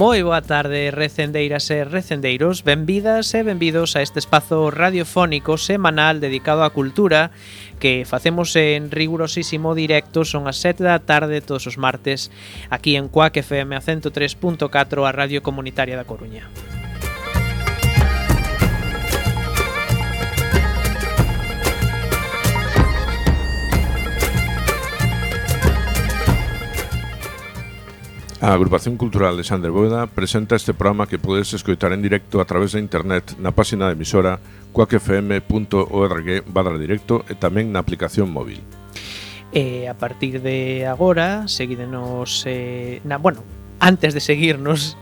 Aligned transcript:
Moi 0.00 0.24
boa 0.24 0.40
tarde, 0.40 0.88
recendeiras 0.88 1.68
e 1.68 1.84
recendeiros, 1.84 2.64
benvidas 2.64 3.36
e 3.36 3.44
benvidos 3.44 3.96
a 3.96 4.00
este 4.00 4.16
espazo 4.16 4.72
radiofónico 4.72 5.60
semanal 5.60 6.24
dedicado 6.24 6.64
á 6.64 6.72
cultura 6.72 7.36
que 7.76 8.08
facemos 8.08 8.56
en 8.56 8.88
rigurosísimo 8.88 9.76
directo 9.76 10.24
son 10.24 10.48
as 10.48 10.56
7 10.56 10.88
da 10.88 11.04
tarde 11.04 11.44
todos 11.44 11.68
os 11.68 11.76
martes 11.76 12.32
aquí 12.72 12.96
en 12.96 13.12
Cuac 13.12 13.36
FM 13.36 13.76
a 13.76 13.84
103.4 13.84 14.72
a 15.04 15.12
Radio 15.12 15.44
Comunitaria 15.44 16.00
da 16.00 16.08
Coruña. 16.08 16.48
A 28.40 28.54
Agrupación 28.54 28.96
Cultural 28.96 29.36
de 29.36 29.44
Sander 29.44 29.70
Boeda 29.70 30.06
presenta 30.06 30.56
este 30.56 30.72
programa 30.72 31.06
que 31.06 31.18
podes 31.18 31.52
escoitar 31.52 31.92
en 31.92 32.00
directo 32.00 32.40
a 32.40 32.46
través 32.46 32.72
de 32.72 32.80
internet 32.80 33.36
na 33.36 33.52
página 33.52 33.84
de 33.84 33.92
emisora 33.92 34.40
coacfm.org 34.72 36.28
barra 36.48 36.80
directo 36.80 37.20
e 37.28 37.36
tamén 37.36 37.68
na 37.68 37.84
aplicación 37.84 38.32
móvil. 38.32 38.64
E 39.52 39.84
a 39.92 39.92
partir 39.92 40.40
de 40.40 40.88
agora, 40.88 41.52
seguídenos 41.52 42.48
eh, 42.48 43.04
na, 43.04 43.20
bueno, 43.20 43.44
antes 43.80 44.14
de 44.14 44.20
seguirnos 44.20 44.96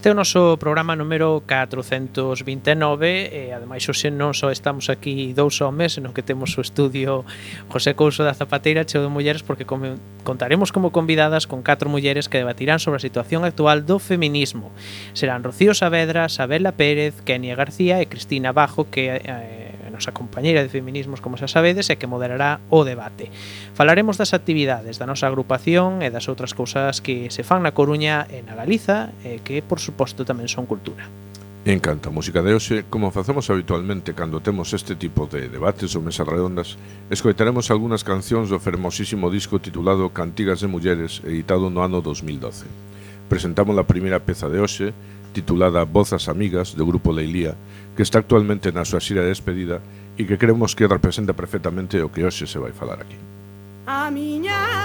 Este 0.00 0.08
é 0.08 0.12
o 0.12 0.16
noso 0.16 0.56
programa 0.56 0.96
número 0.96 1.44
429 1.46 2.32
e 3.36 3.52
ademais 3.52 3.84
hoxe 3.84 4.08
non 4.08 4.32
só 4.32 4.48
estamos 4.48 4.88
aquí 4.88 5.36
dous 5.36 5.60
homes, 5.60 6.00
senón 6.00 6.16
que 6.16 6.24
temos 6.24 6.56
o 6.56 6.64
estudio 6.64 7.28
José 7.68 7.92
Couso 7.92 8.24
da 8.24 8.32
Zapateira 8.32 8.88
cheo 8.88 9.04
de 9.04 9.12
mulleres 9.12 9.44
porque 9.44 9.68
come, 9.68 10.00
contaremos 10.24 10.72
como 10.72 10.88
convidadas 10.88 11.44
con 11.44 11.60
catro 11.60 11.92
mulleres 11.92 12.32
que 12.32 12.40
debatirán 12.40 12.80
sobre 12.80 12.96
a 12.96 13.04
situación 13.04 13.44
actual 13.44 13.84
do 13.84 14.00
feminismo. 14.00 14.72
Serán 15.12 15.44
Rocío 15.44 15.76
Saavedra, 15.76 16.32
Sabela 16.32 16.72
Pérez, 16.72 17.20
Kenia 17.20 17.52
García 17.52 18.00
e 18.00 18.08
Cristina 18.08 18.56
Bajo 18.56 18.88
que 18.88 19.20
eh, 19.20 19.59
nosa 20.00 20.16
compañeira 20.16 20.64
de 20.64 20.72
feminismos, 20.72 21.20
como 21.20 21.36
xa 21.36 21.44
sabedes, 21.44 21.92
e 21.92 22.00
que 22.00 22.08
moderará 22.08 22.64
o 22.72 22.88
debate. 22.88 23.28
Falaremos 23.76 24.16
das 24.16 24.32
actividades 24.32 24.96
da 24.96 25.04
nosa 25.04 25.28
agrupación 25.28 26.00
e 26.00 26.08
das 26.08 26.24
outras 26.32 26.56
cousas 26.56 27.04
que 27.04 27.28
se 27.28 27.44
fan 27.44 27.60
na 27.60 27.76
Coruña 27.76 28.24
e 28.32 28.40
na 28.40 28.56
Galiza, 28.56 29.12
e 29.20 29.44
que, 29.44 29.60
por 29.60 29.76
suposto, 29.76 30.24
tamén 30.24 30.48
son 30.48 30.64
cultura. 30.64 31.04
En 31.68 31.76
canto 31.76 32.08
a 32.08 32.16
música 32.16 32.40
de 32.40 32.56
hoxe, 32.56 32.88
como 32.88 33.12
facemos 33.12 33.52
habitualmente 33.52 34.16
cando 34.16 34.40
temos 34.40 34.72
este 34.72 34.96
tipo 34.96 35.28
de 35.28 35.52
debates 35.52 35.92
ou 35.92 36.00
mesas 36.00 36.24
redondas, 36.24 36.80
escoitaremos 37.12 37.68
algunhas 37.68 38.00
cancións 38.00 38.48
do 38.48 38.56
fermosísimo 38.56 39.28
disco 39.28 39.60
titulado 39.60 40.08
Cantigas 40.08 40.64
de 40.64 40.72
Mulleres, 40.72 41.20
editado 41.20 41.68
no 41.68 41.84
ano 41.84 42.00
2012 42.00 42.64
presentamos 43.30 43.78
a 43.78 43.86
primeira 43.86 44.18
peza 44.18 44.50
de 44.50 44.58
hoxe, 44.58 44.90
titulada 45.30 45.86
Vozas 45.86 46.26
Amigas, 46.26 46.74
do 46.74 46.82
Grupo 46.82 47.14
Leilía, 47.14 47.54
que 47.94 48.02
está 48.02 48.18
actualmente 48.18 48.74
na 48.74 48.82
súa 48.82 48.98
xira 48.98 49.22
de 49.22 49.30
despedida 49.30 49.78
e 50.18 50.26
que 50.26 50.34
creemos 50.34 50.74
que 50.74 50.90
representa 50.90 51.30
perfectamente 51.30 52.02
o 52.02 52.10
que 52.10 52.26
hoxe 52.26 52.50
se 52.50 52.58
vai 52.58 52.74
falar 52.74 52.98
aquí. 52.98 53.16
A 53.86 54.10
miña 54.10 54.79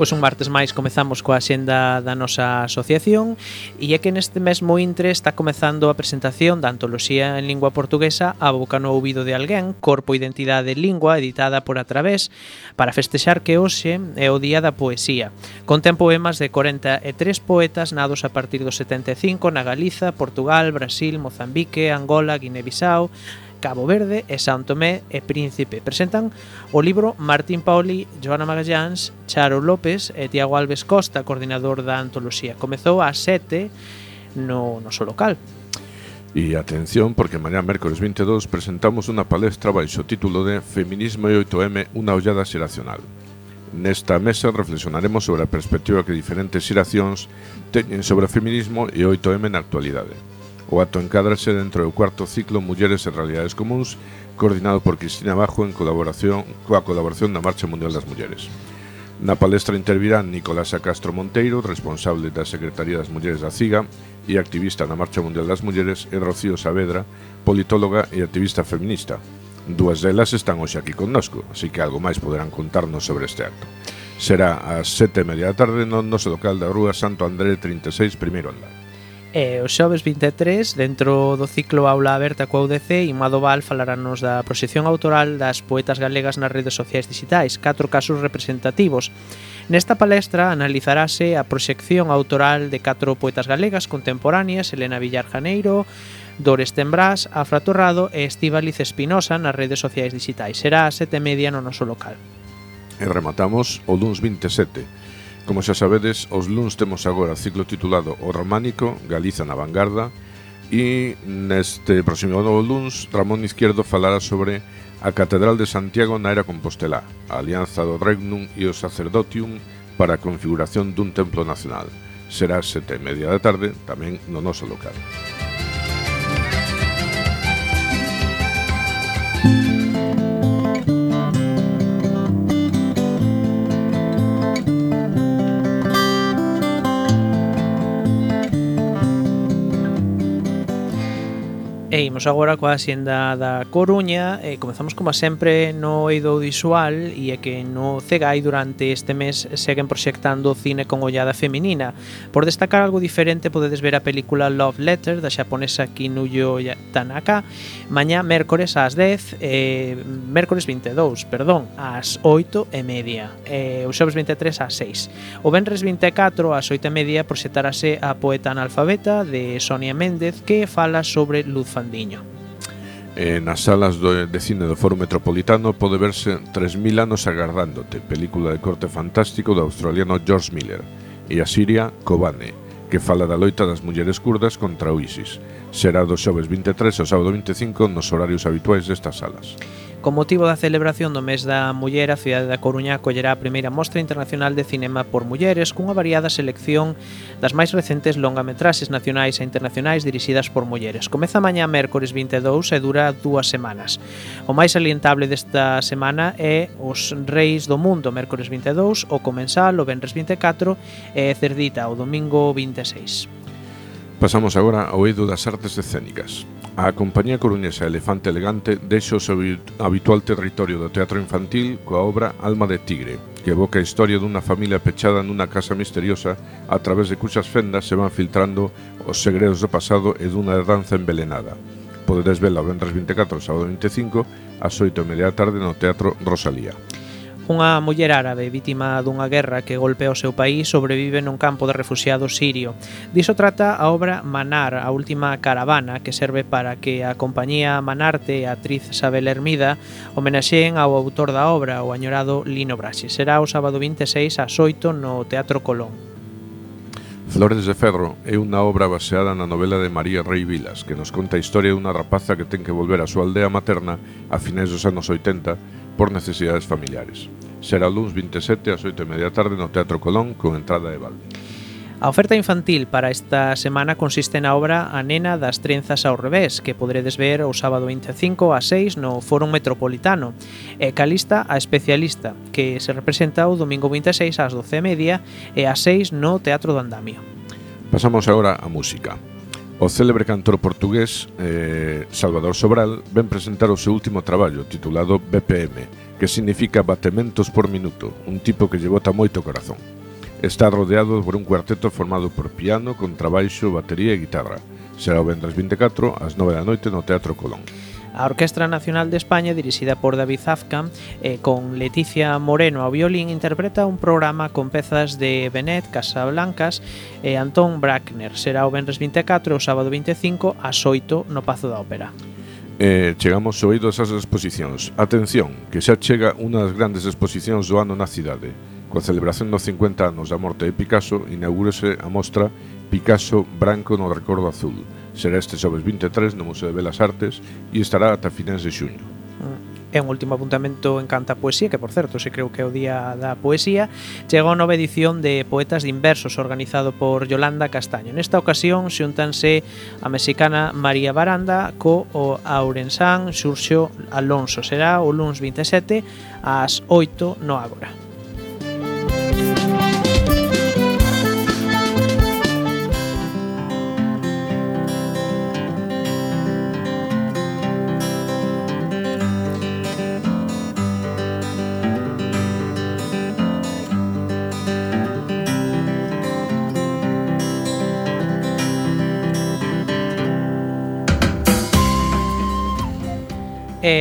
Pois 0.00 0.16
un 0.16 0.24
martes 0.24 0.48
máis 0.48 0.72
comezamos 0.72 1.20
coa 1.20 1.44
xenda 1.44 2.00
da 2.00 2.16
nosa 2.16 2.64
asociación 2.64 3.36
e 3.76 3.92
é 3.92 4.00
que 4.00 4.08
neste 4.08 4.40
mesmo 4.40 4.80
intre 4.80 5.12
está 5.12 5.36
comezando 5.36 5.92
a 5.92 5.98
presentación 6.00 6.64
da 6.64 6.72
antoloxía 6.72 7.36
en 7.36 7.44
lingua 7.44 7.76
portuguesa 7.76 8.32
A 8.40 8.48
boca 8.48 8.80
no 8.80 8.96
ouvido 8.96 9.28
de 9.28 9.36
alguén, 9.36 9.76
corpo, 9.76 10.16
identidade 10.16 10.72
e 10.72 10.80
lingua 10.80 11.20
editada 11.20 11.68
por 11.68 11.76
a 11.76 11.84
través 11.84 12.32
para 12.80 12.96
festexar 12.96 13.44
que 13.44 13.60
hoxe 13.60 14.00
é 14.16 14.32
o 14.32 14.40
Día 14.40 14.64
da 14.64 14.72
Poesía. 14.72 15.36
Contén 15.68 16.00
poemas 16.00 16.40
de 16.40 16.48
43 16.48 17.04
poetas 17.44 17.92
nados 17.92 18.24
a 18.24 18.32
partir 18.32 18.64
do 18.64 18.72
75 18.72 19.52
na 19.52 19.60
Galiza, 19.60 20.16
Portugal, 20.16 20.72
Brasil, 20.72 21.20
Mozambique, 21.20 21.92
Angola, 21.92 22.40
Guinea-Bissau, 22.40 23.12
Cabo 23.60 23.86
Verde 23.86 24.24
e 24.26 24.40
San 24.40 24.64
Tomé 24.64 25.04
e 25.12 25.20
Príncipe. 25.20 25.84
Presentan 25.84 26.32
o 26.72 26.80
libro 26.80 27.14
Martín 27.20 27.60
Paoli, 27.60 28.08
Joana 28.18 28.48
Magallans, 28.48 29.12
Charo 29.28 29.60
López 29.60 30.10
e 30.16 30.32
Tiago 30.32 30.56
Alves 30.56 30.82
Costa, 30.88 31.22
coordinador 31.22 31.84
da 31.84 32.00
antoloxía. 32.00 32.56
Comezou 32.56 33.04
a 33.04 33.12
7 33.12 33.68
no 34.34 34.80
noso 34.80 35.04
local. 35.04 35.36
E 36.30 36.54
atención, 36.54 37.18
porque 37.18 37.42
mañá 37.42 37.58
mércores 37.58 37.98
22 37.98 38.46
presentamos 38.46 39.10
unha 39.10 39.26
palestra 39.26 39.74
baixo 39.74 40.02
o 40.02 40.08
título 40.08 40.46
de 40.46 40.62
Feminismo 40.62 41.26
e 41.26 41.34
8M, 41.34 41.90
unha 41.98 42.14
ollada 42.14 42.46
xeracional. 42.46 43.02
Nesta 43.74 44.18
mesa 44.22 44.54
reflexionaremos 44.54 45.26
sobre 45.26 45.42
a 45.42 45.50
perspectiva 45.50 46.06
que 46.06 46.14
diferentes 46.14 46.62
xeracións 46.62 47.26
teñen 47.74 48.06
sobre 48.06 48.26
o 48.26 48.32
feminismo 48.32 48.86
e 48.90 49.02
8M 49.02 49.50
na 49.50 49.58
actualidade. 49.62 50.14
O 50.70 50.78
acto 50.78 51.02
encadrase 51.02 51.50
dentro 51.50 51.82
do 51.82 51.90
cuarto 51.90 52.30
ciclo 52.30 52.62
Mulleres 52.62 53.02
en 53.10 53.18
Realidades 53.18 53.58
Comuns, 53.58 53.98
coordinado 54.38 54.78
por 54.78 55.02
Cristina 55.02 55.34
Bajo 55.34 55.66
en 55.66 55.74
colaboración 55.74 56.46
coa 56.62 56.86
colaboración 56.86 57.34
da 57.34 57.42
Marcha 57.42 57.66
Mundial 57.66 57.90
das 57.90 58.06
Mulleres. 58.06 58.46
Na 59.20 59.36
palestra 59.36 59.76
intervirán 59.76 60.30
Nicolasa 60.30 60.80
Castro 60.80 61.12
Monteiro, 61.12 61.60
responsable 61.60 62.30
da 62.32 62.46
Secretaría 62.46 63.02
das 63.02 63.12
Mulleres 63.12 63.42
da 63.42 63.52
CIGA 63.52 63.84
e 64.30 64.38
activista 64.38 64.86
na 64.86 64.96
Marcha 64.96 65.20
Mundial 65.20 65.44
das 65.44 65.60
Mulleres, 65.60 66.08
e 66.08 66.16
Rocío 66.22 66.56
Saavedra, 66.56 67.04
politóloga 67.44 68.08
e 68.14 68.24
activista 68.24 68.64
feminista. 68.64 69.20
Dúas 69.68 70.00
delas 70.00 70.32
están 70.32 70.56
hoxe 70.62 70.80
aquí 70.80 70.96
connosco, 70.96 71.44
así 71.52 71.68
que 71.68 71.84
algo 71.84 72.00
máis 72.00 72.16
poderán 72.16 72.48
contarnos 72.48 73.04
sobre 73.04 73.28
este 73.28 73.44
acto. 73.44 73.68
Será 74.16 74.56
ás 74.56 74.88
sete 74.88 75.20
e 75.20 75.28
media 75.28 75.52
da 75.52 75.58
tarde 75.66 75.84
no 75.84 76.00
noso 76.00 76.32
local 76.32 76.56
da 76.56 76.72
Rúa 76.72 76.96
Santo 76.96 77.28
André 77.28 77.60
36, 77.60 78.16
primeiro 78.16 78.54
andar. 78.54 78.79
E 79.30 79.62
o 79.62 79.70
xoves 79.70 80.02
23, 80.02 80.74
dentro 80.74 81.38
do 81.38 81.46
ciclo 81.46 81.86
Aula 81.86 82.18
Aberta 82.18 82.50
coa 82.50 82.66
UDC, 82.66 83.06
Imado 83.06 83.38
Val 83.38 83.62
falaránnos 83.62 84.18
da 84.18 84.42
proxección 84.42 84.90
autoral 84.90 85.38
das 85.38 85.62
poetas 85.62 86.02
galegas 86.02 86.34
nas 86.34 86.50
redes 86.50 86.74
sociais 86.74 87.06
digitais, 87.06 87.54
catro 87.54 87.86
casos 87.86 88.18
representativos. 88.18 89.14
Nesta 89.70 89.94
palestra 89.94 90.50
analizarase 90.50 91.38
a 91.38 91.46
proxección 91.46 92.10
autoral 92.10 92.74
de 92.74 92.82
catro 92.82 93.14
poetas 93.14 93.46
galegas 93.46 93.86
contemporáneas, 93.86 94.74
Elena 94.74 94.98
Villar 94.98 95.30
Janeiro, 95.30 95.86
Dores 96.42 96.74
Tembrás, 96.74 97.30
Afra 97.30 97.62
Torrado 97.62 98.10
e 98.10 98.26
Estíbaliz 98.26 98.82
Espinosa 98.82 99.38
nas 99.38 99.54
redes 99.54 99.78
sociais 99.78 100.10
digitais. 100.10 100.58
Será 100.58 100.90
a 100.90 100.94
sete 100.94 101.22
media 101.22 101.54
no 101.54 101.62
noso 101.62 101.86
local. 101.86 102.18
E 102.98 103.06
rematamos 103.06 103.78
o 103.86 103.94
duns 103.94 104.18
27, 104.18 104.82
Como 105.50 105.66
xa 105.66 105.74
sabedes, 105.74 106.30
os 106.30 106.46
luns 106.46 106.78
temos 106.78 107.10
agora 107.10 107.34
ciclo 107.34 107.66
titulado 107.66 108.14
O 108.22 108.30
Románico, 108.30 108.94
Galiza 109.10 109.42
na 109.42 109.58
vanguarda, 109.58 110.14
e 110.70 111.18
neste 111.26 112.06
próximo 112.06 112.38
luns 112.38 113.10
Ramón 113.10 113.42
Izquierdo 113.42 113.82
falará 113.82 114.22
sobre 114.22 114.62
a 115.02 115.10
Catedral 115.10 115.58
de 115.58 115.66
Santiago 115.66 116.22
na 116.22 116.30
era 116.30 116.46
Compostela, 116.46 117.02
a 117.26 117.42
alianza 117.42 117.82
do 117.82 117.98
Regnum 117.98 118.46
e 118.54 118.70
o 118.70 118.78
Sacerdotium 118.78 119.58
para 119.98 120.14
a 120.14 120.22
configuración 120.22 120.94
dun 120.94 121.10
templo 121.10 121.42
nacional. 121.42 121.90
Será 122.30 122.62
sete 122.62 122.94
e 122.94 123.02
media 123.02 123.26
da 123.26 123.42
tarde, 123.42 123.74
tamén 123.90 124.22
no 124.30 124.38
noso 124.38 124.70
local. 124.70 124.94
E 141.90 142.06
imos 142.06 142.30
agora 142.30 142.54
coa 142.54 142.78
xenda 142.78 143.34
da 143.34 143.66
Coruña. 143.66 144.38
E 144.46 144.62
comezamos 144.62 144.94
como 144.94 145.10
sempre 145.10 145.74
no 145.74 146.06
eido 146.06 146.38
audiovisual 146.38 146.94
e 146.94 147.34
é 147.34 147.42
que 147.42 147.66
no 147.66 147.98
CEGAI 147.98 148.46
durante 148.46 148.94
este 148.94 149.10
mes 149.10 149.50
seguen 149.58 149.90
proxectando 149.90 150.54
cine 150.54 150.86
con 150.86 151.02
ollada 151.02 151.34
feminina. 151.34 151.90
Por 152.30 152.46
destacar 152.46 152.86
algo 152.86 153.02
diferente 153.02 153.50
podedes 153.50 153.82
ver 153.82 153.98
a 153.98 154.06
película 154.06 154.54
Love 154.54 154.78
Letter 154.78 155.18
da 155.18 155.34
xaponesa 155.34 155.90
Kinuyo 155.90 156.62
Tanaka. 156.94 157.42
Mañá 157.90 158.22
mércores 158.22 158.78
ás 158.78 158.94
10 158.94 159.42
eh, 159.42 159.98
mércores 160.30 160.70
22, 160.70 160.94
perdón 161.26 161.66
ás 161.74 162.22
8 162.22 162.70
e 162.70 162.86
media. 162.86 163.34
Eh, 163.50 163.82
o 163.82 163.90
xoves 163.90 164.14
23 164.14 164.62
ás 164.62 164.78
6 164.78 165.42
o 165.42 165.50
venres 165.50 165.82
24 165.82 166.54
ás 166.54 166.70
8 166.70 166.86
e 166.86 166.94
media 166.94 167.26
proxectarase 167.26 167.98
a 167.98 168.14
poeta 168.14 168.54
analfabeta 168.54 169.26
de 169.26 169.58
Sonia 169.58 169.90
Méndez 169.90 170.38
que 170.46 170.70
fala 170.70 171.02
sobre 171.02 171.42
luz 171.42 171.79
Fandiño. 171.80 172.20
E 173.16 173.40
nas 173.40 173.64
salas 173.64 173.96
do, 173.96 174.12
de 174.12 174.40
cine 174.40 174.68
do 174.68 174.76
Foro 174.76 175.00
Metropolitano 175.00 175.72
pode 175.74 175.96
verse 175.96 176.36
3.000 176.52 177.08
anos 177.08 177.26
agardándote, 177.26 178.04
película 178.04 178.52
de 178.52 178.60
corte 178.60 178.86
fantástico 178.86 179.56
do 179.56 179.64
australiano 179.64 180.20
George 180.20 180.52
Miller, 180.52 180.84
e 181.26 181.40
a 181.40 181.46
Siria 181.48 181.90
Kobane, 182.04 182.54
que 182.92 183.02
fala 183.02 183.26
da 183.26 183.40
loita 183.40 183.66
das 183.66 183.80
mulleres 183.80 184.20
curdas 184.20 184.60
contra 184.60 184.92
o 184.92 185.00
ISIS. 185.00 185.40
Será 185.72 186.04
do 186.04 186.20
xoves 186.20 186.46
23 186.46 187.00
ao 187.00 187.08
sábado 187.08 187.32
25 187.32 187.88
nos 187.88 188.12
horarios 188.12 188.46
habituais 188.46 188.86
destas 188.86 189.18
salas. 189.18 189.56
Con 190.00 190.14
motivo 190.14 190.48
da 190.48 190.56
celebración 190.56 191.12
do 191.12 191.20
mes 191.20 191.44
da 191.44 191.76
muller, 191.76 192.08
a 192.08 192.16
cidade 192.16 192.48
da 192.48 192.56
Coruña 192.56 192.96
acollerá 192.96 193.36
a 193.36 193.42
primeira 193.42 193.68
mostra 193.68 194.00
internacional 194.00 194.56
de 194.56 194.64
cinema 194.64 195.04
por 195.04 195.28
mulleres 195.28 195.76
cunha 195.76 195.92
variada 195.92 196.32
selección 196.32 196.96
das 197.36 197.52
máis 197.52 197.68
recentes 197.76 198.16
longametraxes 198.16 198.88
nacionais 198.88 199.36
e 199.36 199.44
internacionais 199.44 200.00
dirixidas 200.00 200.48
por 200.48 200.64
mulleres. 200.64 201.12
Comeza 201.12 201.36
mañá 201.44 201.68
mércores 201.68 202.16
22 202.16 202.72
e 202.72 202.80
dura 202.80 203.12
dúas 203.12 203.52
semanas. 203.52 204.00
O 204.48 204.56
máis 204.56 204.72
salientable 204.72 205.28
desta 205.28 205.84
semana 205.84 206.32
é 206.40 206.72
Os 206.80 207.12
Reis 207.28 207.68
do 207.68 207.76
Mundo, 207.76 208.08
mércores 208.08 208.48
22, 208.48 209.04
O 209.12 209.20
Comensal, 209.20 209.76
o 209.76 209.84
Benres 209.84 210.16
24 210.16 210.80
e 211.12 211.28
Cerdita, 211.36 211.84
o 211.92 211.92
domingo 211.92 212.56
26. 212.56 213.39
Pasamos 214.20 214.52
agora 214.60 214.84
ao 214.84 215.08
eido 215.08 215.24
das 215.24 215.48
artes 215.48 215.80
escénicas. 215.80 216.44
A 216.76 216.92
compañía 216.92 217.40
coruñesa 217.40 217.88
Elefante 217.88 218.28
Elegante 218.28 218.76
deixa 218.76 219.16
o 219.16 219.24
seu 219.24 219.40
habitual 219.80 220.20
territorio 220.20 220.76
do 220.76 220.92
teatro 220.92 221.16
infantil 221.16 221.80
coa 221.88 222.04
obra 222.04 222.36
Alma 222.36 222.68
de 222.68 222.84
Tigre, 222.84 223.16
que 223.40 223.56
evoca 223.56 223.80
a 223.80 223.86
historia 223.88 224.20
dunha 224.20 224.44
familia 224.44 224.76
pechada 224.76 225.24
nunha 225.24 225.48
casa 225.48 225.72
misteriosa 225.72 226.36
a 226.68 226.76
través 226.84 227.08
de 227.08 227.16
cuxas 227.16 227.48
fendas 227.48 227.88
se 227.88 227.96
van 227.96 228.12
filtrando 228.12 228.68
os 229.08 229.24
segredos 229.24 229.64
do 229.64 229.72
pasado 229.72 230.12
e 230.20 230.28
dunha 230.28 230.60
danza 230.68 231.00
envelenada. 231.00 231.56
Podedes 232.04 232.44
vela 232.44 232.60
o 232.60 232.68
vendres 232.68 232.92
24 232.92 233.40
sábado 233.40 233.72
25 233.72 234.60
ás 234.60 234.76
8 234.76 235.00
e 235.00 235.08
media 235.08 235.32
da 235.32 235.38
tarde 235.40 235.56
no 235.56 235.80
Teatro 235.80 236.20
Rosalía. 236.20 236.76
Unha 237.50 237.82
muller 237.82 238.14
árabe 238.14 238.46
vítima 238.46 239.02
dunha 239.02 239.26
guerra 239.26 239.66
que 239.66 239.74
golpea 239.74 240.14
o 240.14 240.14
seu 240.14 240.30
país 240.30 240.70
sobrevive 240.70 241.18
nun 241.18 241.34
campo 241.34 241.66
de 241.66 241.74
refugiados 241.74 242.38
sirio. 242.38 242.78
Diso 243.10 243.34
trata 243.34 243.74
a 243.74 243.90
obra 243.90 244.22
Manar, 244.22 244.78
a 244.78 244.86
última 244.94 245.34
caravana, 245.42 245.98
que 245.98 246.14
serve 246.14 246.46
para 246.46 246.78
que 246.78 247.02
a 247.02 247.18
compañía 247.18 247.82
Manarte 247.82 248.38
e 248.38 248.46
a 248.46 248.54
actriz 248.54 248.94
Sabel 248.94 249.26
Hermida 249.26 249.82
homenaxeen 250.14 250.78
ao 250.78 250.94
autor 250.94 251.34
da 251.34 251.50
obra, 251.50 251.82
o 251.82 251.90
añorado 251.90 252.46
Lino 252.46 252.78
Brasi. 252.78 253.10
Será 253.10 253.42
o 253.42 253.50
sábado 253.50 253.82
26 253.82 254.38
ás 254.38 254.54
8 254.54 254.94
no 254.94 255.26
Teatro 255.26 255.58
Colón. 255.66 255.90
Flores 257.30 257.66
de 257.66 257.74
Ferro 257.74 258.18
é 258.26 258.38
unha 258.38 258.58
obra 258.62 258.90
baseada 258.90 259.34
na 259.38 259.46
novela 259.46 259.78
de 259.78 259.90
María 259.90 260.26
Rey 260.26 260.42
Vilas 260.46 260.82
que 260.82 260.98
nos 260.98 261.14
conta 261.14 261.38
a 261.38 261.42
historia 261.42 261.70
dunha 261.74 261.94
rapaza 261.94 262.34
que 262.34 262.46
ten 262.46 262.62
que 262.62 262.74
volver 262.74 263.02
á 263.02 263.10
súa 263.10 263.26
aldea 263.26 263.50
materna 263.50 263.98
a 264.30 264.38
finais 264.38 264.70
dos 264.70 264.82
anos 264.82 265.06
80 265.10 265.79
por 266.00 266.12
necesidades 266.12 266.64
familiares. 266.64 267.28
Será 267.60 267.92
o 267.92 268.08
27 268.08 268.72
ás 268.72 268.80
8 268.80 269.04
e 269.04 269.04
media 269.04 269.28
tarde 269.36 269.52
no 269.52 269.68
Teatro 269.68 270.00
Colón 270.00 270.32
con 270.32 270.56
entrada 270.56 270.88
de 270.88 270.96
balde. 270.96 271.20
A 272.00 272.08
oferta 272.08 272.32
infantil 272.32 272.88
para 272.88 273.12
esta 273.12 273.52
semana 273.52 274.00
consiste 274.00 274.40
na 274.40 274.56
obra 274.56 274.96
A 274.96 275.04
nena 275.04 275.36
das 275.36 275.60
trenzas 275.60 276.08
ao 276.08 276.16
revés, 276.16 276.64
que 276.64 276.72
poderedes 276.72 277.20
ver 277.20 277.44
o 277.44 277.52
sábado 277.52 277.84
25 277.84 278.56
a 278.56 278.64
6 278.64 278.96
no 278.96 279.20
Foro 279.20 279.44
Metropolitano, 279.44 280.32
e 280.80 280.88
Calista 280.96 281.44
a 281.44 281.60
especialista, 281.60 282.32
que 282.48 282.80
se 282.80 282.96
representa 282.96 283.44
o 283.44 283.60
domingo 283.60 283.92
26 283.92 284.40
ás 284.40 284.56
12 284.56 284.72
e 284.72 284.80
media 284.80 285.20
e 285.52 285.68
a 285.68 285.76
6 285.76 286.16
no 286.16 286.40
Teatro 286.40 286.72
do 286.72 286.80
Andamio. 286.80 287.20
Pasamos 287.92 288.24
agora 288.24 288.56
á 288.56 288.72
música. 288.72 289.20
O 289.80 289.88
célebre 289.88 290.28
cantor 290.28 290.60
portugués 290.60 291.32
eh, 291.40 292.04
Salvador 292.12 292.52
Sobral 292.52 293.00
ven 293.16 293.32
presentar 293.32 293.72
o 293.72 293.80
seu 293.80 293.96
último 293.96 294.20
traballo 294.20 294.68
titulado 294.68 295.16
BPM, 295.16 295.88
que 296.20 296.28
significa 296.28 296.84
batementos 296.84 297.48
por 297.48 297.64
minuto, 297.64 298.12
un 298.28 298.44
tipo 298.44 298.68
que 298.68 298.76
lle 298.76 298.92
bota 298.92 299.16
moito 299.16 299.40
corazón. 299.40 299.80
Está 300.44 300.68
rodeado 300.68 301.24
por 301.24 301.32
un 301.32 301.48
cuarteto 301.48 301.88
formado 301.88 302.28
por 302.28 302.52
piano, 302.52 302.92
contrabaixo, 302.92 303.72
batería 303.72 304.12
e 304.12 304.20
guitarra. 304.20 304.60
Será 305.00 305.16
o 305.16 305.24
vendres 305.24 305.56
24 305.56 306.12
ás 306.12 306.36
9 306.36 306.60
da 306.60 306.60
noite 306.60 306.92
no 306.92 307.00
Teatro 307.00 307.32
Colón. 307.32 307.64
A 308.14 308.26
Orquestra 308.26 308.68
Nacional 308.68 309.10
de 309.10 309.16
España, 309.16 309.54
dirixida 309.54 309.96
por 309.96 310.16
David 310.16 310.40
Afkan, 310.46 310.90
eh, 311.22 311.38
con 311.40 311.78
Leticia 311.78 312.38
Moreno 312.38 312.82
ao 312.82 312.90
violín, 312.90 313.30
interpreta 313.30 313.86
un 313.86 313.98
programa 313.98 314.50
con 314.50 314.70
pezas 314.70 315.18
de 315.18 315.50
Benet, 315.52 315.86
Casablancas 315.90 316.82
e 317.22 317.38
Antón 317.38 317.80
Brackner. 317.80 318.34
Será 318.34 318.66
o 318.66 318.74
Benres 318.74 318.98
24 318.98 319.54
e 319.54 319.56
o 319.56 319.62
sábado 319.62 319.88
25 319.88 320.58
ás 320.58 320.82
8 320.82 321.30
no 321.30 321.46
Pazo 321.46 321.70
da 321.70 321.78
Ópera. 321.78 322.10
Eh, 322.80 323.14
chegamos 323.20 323.60
oídos 323.62 324.00
ás 324.00 324.08
exposicións. 324.08 324.88
Atención, 324.96 325.52
que 325.68 325.84
xa 325.84 326.00
chega 326.00 326.32
unha 326.40 326.64
das 326.64 326.72
grandes 326.72 327.04
exposicións 327.04 327.68
do 327.68 327.76
ano 327.76 327.92
na 327.92 328.08
cidade. 328.08 328.56
Coa 328.88 329.04
celebración 329.04 329.52
dos 329.52 329.62
50 329.68 330.10
anos 330.10 330.32
da 330.32 330.40
morte 330.40 330.66
de 330.66 330.72
Picasso, 330.72 331.28
inaugúrese 331.28 332.00
a 332.00 332.08
mostra 332.08 332.48
Picasso 332.90 333.46
Branco 333.60 333.94
no 333.94 334.10
Recordo 334.10 334.48
Azul, 334.48 334.82
Será 335.20 335.36
este 335.36 335.60
xoves 335.60 335.84
23 335.84 336.32
no 336.32 336.48
Museo 336.48 336.72
de 336.72 336.74
Belas 336.80 336.96
Artes 337.04 337.44
e 337.76 337.84
estará 337.84 338.16
ata 338.16 338.32
finais 338.32 338.64
de 338.64 338.72
xuño. 338.72 339.04
Mm. 339.04 339.92
E 339.92 339.98
un 340.00 340.08
último 340.08 340.38
apuntamento 340.38 341.02
en 341.02 341.10
canta 341.10 341.34
poesía, 341.34 341.68
que 341.68 341.78
por 341.78 341.90
certo, 341.90 342.22
se 342.22 342.30
creo 342.30 342.54
que 342.54 342.62
é 342.62 342.64
o 342.64 342.70
día 342.70 343.18
da 343.18 343.34
poesía, 343.34 343.90
chega 344.30 344.46
a 344.46 344.54
nova 344.54 344.78
edición 344.78 345.18
de 345.18 345.42
Poetas 345.42 345.82
de 345.82 345.90
Inversos 345.90 346.38
organizado 346.38 346.94
por 346.94 347.26
Yolanda 347.26 347.68
Castaño. 347.68 348.14
Nesta 348.14 348.38
ocasión 348.38 348.88
xuntanse 348.88 349.66
a 350.00 350.08
mexicana 350.08 350.70
María 350.72 351.10
Baranda 351.12 351.74
co 351.76 352.06
o 352.14 352.38
aurensán 352.46 353.34
Xurxo 353.34 353.90
Alonso. 354.14 354.62
Será 354.62 355.02
o 355.02 355.10
luns 355.10 355.42
27 355.42 356.00
ás 356.46 356.86
8 356.86 357.42
no 357.42 357.58
Ágora. 357.58 358.09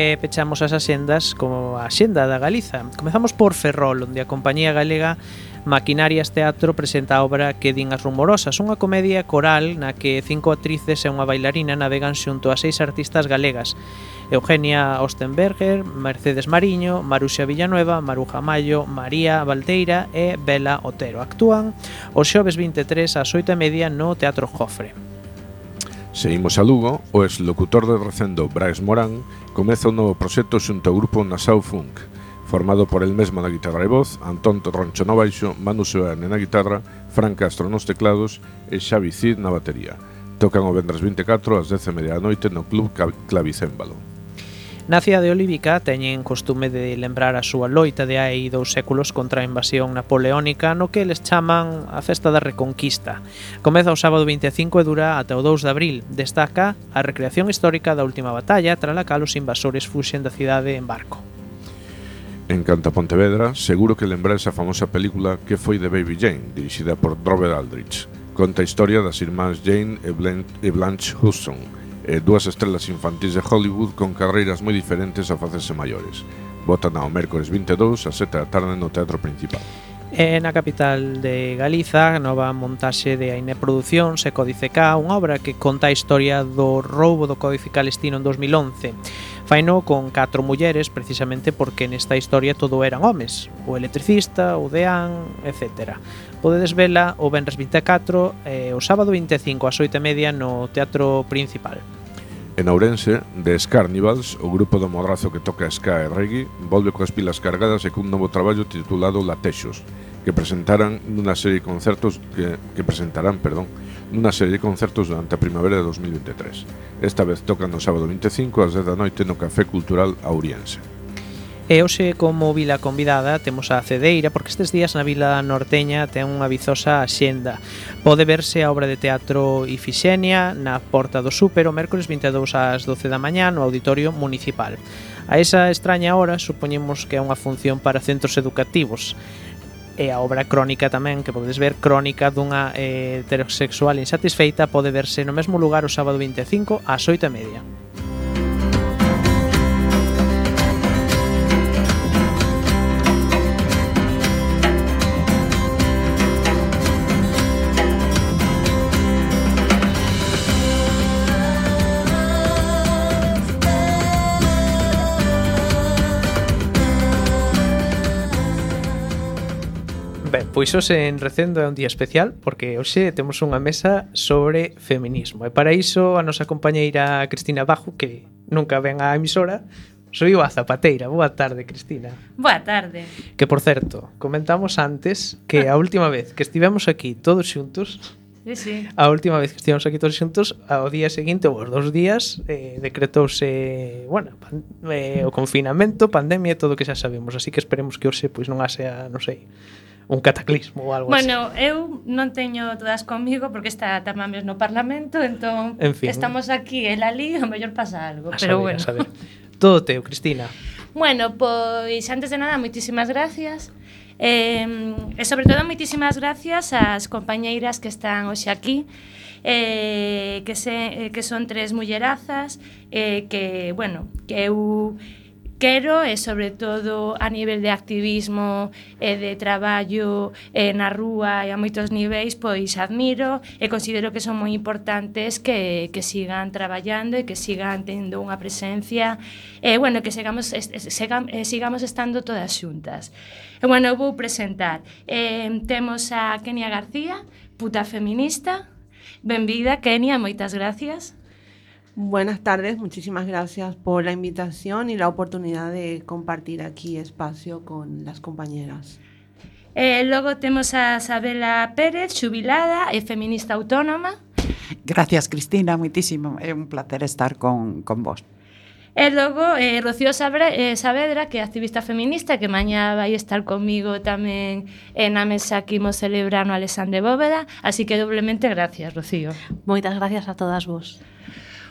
e 0.09 0.17
pechamos 0.17 0.65
as 0.65 0.73
axendas 0.73 1.37
como 1.37 1.77
a 1.77 1.85
axenda 1.85 2.25
da 2.25 2.41
Galiza. 2.41 2.81
Comezamos 2.97 3.31
por 3.31 3.53
Ferrol, 3.53 4.09
onde 4.09 4.21
a 4.21 4.29
compañía 4.29 4.73
galega 4.73 5.21
Maquinarias 5.65 6.31
Teatro 6.31 6.73
presenta 6.73 7.17
a 7.17 7.23
obra 7.23 7.53
que 7.53 7.77
din 7.77 7.93
as 7.93 8.01
rumorosas, 8.01 8.57
unha 8.57 8.79
comedia 8.81 9.27
coral 9.29 9.77
na 9.77 9.93
que 9.93 10.23
cinco 10.25 10.49
actrices 10.49 11.05
e 11.05 11.11
unha 11.13 11.27
bailarina 11.27 11.77
navegan 11.77 12.17
xunto 12.17 12.49
a 12.49 12.57
seis 12.57 12.81
artistas 12.81 13.29
galegas. 13.29 13.77
Eugenia 14.33 14.97
Ostenberger, 15.05 15.85
Mercedes 15.85 16.49
Mariño, 16.49 17.05
Maruxa 17.05 17.45
Villanueva, 17.45 18.01
Maruja 18.01 18.41
Mayo, 18.41 18.89
María 18.89 19.43
Valdeira 19.45 20.09
e 20.15 20.39
Bela 20.41 20.81
Otero. 20.81 21.21
Actúan 21.21 21.77
os 22.17 22.25
xoves 22.25 22.57
23 22.57 23.19
ás 23.19 23.29
8 23.29 23.53
e 23.53 23.57
media 23.59 23.87
no 23.93 24.17
Teatro 24.17 24.47
Jofre. 24.47 25.18
Seguimos 26.19 26.59
a 26.59 26.63
Lugo, 26.63 26.99
o 27.13 27.23
exlocutor 27.23 27.88
de 27.88 27.95
Recendo 27.95 28.49
Brais 28.49 28.83
Morán 28.83 29.23
comeza 29.55 29.88
un 29.88 29.95
novo 29.95 30.19
proxecto 30.19 30.59
xunto 30.59 30.91
ao 30.91 30.99
grupo 30.99 31.23
Nassau 31.23 31.63
Funk, 31.63 31.95
formado 32.43 32.83
por 32.83 33.07
el 33.07 33.15
mesmo 33.15 33.39
na 33.39 33.47
guitarra 33.47 33.88
e 33.88 33.93
voz, 33.95 34.19
Antón 34.19 34.59
Torroncho 34.59 35.07
no 35.07 35.15
baixo, 35.15 35.55
Manu 35.63 35.88
Seoane 35.88 36.27
na 36.27 36.35
guitarra, 36.35 36.83
Fran 37.07 37.39
Castro 37.39 37.71
nos 37.71 37.88
teclados 37.88 38.43
e 38.67 38.83
Xavi 38.83 39.15
Cid 39.15 39.39
na 39.39 39.47
batería. 39.47 39.95
Tocan 40.43 40.67
o 40.67 40.75
vendres 40.75 40.99
24 40.99 41.55
ás 41.55 41.71
10 41.71 42.11
da 42.11 42.19
noite 42.19 42.51
no 42.51 42.67
Club 42.67 42.91
Clavicémbalo. 43.31 44.08
Na 44.89 45.05
cidade 45.05 45.29
olívica 45.29 45.77
teñen 45.86 46.25
costume 46.25 46.74
de 46.74 46.98
lembrar 46.98 47.38
a 47.38 47.46
súa 47.46 47.69
loita 47.69 48.10
de 48.10 48.17
hai 48.17 48.50
dous 48.50 48.74
séculos 48.74 49.13
contra 49.13 49.46
a 49.46 49.46
invasión 49.46 49.93
napoleónica 49.93 50.74
no 50.74 50.89
que 50.89 51.05
eles 51.05 51.22
chaman 51.22 51.86
a 51.93 52.01
Festa 52.01 52.34
da 52.34 52.41
Reconquista. 52.41 53.22
Comeza 53.62 53.93
o 53.93 54.01
sábado 54.01 54.25
25 54.25 54.81
e 54.81 54.84
dura 54.89 55.22
ata 55.22 55.38
o 55.38 55.46
2 55.46 55.62
de 55.62 55.69
abril. 55.69 55.96
Destaca 56.10 56.74
a 56.89 57.05
recreación 57.05 57.53
histórica 57.53 57.93
da 57.93 58.01
última 58.01 58.34
batalla 58.34 58.81
tra 58.81 58.98
la 58.98 59.05
cal 59.05 59.22
os 59.22 59.38
invasores 59.38 59.86
fuxen 59.86 60.25
da 60.25 60.34
cidade 60.34 60.74
en 60.74 60.89
barco. 60.89 61.22
En 62.50 62.65
canta 62.65 62.89
Pontevedra, 62.89 63.53
seguro 63.53 63.93
que 63.93 64.10
lembra 64.10 64.34
esa 64.34 64.50
famosa 64.50 64.89
película 64.89 65.38
que 65.46 65.62
foi 65.62 65.77
de 65.77 65.93
Baby 65.93 66.17
Jane, 66.17 66.58
dirixida 66.58 66.98
por 66.98 67.13
Robert 67.22 67.53
Aldrich. 67.53 68.10
Conta 68.34 68.65
a 68.65 68.65
historia 68.65 69.05
das 69.05 69.22
irmáns 69.22 69.62
Jane 69.62 70.01
e 70.01 70.74
Blanche 70.74 71.13
Huston, 71.13 71.78
e 72.06 72.20
dúas 72.24 72.48
estrelas 72.48 72.88
infantis 72.88 73.36
de 73.36 73.44
Hollywood 73.44 73.96
con 73.96 74.15
carreiras 74.15 74.63
moi 74.63 74.75
diferentes 74.75 75.29
a 75.32 75.39
facerse 75.39 75.75
maiores. 75.75 76.24
Votan 76.63 76.96
ao 76.96 77.10
mércores 77.12 77.51
22 77.51 78.08
a 78.08 78.12
7 78.12 78.39
da 78.39 78.48
tarde 78.48 78.75
no 78.77 78.94
Teatro 78.94 79.18
Principal. 79.20 79.62
E 80.10 80.41
na 80.41 80.50
capital 80.50 81.22
de 81.22 81.53
Galiza, 81.53 82.18
nova 82.18 82.50
montaxe 82.50 83.13
de 83.13 83.29
Aine 83.29 83.53
Producións 83.53 84.25
e 84.25 84.34
Códice 84.34 84.74
K, 84.74 84.98
unha 84.98 85.13
obra 85.13 85.38
que 85.38 85.53
conta 85.53 85.86
a 85.86 85.94
historia 85.94 86.41
do 86.41 86.82
roubo 86.82 87.29
do 87.29 87.38
Códice 87.38 87.70
Calestino 87.70 88.18
en 88.18 88.25
2011. 88.25 88.98
Faino 89.46 89.86
con 89.86 90.10
catro 90.10 90.41
mulleres 90.41 90.89
precisamente 90.89 91.53
porque 91.53 91.86
nesta 91.86 92.18
historia 92.18 92.58
todo 92.58 92.82
eran 92.82 93.06
homes, 93.06 93.53
o 93.70 93.77
electricista, 93.77 94.58
o 94.58 94.65
deán, 94.65 95.29
etcétera 95.46 96.01
Podedes 96.41 96.72
vela 96.72 97.15
o 97.19 97.27
Benres 97.27 97.60
24 97.60 98.48
e 98.48 98.72
eh, 98.72 98.77
o 98.77 98.79
sábado 98.79 99.12
25 99.12 99.67
ás 99.67 99.75
8:30 99.75 100.31
no 100.31 100.72
Teatro 100.72 101.27
Principal. 101.27 101.84
En 102.55 102.67
Ourense, 102.72 103.19
de 103.36 103.60
Scarnivals, 103.60 104.39
o 104.39 104.48
grupo 104.48 104.79
do 104.79 104.88
Modrazo 104.88 105.31
que 105.31 105.43
toca 105.43 105.67
ska 105.67 106.03
e 106.03 106.08
reggae, 106.08 106.48
volve 106.67 106.96
coas 106.96 107.12
pilas 107.12 107.43
cargadas 107.43 107.84
e 107.84 107.91
cun 107.91 108.08
novo 108.08 108.31
traballo 108.31 108.67
titulado 108.67 109.19
Latexos, 109.19 109.84
que 110.24 110.31
presentarán 110.31 111.03
nunha 111.08 111.36
serie 111.36 111.60
de 111.60 111.67
concertos 111.67 112.24
que, 112.36 112.55
que 112.75 112.88
presentarán, 112.88 113.43
perdón, 113.43 113.67
nunha 114.12 114.31
serie 114.31 114.55
de 114.55 114.63
concertos 114.63 115.12
durante 115.12 115.36
a 115.36 115.43
primavera 115.43 115.79
de 115.79 115.88
2023. 115.88 117.03
Esta 117.03 117.27
vez 117.27 117.43
tocan 117.43 117.67
no 117.67 117.84
sábado 117.84 118.08
25 118.08 118.63
ás 118.63 118.72
10 118.72 118.88
da 118.88 118.96
noite 118.96 119.27
no 119.27 119.36
Café 119.36 119.67
Cultural 119.67 120.15
Auriense. 120.24 120.99
E 121.69 121.85
hoxe 121.85 122.17
como 122.17 122.49
vila 122.57 122.81
convidada 122.81 123.38
temos 123.38 123.69
a 123.69 123.77
Cedeira 123.85 124.33
porque 124.33 124.49
estes 124.49 124.73
días 124.73 124.97
na 124.97 125.05
vila 125.05 125.38
norteña 125.45 126.09
ten 126.09 126.25
unha 126.25 126.49
vizosa 126.49 127.05
xenda. 127.05 127.61
Pode 128.01 128.25
verse 128.25 128.65
a 128.65 128.73
obra 128.73 128.89
de 128.89 128.97
teatro 128.97 129.69
Ifixenia 129.69 130.57
na 130.57 130.81
Porta 130.81 131.21
do 131.21 131.29
Súper 131.29 131.69
o 131.69 131.75
mércoles 131.77 132.09
22 132.09 132.57
ás 132.57 132.89
12 132.89 133.13
da 133.13 133.21
mañá 133.21 133.53
no 133.53 133.61
Auditorio 133.61 134.09
Municipal. 134.09 134.81
A 135.29 135.38
esa 135.38 135.69
extraña 135.69 136.17
hora 136.17 136.41
supoñemos 136.41 137.05
que 137.05 137.21
é 137.21 137.23
unha 137.23 137.38
función 137.38 137.77
para 137.77 138.01
centros 138.01 138.33
educativos 138.41 139.13
e 139.93 140.09
a 140.09 140.25
obra 140.25 140.49
crónica 140.49 140.89
tamén 140.89 141.21
que 141.21 141.29
podedes 141.29 141.61
ver 141.61 141.77
crónica 141.77 142.33
dunha 142.33 142.73
eh, 142.73 143.21
heterosexual 143.21 144.01
insatisfeita 144.01 144.65
pode 144.65 144.89
verse 144.89 145.21
no 145.21 145.38
mesmo 145.38 145.61
lugar 145.61 145.85
o 145.85 145.93
sábado 145.93 146.17
25 146.17 146.81
ás 146.81 147.05
8 147.05 147.29
e 147.29 147.29
media. 147.29 147.61
Pois 170.59 170.75
hoxe 170.75 171.07
en 171.07 171.23
Recendo 171.23 171.63
é 171.63 171.71
un 171.71 171.73
día 171.79 171.87
especial 171.87 172.35
porque 172.35 172.75
hoxe 172.75 173.15
temos 173.15 173.39
unha 173.39 173.63
mesa 173.63 174.11
sobre 174.11 174.75
feminismo. 174.75 175.47
E 175.47 175.55
para 175.55 175.71
iso 175.71 176.19
a 176.19 176.21
nosa 176.27 176.51
compañeira 176.51 177.23
Cristina 177.31 177.63
Bajo, 177.63 177.95
que 177.95 178.27
nunca 178.51 178.83
ven 178.83 178.99
á 178.99 179.15
emisora, 179.15 179.63
soy 180.11 180.35
a 180.35 180.51
Zapateira. 180.51 181.07
Boa 181.07 181.31
tarde, 181.31 181.63
Cristina. 181.63 182.11
Boa 182.35 182.59
tarde. 182.59 183.07
Que, 183.39 183.47
por 183.47 183.63
certo, 183.63 184.11
comentamos 184.19 184.83
antes 184.83 185.39
que 185.47 185.71
a 185.71 185.79
última 185.79 186.11
vez 186.11 186.35
que 186.35 186.43
estivemos 186.43 186.91
aquí 186.91 187.15
todos 187.15 187.47
xuntos, 187.47 188.19
Sí, 188.43 188.55
sí. 188.55 188.87
A 188.95 189.07
última 189.07 189.39
vez 189.39 189.55
que 189.55 189.63
estivemos 189.63 189.87
aquí 189.87 189.95
todos 189.95 190.19
xuntos, 190.19 190.59
ao 190.67 190.91
día 190.91 191.07
seguinte, 191.07 191.47
ou 191.47 191.55
os 191.55 191.71
dous 191.71 191.95
días, 191.95 192.43
eh, 192.51 192.83
decretouse, 192.83 194.03
bueno, 194.11 194.35
pan, 194.35 194.67
eh, 194.91 195.23
o 195.23 195.31
confinamento, 195.31 196.11
pandemia 196.11 196.51
e 196.51 196.59
todo 196.59 196.75
o 196.75 196.77
que 196.79 196.83
xa 196.83 197.00
sabemos. 197.00 197.31
Así 197.39 197.48
que 197.48 197.63
esperemos 197.63 197.95
que 197.95 198.11
hoxe 198.11 198.27
pois 198.27 198.51
non 198.51 198.59
haxe, 198.59 198.83
non 199.07 199.22
sei, 199.24 199.48
un 200.09 200.22
cataclismo 200.22 200.89
ou 200.89 200.93
algo 200.93 201.07
bueno, 201.07 201.53
así. 201.53 201.61
Bueno, 201.61 202.01
eu 202.01 202.01
non 202.09 202.33
teño 202.33 202.74
todas 202.81 203.05
comigo 203.05 203.53
porque 203.53 203.69
está 203.69 204.01
Tamames 204.01 204.41
no 204.41 204.57
Parlamento, 204.57 205.22
entón 205.22 205.77
en 205.77 205.93
fin, 205.93 206.09
estamos 206.09 206.50
aquí, 206.50 206.89
el 206.89 207.05
ali, 207.05 207.37
o 207.37 207.45
mellor 207.45 207.77
pasa 207.77 208.09
algo, 208.09 208.33
a 208.33 208.41
pero 208.41 208.57
saber, 208.57 208.65
bueno. 208.65 208.81
A 208.81 208.89
saber. 208.89 209.05
Todo 209.61 209.85
teu, 209.85 210.01
Cristina. 210.01 210.50
Bueno, 210.98 211.37
pois 211.37 212.09
antes 212.09 212.33
de 212.33 212.41
nada, 212.41 212.57
moitísimas 212.57 213.05
gracias. 213.05 213.69
Eh, 214.17 214.65
e 215.15 215.24
sobre 215.29 215.45
todo 215.45 215.61
moitísimas 215.63 216.17
gracias 216.17 216.74
ás 216.74 217.07
compañeiras 217.07 217.77
que 217.79 217.87
están 217.87 218.27
hoxe 218.27 218.50
aquí 218.51 218.83
eh, 219.43 220.41
que, 220.43 220.55
se, 220.55 221.05
eh, 221.05 221.11
que 221.11 221.24
son 221.24 221.48
tres 221.48 221.72
mullerazas 221.72 222.59
eh, 222.91 223.27
que, 223.29 223.72
bueno, 223.72 224.07
que 224.27 224.43
eu 224.43 224.98
quero 225.59 226.07
e 226.07 226.15
sobre 226.15 226.55
todo 226.55 227.19
a 227.19 227.27
nivel 227.27 227.59
de 227.59 227.67
activismo 227.69 228.72
e 229.03 229.19
de 229.19 229.35
traballo 229.35 230.31
e 230.55 230.72
na 230.72 230.87
rúa 230.87 231.43
e 231.43 231.51
a 231.51 231.59
moitos 231.59 231.91
niveis 231.91 232.39
pois 232.39 232.79
admiro 232.79 233.43
e 233.59 233.67
considero 233.67 234.15
que 234.15 234.24
son 234.24 234.39
moi 234.39 234.55
importantes 234.55 235.37
que, 235.37 235.91
que 235.91 236.00
sigan 236.00 236.55
traballando 236.55 237.19
e 237.19 237.27
que 237.27 237.35
sigan 237.35 237.83
tendo 237.83 238.24
unha 238.24 238.39
presencia 238.39 239.19
e 239.59 239.75
bueno, 239.75 240.00
que 240.00 240.15
sigamos, 240.15 240.55
sigam, 240.55 241.27
eh, 241.27 241.43
sigamos 241.43 241.83
estando 241.83 242.24
todas 242.24 242.55
xuntas. 242.55 243.11
E 243.59 243.67
bueno, 243.67 243.91
vou 244.00 244.15
presentar. 244.15 244.79
Eh, 245.03 245.51
temos 245.67 246.15
a 246.15 246.39
Kenia 246.39 246.72
García 246.72 247.27
puta 247.59 247.83
feminista. 247.83 248.72
Benvida, 249.19 249.83
Kenia, 249.83 250.15
moitas 250.15 250.55
gracias. 250.55 251.19
Buenas 252.01 252.40
tardes, 252.40 252.77
muchísimas 252.77 253.27
gracias 253.27 253.75
por 253.75 254.05
la 254.05 254.14
invitación 254.14 254.90
y 254.90 254.96
la 254.96 255.09
oportunidad 255.09 255.70
de 255.70 256.01
compartir 256.05 256.62
aquí 256.62 256.96
espacio 256.96 257.66
con 257.66 258.05
las 258.05 258.22
compañeras. 258.22 259.01
Eh, 259.75 260.05
logo 260.05 260.38
temos 260.38 260.74
a 260.74 260.96
Isabela 260.96 261.74
Pérez, 261.75 262.14
xubilada 262.14 262.88
e 262.94 263.00
eh, 263.00 263.01
feminista 263.01 263.55
autónoma. 263.55 264.16
Gracias, 264.85 265.27
Cristina, 265.27 265.75
muitísimo. 265.75 266.40
É 266.40 266.55
un 266.55 266.72
placer 266.72 267.03
estar 267.03 267.35
con, 267.35 267.83
con 267.83 268.00
vos. 268.00 268.24
Eh, 268.96 269.07
e 269.07 269.09
logo, 269.12 269.59
eh, 269.59 269.83
Rocío 269.83 270.16
Sabre, 270.16 270.55
eh, 270.55 270.79
Saavedra, 270.79 271.27
que 271.27 271.40
é 271.40 271.44
activista 271.44 271.83
feminista, 271.83 272.40
que 272.40 272.48
mañá 272.48 272.96
vai 272.96 273.12
estar 273.12 273.44
comigo 273.44 274.00
tamén 274.00 274.72
eh, 274.96 275.12
na 275.12 275.27
mesa 275.27 275.68
que 275.68 275.75
imos 275.75 276.00
celebrar 276.00 276.48
no 276.48 276.55
Alexandre 276.55 277.03
Bóveda, 277.03 277.44
así 277.59 277.83
que 277.83 278.00
doblemente 278.00 278.48
gracias, 278.48 278.96
Rocío. 278.96 279.35
Moitas 279.68 280.00
gracias 280.00 280.31
a 280.31 280.40
todas 280.40 280.64
vos. 280.64 281.03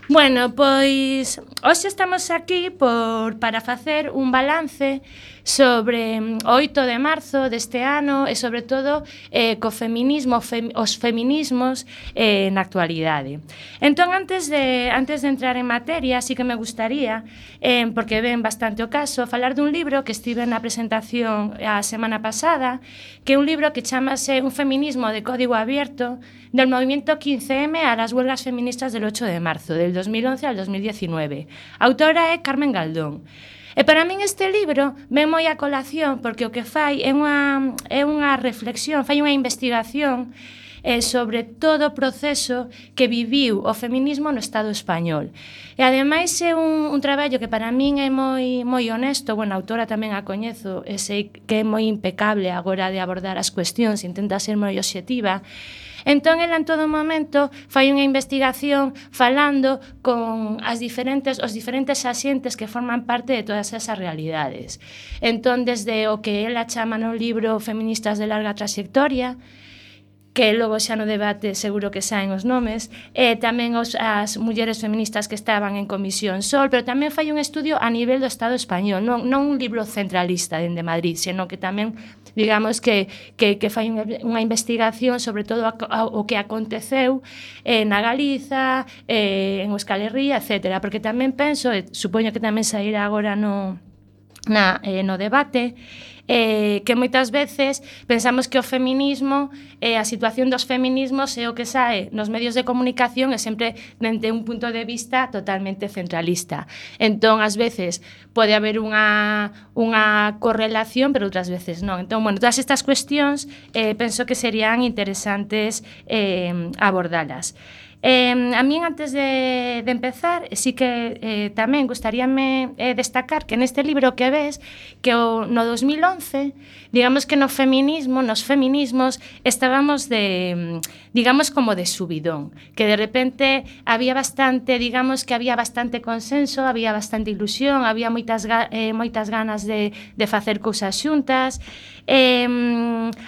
Bueno, 0.08 0.54
pois 0.56 1.36
hoxe 1.62 1.86
estamos 1.86 2.30
aquí 2.30 2.70
por 2.70 3.36
para 3.38 3.60
facer 3.60 4.08
un 4.08 4.32
balance 4.32 5.02
sobre 5.44 6.20
mm, 6.20 6.48
o 6.48 6.58
8 6.58 6.82
de 6.82 6.98
marzo 6.98 7.50
deste 7.50 7.84
ano 7.84 8.26
e 8.26 8.34
sobre 8.34 8.62
todo 8.62 9.04
eh, 9.30 9.56
co 9.62 9.70
feminismo, 9.70 10.40
fem, 10.40 10.74
os 10.74 10.96
feminismos 10.98 11.86
eh, 12.14 12.50
na 12.50 12.66
actualidade. 12.66 13.40
Entón, 13.78 14.10
antes 14.10 14.50
de, 14.50 14.90
antes 14.90 15.22
de 15.22 15.28
entrar 15.28 15.54
en 15.54 15.66
materia, 15.66 16.18
sí 16.20 16.34
que 16.34 16.44
me 16.44 16.58
gustaría, 16.58 17.22
eh, 17.60 17.86
porque 17.94 18.20
ven 18.20 18.42
bastante 18.42 18.82
o 18.82 18.90
caso, 18.90 19.28
falar 19.30 19.54
dun 19.54 19.70
libro 19.70 20.02
que 20.02 20.12
estive 20.12 20.48
na 20.48 20.58
presentación 20.58 21.54
a 21.62 21.84
semana 21.86 22.18
pasada, 22.24 22.80
que 23.22 23.34
é 23.34 23.40
un 23.40 23.46
libro 23.46 23.70
que 23.70 23.84
chamase 23.84 24.40
Un 24.42 24.52
feminismo 24.52 25.08
de 25.08 25.22
código 25.22 25.54
abierto 25.54 26.18
del 26.52 26.68
movimiento 26.68 27.18
15M 27.18 27.76
a 27.84 27.96
las 27.96 28.12
huelgas 28.12 28.42
feministas 28.42 28.92
del 28.92 29.04
8 29.04 29.26
de 29.26 29.40
marzo, 29.40 29.74
del 29.74 29.92
2011 29.92 30.46
al 30.46 30.56
2019. 30.56 31.46
Autora 31.78 32.32
é 32.32 32.38
Carmen 32.38 32.72
Galdón. 32.72 33.24
E 33.78 33.86
para 33.86 34.02
min 34.02 34.18
este 34.26 34.50
libro 34.50 34.98
ven 35.06 35.30
moi 35.30 35.46
a 35.46 35.54
colación 35.54 36.18
porque 36.18 36.42
o 36.42 36.50
que 36.50 36.66
fai 36.66 36.98
é 37.06 37.14
unha, 37.14 37.78
é 37.86 38.02
unha 38.02 38.34
reflexión, 38.34 39.06
fai 39.06 39.22
unha 39.22 39.30
investigación 39.30 40.34
eh, 40.82 40.98
sobre 40.98 41.46
todo 41.46 41.86
o 41.86 41.94
proceso 41.94 42.66
que 42.98 43.06
viviu 43.06 43.62
o 43.62 43.70
feminismo 43.78 44.34
no 44.34 44.42
Estado 44.42 44.74
español. 44.74 45.30
E 45.78 45.86
ademais 45.86 46.34
é 46.42 46.58
un, 46.58 46.90
un 46.90 46.98
traballo 46.98 47.38
que 47.38 47.46
para 47.46 47.70
min 47.70 48.02
é 48.02 48.10
moi 48.10 48.66
moi 48.66 48.82
honesto, 48.90 49.38
bueno, 49.38 49.54
a 49.54 49.62
autora 49.62 49.86
tamén 49.86 50.10
a 50.10 50.26
coñezo, 50.26 50.82
e 50.82 50.98
sei 50.98 51.30
que 51.30 51.62
é 51.62 51.64
moi 51.64 51.86
impecable 51.86 52.50
agora 52.50 52.90
de 52.90 52.98
abordar 52.98 53.38
as 53.38 53.54
cuestións, 53.54 54.02
intenta 54.02 54.42
ser 54.42 54.58
moi 54.58 54.74
obxectiva, 54.74 55.46
Entón, 56.04 56.40
ela 56.40 56.56
en 56.56 56.66
todo 56.66 56.86
momento 56.86 57.50
fai 57.66 57.90
unha 57.90 58.04
investigación 58.04 58.94
falando 59.10 59.80
con 60.02 60.58
as 60.62 60.78
diferentes, 60.78 61.42
os 61.42 61.54
diferentes 61.56 62.04
axentes 62.06 62.54
que 62.54 62.70
forman 62.70 63.06
parte 63.06 63.32
de 63.34 63.42
todas 63.42 63.72
esas 63.72 63.98
realidades. 63.98 64.78
Entón, 65.18 65.64
desde 65.64 66.06
o 66.06 66.20
que 66.22 66.46
ela 66.46 66.66
chama 66.66 66.98
no 66.98 67.14
libro 67.14 67.58
Feministas 67.58 68.18
de 68.18 68.26
larga 68.30 68.54
trayectoria, 68.54 69.38
que 70.38 70.52
logo 70.52 70.78
xa 70.78 70.94
no 70.94 71.02
debate 71.02 71.58
seguro 71.58 71.90
que 71.90 71.98
saen 71.98 72.30
os 72.30 72.46
nomes, 72.46 72.94
e 73.10 73.34
tamén 73.42 73.74
os, 73.74 73.98
as 73.98 74.38
mulleres 74.38 74.78
feministas 74.78 75.26
que 75.26 75.34
estaban 75.34 75.74
en 75.74 75.90
Comisión 75.90 76.46
Sol, 76.46 76.70
pero 76.70 76.86
tamén 76.86 77.10
fai 77.10 77.34
un 77.34 77.42
estudio 77.42 77.74
a 77.74 77.90
nivel 77.90 78.22
do 78.22 78.30
Estado 78.30 78.54
español, 78.54 79.02
non, 79.02 79.26
non 79.26 79.50
un 79.50 79.58
libro 79.58 79.82
centralista 79.82 80.62
dende 80.62 80.86
Madrid, 80.86 81.18
senón 81.18 81.50
que 81.50 81.58
tamén 81.58 81.98
digamos 82.34 82.80
que, 82.80 83.08
que, 83.36 83.56
que 83.56 83.68
fai 83.70 83.88
unha 83.92 84.40
investigación 84.42 85.20
sobre 85.22 85.44
todo 85.44 85.64
a, 85.64 85.76
a, 85.88 86.04
o 86.04 86.26
que 86.26 86.36
aconteceu 86.36 87.22
eh, 87.64 87.84
na 87.84 88.00
Galiza, 88.00 88.84
eh, 89.06 89.64
en 89.64 89.72
Euskal 89.72 90.02
Herria, 90.02 90.40
etc. 90.40 90.80
Porque 90.82 91.00
tamén 91.00 91.32
penso, 91.32 91.72
e 91.72 91.88
supoño 91.94 92.32
que 92.32 92.42
tamén 92.42 92.66
sairá 92.66 93.06
agora 93.06 93.36
no, 93.36 93.78
na, 94.48 94.80
eh, 94.82 95.04
no 95.04 95.16
debate, 95.20 95.76
eh, 96.28 96.84
que 96.84 96.94
moitas 96.94 97.32
veces 97.32 97.82
pensamos 98.06 98.46
que 98.46 98.60
o 98.60 98.64
feminismo, 98.64 99.50
eh, 99.80 99.96
a 99.96 100.04
situación 100.04 100.52
dos 100.52 100.68
feminismos 100.68 101.34
é 101.40 101.48
o 101.48 101.56
que 101.56 101.64
sae 101.64 102.12
nos 102.12 102.28
medios 102.28 102.52
de 102.52 102.62
comunicación 102.68 103.32
e 103.32 103.40
sempre 103.40 103.74
dende 103.98 104.30
un 104.30 104.44
punto 104.44 104.70
de 104.70 104.84
vista 104.84 105.32
totalmente 105.32 105.88
centralista. 105.88 106.68
Entón, 107.00 107.40
ás 107.40 107.56
veces, 107.56 108.04
pode 108.36 108.52
haber 108.52 108.78
unha, 108.78 109.50
unha 109.72 110.36
correlación, 110.38 111.16
pero 111.16 111.26
outras 111.26 111.48
veces 111.48 111.80
non. 111.80 112.04
Entón, 112.04 112.22
bueno, 112.22 112.38
todas 112.38 112.60
estas 112.60 112.84
cuestións 112.84 113.48
eh, 113.72 113.96
penso 113.96 114.28
que 114.28 114.36
serían 114.36 114.84
interesantes 114.84 115.82
eh, 116.06 116.52
abordalas. 116.78 117.56
Eh, 118.00 118.54
a 118.54 118.62
min 118.62 118.84
antes 118.84 119.10
de, 119.10 119.82
de 119.84 119.90
empezar, 119.90 120.46
sí 120.54 120.72
que 120.72 121.18
eh, 121.18 121.50
tamén 121.50 121.90
gustaríame 121.90 122.70
eh, 122.78 122.94
destacar 122.94 123.42
que 123.42 123.58
neste 123.58 123.82
libro 123.82 124.14
que 124.14 124.30
ves 124.30 124.62
que 125.02 125.18
o, 125.18 125.50
no 125.50 125.66
2011, 125.66 126.54
digamos 126.94 127.26
que 127.26 127.34
no 127.34 127.50
feminismo, 127.50 128.22
nos 128.22 128.46
feminismos 128.46 129.18
estábamos 129.42 130.06
de 130.06 130.78
digamos, 131.12 131.50
como 131.50 131.74
de 131.74 131.86
subidón, 131.86 132.52
que 132.74 132.86
de 132.86 132.96
repente 132.96 133.64
había 133.84 134.14
bastante, 134.14 134.78
digamos 134.78 135.24
que 135.24 135.34
había 135.34 135.56
bastante 135.56 136.00
consenso, 136.00 136.66
había 136.66 136.92
bastante 136.92 137.30
ilusión, 137.30 137.84
había 137.84 138.10
moitas, 138.10 138.46
ga 138.46 138.68
eh, 138.70 138.92
moitas 138.92 139.30
ganas 139.30 139.66
de, 139.66 139.92
de 140.16 140.26
facer 140.26 140.60
cousas 140.60 140.96
xuntas, 140.96 141.60
eh, 142.08 142.48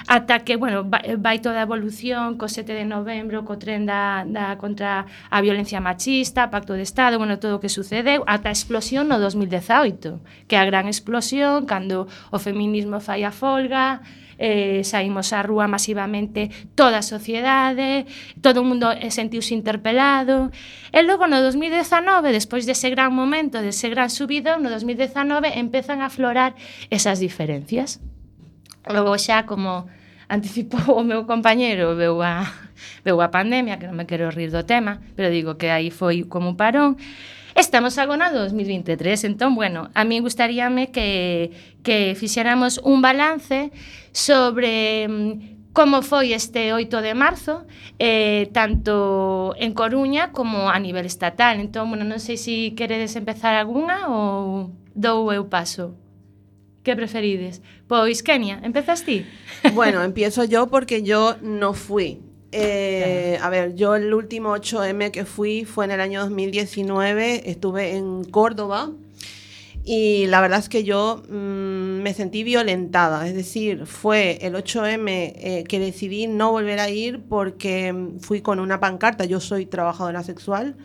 ata 0.09 0.40
que, 0.40 0.57
bueno, 0.57 0.88
vai 0.88 1.38
toda 1.45 1.61
a 1.61 1.66
evolución 1.69 2.40
co 2.40 2.49
7 2.49 2.73
de 2.73 2.88
novembro, 2.88 3.45
co 3.45 3.61
tren 3.61 3.85
da, 3.85 4.25
da 4.25 4.57
contra 4.57 5.05
a 5.29 5.38
violencia 5.45 5.85
machista, 5.85 6.49
pacto 6.49 6.73
de 6.73 6.83
Estado, 6.83 7.21
bueno, 7.21 7.37
todo 7.37 7.61
o 7.61 7.61
que 7.61 7.69
sucedeu, 7.69 8.25
ata 8.25 8.49
a 8.49 8.57
explosión 8.57 9.12
no 9.12 9.21
2018, 9.21 10.49
que 10.49 10.57
a 10.57 10.64
gran 10.64 10.88
explosión, 10.88 11.69
cando 11.69 12.09
o 12.33 12.38
feminismo 12.40 13.05
fai 13.05 13.21
a 13.29 13.33
folga, 13.37 14.01
eh, 14.40 14.81
saímos 14.88 15.37
á 15.37 15.44
rúa 15.44 15.68
masivamente 15.68 16.48
toda 16.72 17.05
a 17.05 17.07
sociedade, 17.07 18.09
todo 18.40 18.64
o 18.64 18.66
mundo 18.66 18.88
eh, 18.88 19.12
sentiuse 19.12 19.53
interpelado. 19.53 20.48
E 20.90 21.05
logo 21.05 21.29
no 21.29 21.44
2019, 21.44 22.33
despois 22.33 22.64
dese 22.64 22.88
gran 22.88 23.12
momento, 23.12 23.61
dese 23.61 23.92
gran 23.92 24.09
subido, 24.09 24.57
no 24.57 24.72
2019 24.72 25.61
empezan 25.61 26.00
a 26.00 26.09
aflorar 26.09 26.57
esas 26.88 27.20
diferencias. 27.20 28.00
Logo 28.88 29.12
xa 29.20 29.44
como 29.44 29.92
anticipou 30.31 30.96
o 30.96 31.05
meu 31.05 31.29
compañeiro, 31.29 31.92
veu 31.92 32.24
a, 32.24 32.48
veu 33.05 33.20
a 33.20 33.29
pandemia, 33.29 33.76
que 33.76 33.85
non 33.85 33.98
me 33.98 34.09
quero 34.09 34.33
rir 34.33 34.48
do 34.48 34.64
tema, 34.64 35.05
pero 35.12 35.29
digo 35.29 35.61
que 35.61 35.68
aí 35.68 35.92
foi 35.92 36.24
como 36.24 36.48
un 36.48 36.57
parón, 36.57 36.96
Estamos 37.55 37.99
agora 37.99 38.31
no 38.31 38.41
2023, 38.41 39.25
entón, 39.25 39.55
bueno, 39.55 39.91
a 39.95 40.05
mí 40.05 40.21
gustaríame 40.21 40.91
que, 40.91 41.51
que 41.83 42.15
fixéramos 42.15 42.79
un 42.79 43.03
balance 43.03 43.73
sobre 44.13 45.09
mm, 45.09 45.73
como 45.73 46.03
foi 46.03 46.35
este 46.35 46.73
8 46.75 47.03
de 47.03 47.15
marzo, 47.15 47.67
eh, 47.99 48.51
tanto 48.53 49.55
en 49.57 49.73
Coruña 49.73 50.33
como 50.33 50.71
a 50.71 50.79
nivel 50.79 51.07
estatal. 51.07 51.61
Entón, 51.61 51.91
bueno, 51.91 52.03
non 52.03 52.19
sei 52.19 52.39
se 52.39 52.71
si 52.71 52.75
queredes 52.75 53.15
empezar 53.15 53.55
algunha 53.55 54.11
ou 54.11 54.75
dou 54.95 55.31
eu 55.31 55.47
paso. 55.47 55.95
Que 56.83 56.97
preferides? 56.97 57.63
Pois, 57.87 58.23
Kenia, 58.23 58.59
empezas 58.67 59.07
ti? 59.07 59.27
Bueno, 59.75 60.03
empiezo 60.09 60.43
yo 60.45 60.67
porque 60.67 61.03
yo 61.03 61.37
no 61.43 61.71
fui 61.75 62.30
Eh, 62.53 63.39
a 63.41 63.49
ver, 63.49 63.75
yo 63.77 63.95
el 63.95 64.13
último 64.13 64.57
8M 64.57 65.13
que 65.13 65.25
fui 65.25 65.65
fue 65.65 65.85
en 65.85 65.93
el 65.93 66.01
año 66.01 66.21
2019, 66.21 67.49
estuve 67.49 67.97
en 67.97 68.25
Córdoba 68.25 68.91
y 69.85 70.27
la 70.27 70.41
verdad 70.41 70.59
es 70.59 70.69
que 70.69 70.85
yo 70.85 71.23
mm, 71.29 72.03
me 72.03 72.13
sentí 72.13 72.43
violentada, 72.43 73.27
es 73.29 73.35
decir, 73.35 73.87
fue 73.87 74.39
el 74.43 74.55
8M 74.55 75.09
eh, 75.09 75.65
que 75.69 75.79
decidí 75.79 76.27
no 76.27 76.51
volver 76.51 76.81
a 76.81 76.91
ir 76.91 77.23
porque 77.29 77.93
mm, 77.93 78.19
fui 78.19 78.41
con 78.43 78.59
una 78.59 78.81
pancarta, 78.81 79.25
yo 79.25 79.41
soy 79.41 79.65
trabajadora 79.65 80.23
sexual, 80.23 80.77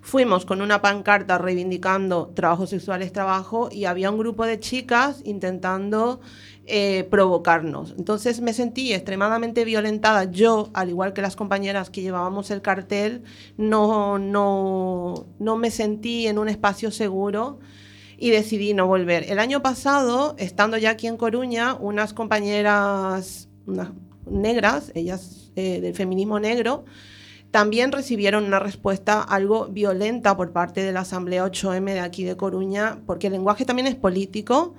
fuimos 0.00 0.46
con 0.46 0.62
una 0.62 0.80
pancarta 0.80 1.38
reivindicando 1.38 2.32
trabajo 2.34 2.66
sexual 2.66 3.02
es 3.02 3.12
trabajo 3.12 3.68
y 3.70 3.84
había 3.84 4.10
un 4.10 4.18
grupo 4.18 4.46
de 4.46 4.58
chicas 4.58 5.20
intentando 5.24 6.20
eh, 6.66 7.08
provocarnos. 7.10 7.94
Entonces 7.98 8.40
me 8.40 8.52
sentí 8.52 8.92
extremadamente 8.92 9.64
violentada. 9.64 10.24
Yo, 10.24 10.70
al 10.74 10.90
igual 10.90 11.12
que 11.12 11.22
las 11.22 11.34
compañeras 11.34 11.90
que 11.90 12.02
llevábamos 12.02 12.50
el 12.50 12.62
cartel, 12.62 13.24
no, 13.56 14.18
no, 14.18 15.26
no 15.38 15.56
me 15.56 15.70
sentí 15.70 16.26
en 16.26 16.38
un 16.38 16.48
espacio 16.48 16.90
seguro 16.90 17.58
y 18.18 18.30
decidí 18.30 18.74
no 18.74 18.86
volver. 18.86 19.24
El 19.30 19.38
año 19.38 19.62
pasado, 19.62 20.36
estando 20.38 20.76
ya 20.76 20.90
aquí 20.90 21.06
en 21.06 21.16
Coruña, 21.16 21.74
unas 21.74 22.12
compañeras 22.12 23.48
negras, 24.30 24.92
ellas 24.94 25.50
eh, 25.56 25.80
del 25.80 25.94
feminismo 25.94 26.38
negro, 26.38 26.84
también 27.50 27.90
recibieron 27.90 28.44
una 28.44 28.60
respuesta 28.60 29.22
algo 29.22 29.66
violenta 29.66 30.36
por 30.36 30.52
parte 30.52 30.82
de 30.82 30.92
la 30.92 31.00
Asamblea 31.00 31.44
8M 31.44 31.94
de 31.94 32.00
aquí 32.00 32.22
de 32.22 32.36
Coruña, 32.36 33.00
porque 33.06 33.26
el 33.26 33.32
lenguaje 33.32 33.64
también 33.64 33.88
es 33.88 33.96
político, 33.96 34.74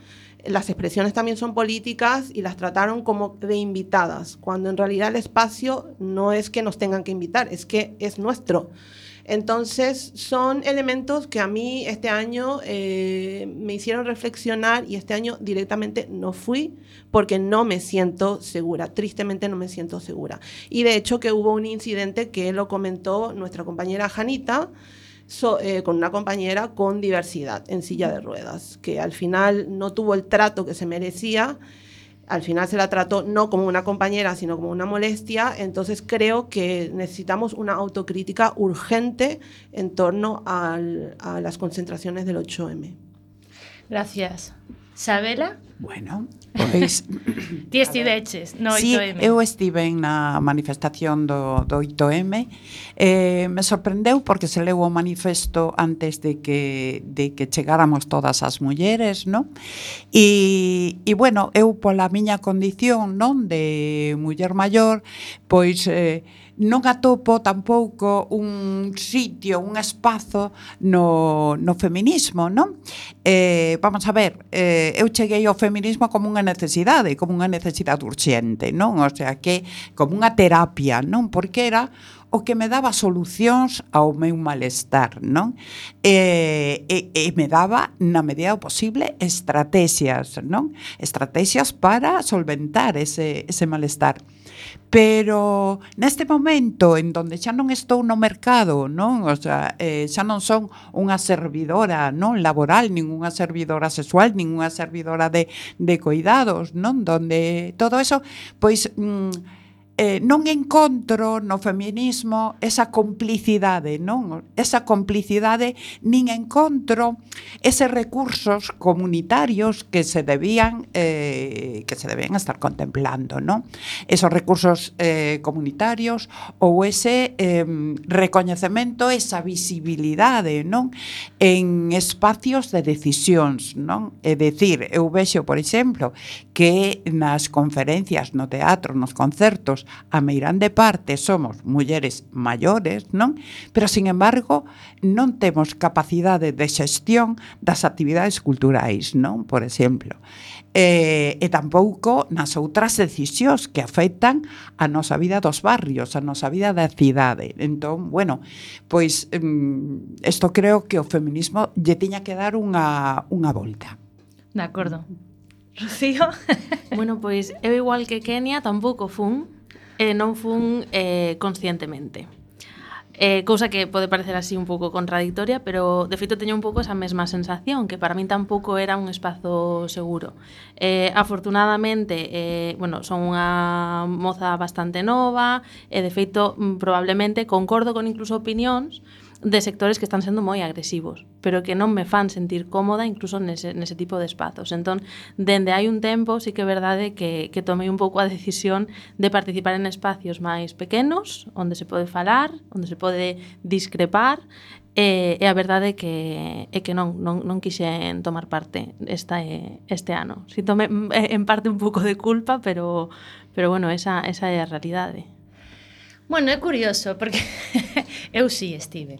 las 0.45 0.69
expresiones 0.69 1.13
también 1.13 1.38
son 1.38 1.54
políticas 1.54 2.32
y 2.34 2.41
las 2.41 2.58
trataron 2.58 3.04
como 3.04 3.38
de 3.39 3.56
invitadas, 3.56 4.38
cuando 4.38 4.69
en 4.69 4.77
realidad 4.77 5.10
el 5.10 5.15
espacio 5.15 5.89
no 5.99 6.32
es 6.32 6.49
que 6.49 6.62
nos 6.62 6.77
tengan 6.77 7.04
que 7.04 7.12
invitar, 7.12 7.47
es 7.51 7.65
que 7.65 7.95
es 7.99 8.19
nuestro. 8.19 8.69
Entonces, 9.23 10.12
son 10.15 10.63
elementos 10.63 11.27
que 11.27 11.39
a 11.39 11.47
mí 11.47 11.86
este 11.86 12.10
año 12.10 12.60
eh, 12.63 13.47
me 13.56 13.73
hicieron 13.73 14.06
reflexionar 14.06 14.86
y 14.88 14.95
este 14.95 15.13
año 15.13 15.38
directamente 15.39 16.08
no 16.10 16.34
fui 16.34 16.75
porque 17.12 17.38
no 17.38 17.63
me 17.63 17.80
siento 17.80 18.41
segura, 18.41 18.93
tristemente 18.93 19.47
no 19.47 19.56
me 19.56 19.69
siento 19.69 19.99
segura. 19.99 20.39
Y 20.69 20.84
de 20.84 20.95
hecho 20.95 21.19
que 21.19 21.32
hubo 21.32 21.54
un 21.54 21.65
incidente 21.65 22.30
que 22.30 22.51
lo 22.51 22.67
comentó 22.67 23.34
nuestra 23.34 23.63
compañera 23.63 24.10
Janita, 24.10 24.69
so- 25.27 25.60
eh, 25.60 25.84
con 25.84 25.95
una 25.97 26.12
compañera 26.12 26.69
con 26.69 27.01
diversidad 27.01 27.63
en 27.67 27.81
silla 27.84 28.12
de 28.12 28.19
ruedas, 28.21 28.77
que 28.81 28.99
al 28.99 29.12
final 29.12 29.77
no 29.77 29.93
tuvo 29.93 30.13
el 30.13 30.23
trato 30.25 30.65
que 30.65 30.73
se 30.73 30.86
merecía 30.86 31.57
al 32.27 32.43
final 32.43 32.65
se 32.65 32.77
la 32.77 32.89
trató 32.89 33.23
no 33.23 33.49
como 33.49 33.67
una 33.67 33.84
compañera, 33.84 34.38
sino 34.38 34.55
como 34.55 34.69
una 34.69 34.86
molestia. 34.86 35.53
Entonces 35.57 36.01
creo 36.01 36.47
que 36.47 36.89
necesitamos 36.93 37.51
una 37.51 37.73
autocrítica 37.73 38.53
urgente 38.55 39.41
en 39.73 39.89
torno 39.95 40.41
al- 40.45 41.17
a 41.19 41.41
las 41.41 41.57
concentraciones 41.57 42.25
del 42.25 42.38
8M. 42.38 42.95
Gracias. 43.89 44.53
Sabela? 45.01 45.57
Bueno, 45.79 46.27
pois... 46.71 47.03
Ti 47.73 47.81
estiveches 47.81 48.53
no 48.61 48.69
8M. 48.77 49.17
Sí, 49.17 49.25
eu 49.25 49.41
estive 49.41 49.89
na 49.97 50.37
manifestación 50.45 51.25
do, 51.25 51.65
do 51.65 51.81
8M. 51.81 52.45
Eh, 53.01 53.49
me 53.49 53.65
sorprendeu 53.65 54.21
porque 54.21 54.45
se 54.45 54.61
leu 54.61 54.77
o 54.77 54.93
manifesto 54.93 55.73
antes 55.73 56.21
de 56.21 56.37
que, 56.37 57.01
de 57.01 57.33
que 57.33 57.49
chegáramos 57.49 58.05
todas 58.05 58.45
as 58.45 58.61
mulleres, 58.61 59.25
non? 59.25 59.49
E, 60.13 61.01
e 61.01 61.17
bueno, 61.17 61.49
eu 61.57 61.73
pola 61.81 62.05
miña 62.13 62.37
condición, 62.37 63.17
non, 63.17 63.49
de 63.49 64.13
muller 64.21 64.53
maior, 64.53 65.01
pois... 65.49 65.89
Eh, 65.89 66.21
non 66.62 66.86
atopo 66.86 67.41
tampouco 67.41 68.30
un 68.38 68.93
sitio, 68.93 69.58
un 69.58 69.78
espazo 69.78 70.54
no, 70.86 71.58
no 71.58 71.74
feminismo, 71.74 72.54
non? 72.54 72.78
Eh, 73.26 73.82
vamos 73.82 74.06
a 74.06 74.13
ver, 74.13 74.45
eh, 74.54 74.93
eu 74.93 75.10
cheguei 75.10 75.41
ao 75.50 75.58
feminismo 75.58 76.06
como 76.06 76.30
unha 76.30 76.45
necesidade, 76.45 77.17
como 77.17 77.34
unha 77.34 77.50
necesidade 77.50 78.06
urxente, 78.06 78.69
non? 78.69 79.02
O 79.02 79.10
sea, 79.10 79.41
que 79.41 79.65
como 79.97 80.13
unha 80.13 80.38
terapia, 80.38 81.02
non? 81.02 81.34
Porque 81.34 81.65
era 81.65 81.89
o 82.32 82.45
que 82.45 82.56
me 82.56 82.69
daba 82.69 82.93
solucións 82.93 83.84
ao 83.91 84.13
meu 84.13 84.38
malestar, 84.38 85.19
non? 85.19 85.58
E, 86.00 86.86
e, 86.88 87.10
e 87.12 87.34
me 87.34 87.50
daba, 87.50 87.91
na 88.00 88.21
medida 88.21 88.56
do 88.56 88.62
posible, 88.62 89.17
estrategias, 89.17 90.39
non? 90.45 90.78
Estrategias 91.02 91.74
para 91.74 92.21
solventar 92.21 92.95
ese, 93.02 93.50
ese 93.50 93.65
malestar. 93.65 94.21
Pero 94.91 95.80
neste 95.95 96.28
momento 96.28 97.00
en 97.00 97.15
donde 97.15 97.39
xa 97.39 97.56
non 97.56 97.71
estou 97.71 98.04
no 98.04 98.19
mercado, 98.19 98.91
non? 98.91 99.24
O 99.24 99.36
sea, 99.39 99.80
eh, 99.80 100.12
xa 100.12 100.28
non 100.28 100.43
son 100.43 100.67
unha 100.91 101.15
servidora, 101.15 102.12
non 102.12 102.43
laboral, 102.43 102.91
ningunha 102.91 103.32
servidora 103.32 103.88
sexual, 103.88 104.36
ningunha 104.36 104.67
servidora 104.67 105.32
de 105.32 105.47
de 105.80 105.95
coidados, 105.95 106.76
non? 106.76 107.08
Donde 107.08 107.71
todo 107.80 108.04
eso 108.04 108.19
pois 108.60 108.91
mm, 109.00 109.61
eh, 110.01 110.17
non 110.17 110.49
encontro 110.49 111.37
no 111.45 111.61
feminismo 111.61 112.57
esa 112.57 112.89
complicidade, 112.89 114.01
non? 114.01 114.49
Esa 114.57 114.81
complicidade 114.81 115.77
nin 116.01 116.25
encontro 116.33 117.21
eses 117.61 117.85
recursos 117.85 118.73
comunitarios 118.81 119.85
que 119.85 120.01
se 120.01 120.25
debían 120.25 120.89
eh, 120.97 121.85
que 121.85 121.93
se 121.93 122.09
debían 122.09 122.33
estar 122.33 122.57
contemplando, 122.57 123.37
non? 123.37 123.61
Esos 124.09 124.33
recursos 124.33 124.97
eh, 124.97 125.37
comunitarios 125.45 126.33
ou 126.57 126.81
ese 126.81 127.37
eh, 127.37 127.61
recoñecemento, 128.09 129.13
esa 129.13 129.45
visibilidade, 129.45 130.65
non? 130.65 130.89
En 131.37 131.93
espacios 131.93 132.73
de 132.73 132.81
decisións, 132.81 133.77
non? 133.77 134.17
É 134.25 134.33
dicir, 134.33 134.89
eu 134.89 135.13
vexo, 135.13 135.45
por 135.45 135.61
exemplo, 135.61 136.09
que 136.57 137.05
nas 137.05 137.53
conferencias, 137.53 138.33
no 138.33 138.49
teatro, 138.49 138.97
nos 138.97 139.13
concertos, 139.13 139.85
a 140.10 140.19
meirande 140.19 140.69
parte 140.69 141.17
somos 141.17 141.63
mulleres 141.63 142.25
maiores, 142.32 143.12
non? 143.15 143.39
Pero, 143.71 143.88
sin 143.88 144.08
embargo, 144.08 144.65
non 145.01 145.39
temos 145.39 145.73
capacidade 145.73 146.51
de 146.51 146.67
xestión 146.67 147.39
das 147.63 147.84
actividades 147.88 148.39
culturais, 148.43 149.13
non? 149.15 149.47
Por 149.47 149.63
exemplo. 149.63 150.19
E, 150.71 151.36
e 151.43 151.47
tampouco 151.51 152.32
nas 152.32 152.56
outras 152.56 152.95
decisións 152.95 153.67
que 153.67 153.84
afectan 153.84 154.47
a 154.80 154.88
nosa 154.88 155.19
vida 155.19 155.43
dos 155.43 155.60
barrios, 155.60 156.15
a 156.15 156.23
nosa 156.23 156.47
vida 156.47 156.71
da 156.71 156.88
cidade. 156.88 157.51
Entón, 157.60 158.08
bueno, 158.08 158.39
pois 158.88 159.27
mm, 159.36 160.23
isto 160.23 160.56
creo 160.56 160.88
que 160.88 160.95
o 160.95 161.04
feminismo 161.04 161.75
lle 161.75 161.99
tiña 161.99 162.23
que 162.23 162.39
dar 162.39 162.56
unha, 162.56 163.27
unha 163.27 163.51
volta. 163.51 163.99
De 164.56 164.63
acordo. 164.63 165.04
Rocío? 165.75 166.32
bueno, 166.95 167.19
pois 167.19 167.51
eu 167.63 167.75
igual 167.75 168.08
que 168.08 168.19
Kenia 168.23 168.63
tampouco 168.63 169.08
fun 169.08 169.47
e 170.01 170.17
non 170.17 170.33
fun 170.33 170.89
eh, 170.89 171.37
conscientemente. 171.37 172.25
Eh, 173.21 173.45
cousa 173.45 173.69
que 173.69 173.85
pode 173.85 174.09
parecer 174.09 174.33
así 174.33 174.57
un 174.57 174.65
pouco 174.65 174.89
contradictoria, 174.89 175.61
pero 175.61 176.09
de 176.09 176.17
feito 176.17 176.41
teño 176.41 176.57
un 176.57 176.65
pouco 176.65 176.81
esa 176.81 176.97
mesma 176.97 177.29
sensación, 177.29 177.85
que 177.85 178.01
para 178.01 178.17
min 178.17 178.25
tampouco 178.25 178.81
era 178.81 178.97
un 178.97 179.13
espazo 179.13 179.85
seguro. 179.93 180.33
Eh, 180.81 181.13
afortunadamente, 181.13 182.33
eh, 182.33 182.73
bueno, 182.81 183.05
son 183.05 183.21
unha 183.29 184.09
moza 184.09 184.57
bastante 184.57 185.05
nova, 185.05 185.61
e 185.93 186.01
de 186.01 186.09
feito 186.09 186.57
mm, 186.57 186.81
probablemente 186.81 187.45
concordo 187.45 187.93
con 187.93 188.09
incluso 188.09 188.41
opinións, 188.41 189.05
de 189.43 189.62
sectores 189.62 189.97
que 189.97 190.06
están 190.06 190.21
sendo 190.21 190.45
moi 190.45 190.62
agresivos, 190.62 191.25
pero 191.41 191.65
que 191.65 191.73
non 191.73 191.89
me 191.91 192.06
fan 192.06 192.30
sentir 192.30 192.69
cómoda 192.69 193.10
incluso 193.10 193.41
nese, 193.41 193.73
nese 193.73 193.97
tipo 193.97 194.21
de 194.21 194.30
espazos. 194.30 194.69
Entón, 194.69 195.01
dende 195.38 195.73
hai 195.73 195.89
un 195.89 195.97
tempo, 195.99 196.38
sí 196.38 196.54
que 196.54 196.62
é 196.62 196.69
verdade 196.69 197.17
que, 197.17 197.49
que 197.49 197.65
tomei 197.65 197.89
un 197.89 197.97
pouco 197.97 198.21
a 198.21 198.30
decisión 198.30 198.86
de 199.17 199.34
participar 199.34 199.73
en 199.73 199.89
espacios 199.89 200.39
máis 200.39 200.77
pequenos, 200.77 201.49
onde 201.58 201.73
se 201.73 201.89
pode 201.89 202.06
falar, 202.06 202.54
onde 202.69 202.86
se 202.86 202.97
pode 202.97 203.41
discrepar, 203.65 204.45
eh, 204.45 204.82
E, 204.91 205.38
e 205.39 205.45
a 205.47 205.54
verdade 205.56 205.88
é 205.89 205.95
que, 205.95 206.67
é 206.67 206.80
que 206.84 206.91
non, 206.91 207.15
non, 207.23 207.47
non 207.47 207.63
quixen 207.63 208.19
tomar 208.27 208.51
parte 208.51 208.91
esta, 209.08 209.39
este 209.88 210.12
ano. 210.12 210.43
Si 210.51 210.67
tome 210.67 210.91
mm, 210.91 211.15
eh, 211.15 211.32
en 211.32 211.47
parte 211.47 211.71
un 211.71 211.80
pouco 211.80 212.04
de 212.04 212.19
culpa, 212.19 212.60
pero, 212.60 213.08
pero 213.56 213.71
bueno, 213.71 213.88
esa, 213.88 214.19
esa 214.27 214.51
é 214.51 214.60
a 214.60 214.67
realidade. 214.67 215.23
Bueno, 216.31 216.49
é 216.49 216.55
curioso, 216.55 217.17
porque 217.19 217.43
eu 218.31 218.47
sí 218.47 218.73
estive. 218.73 219.19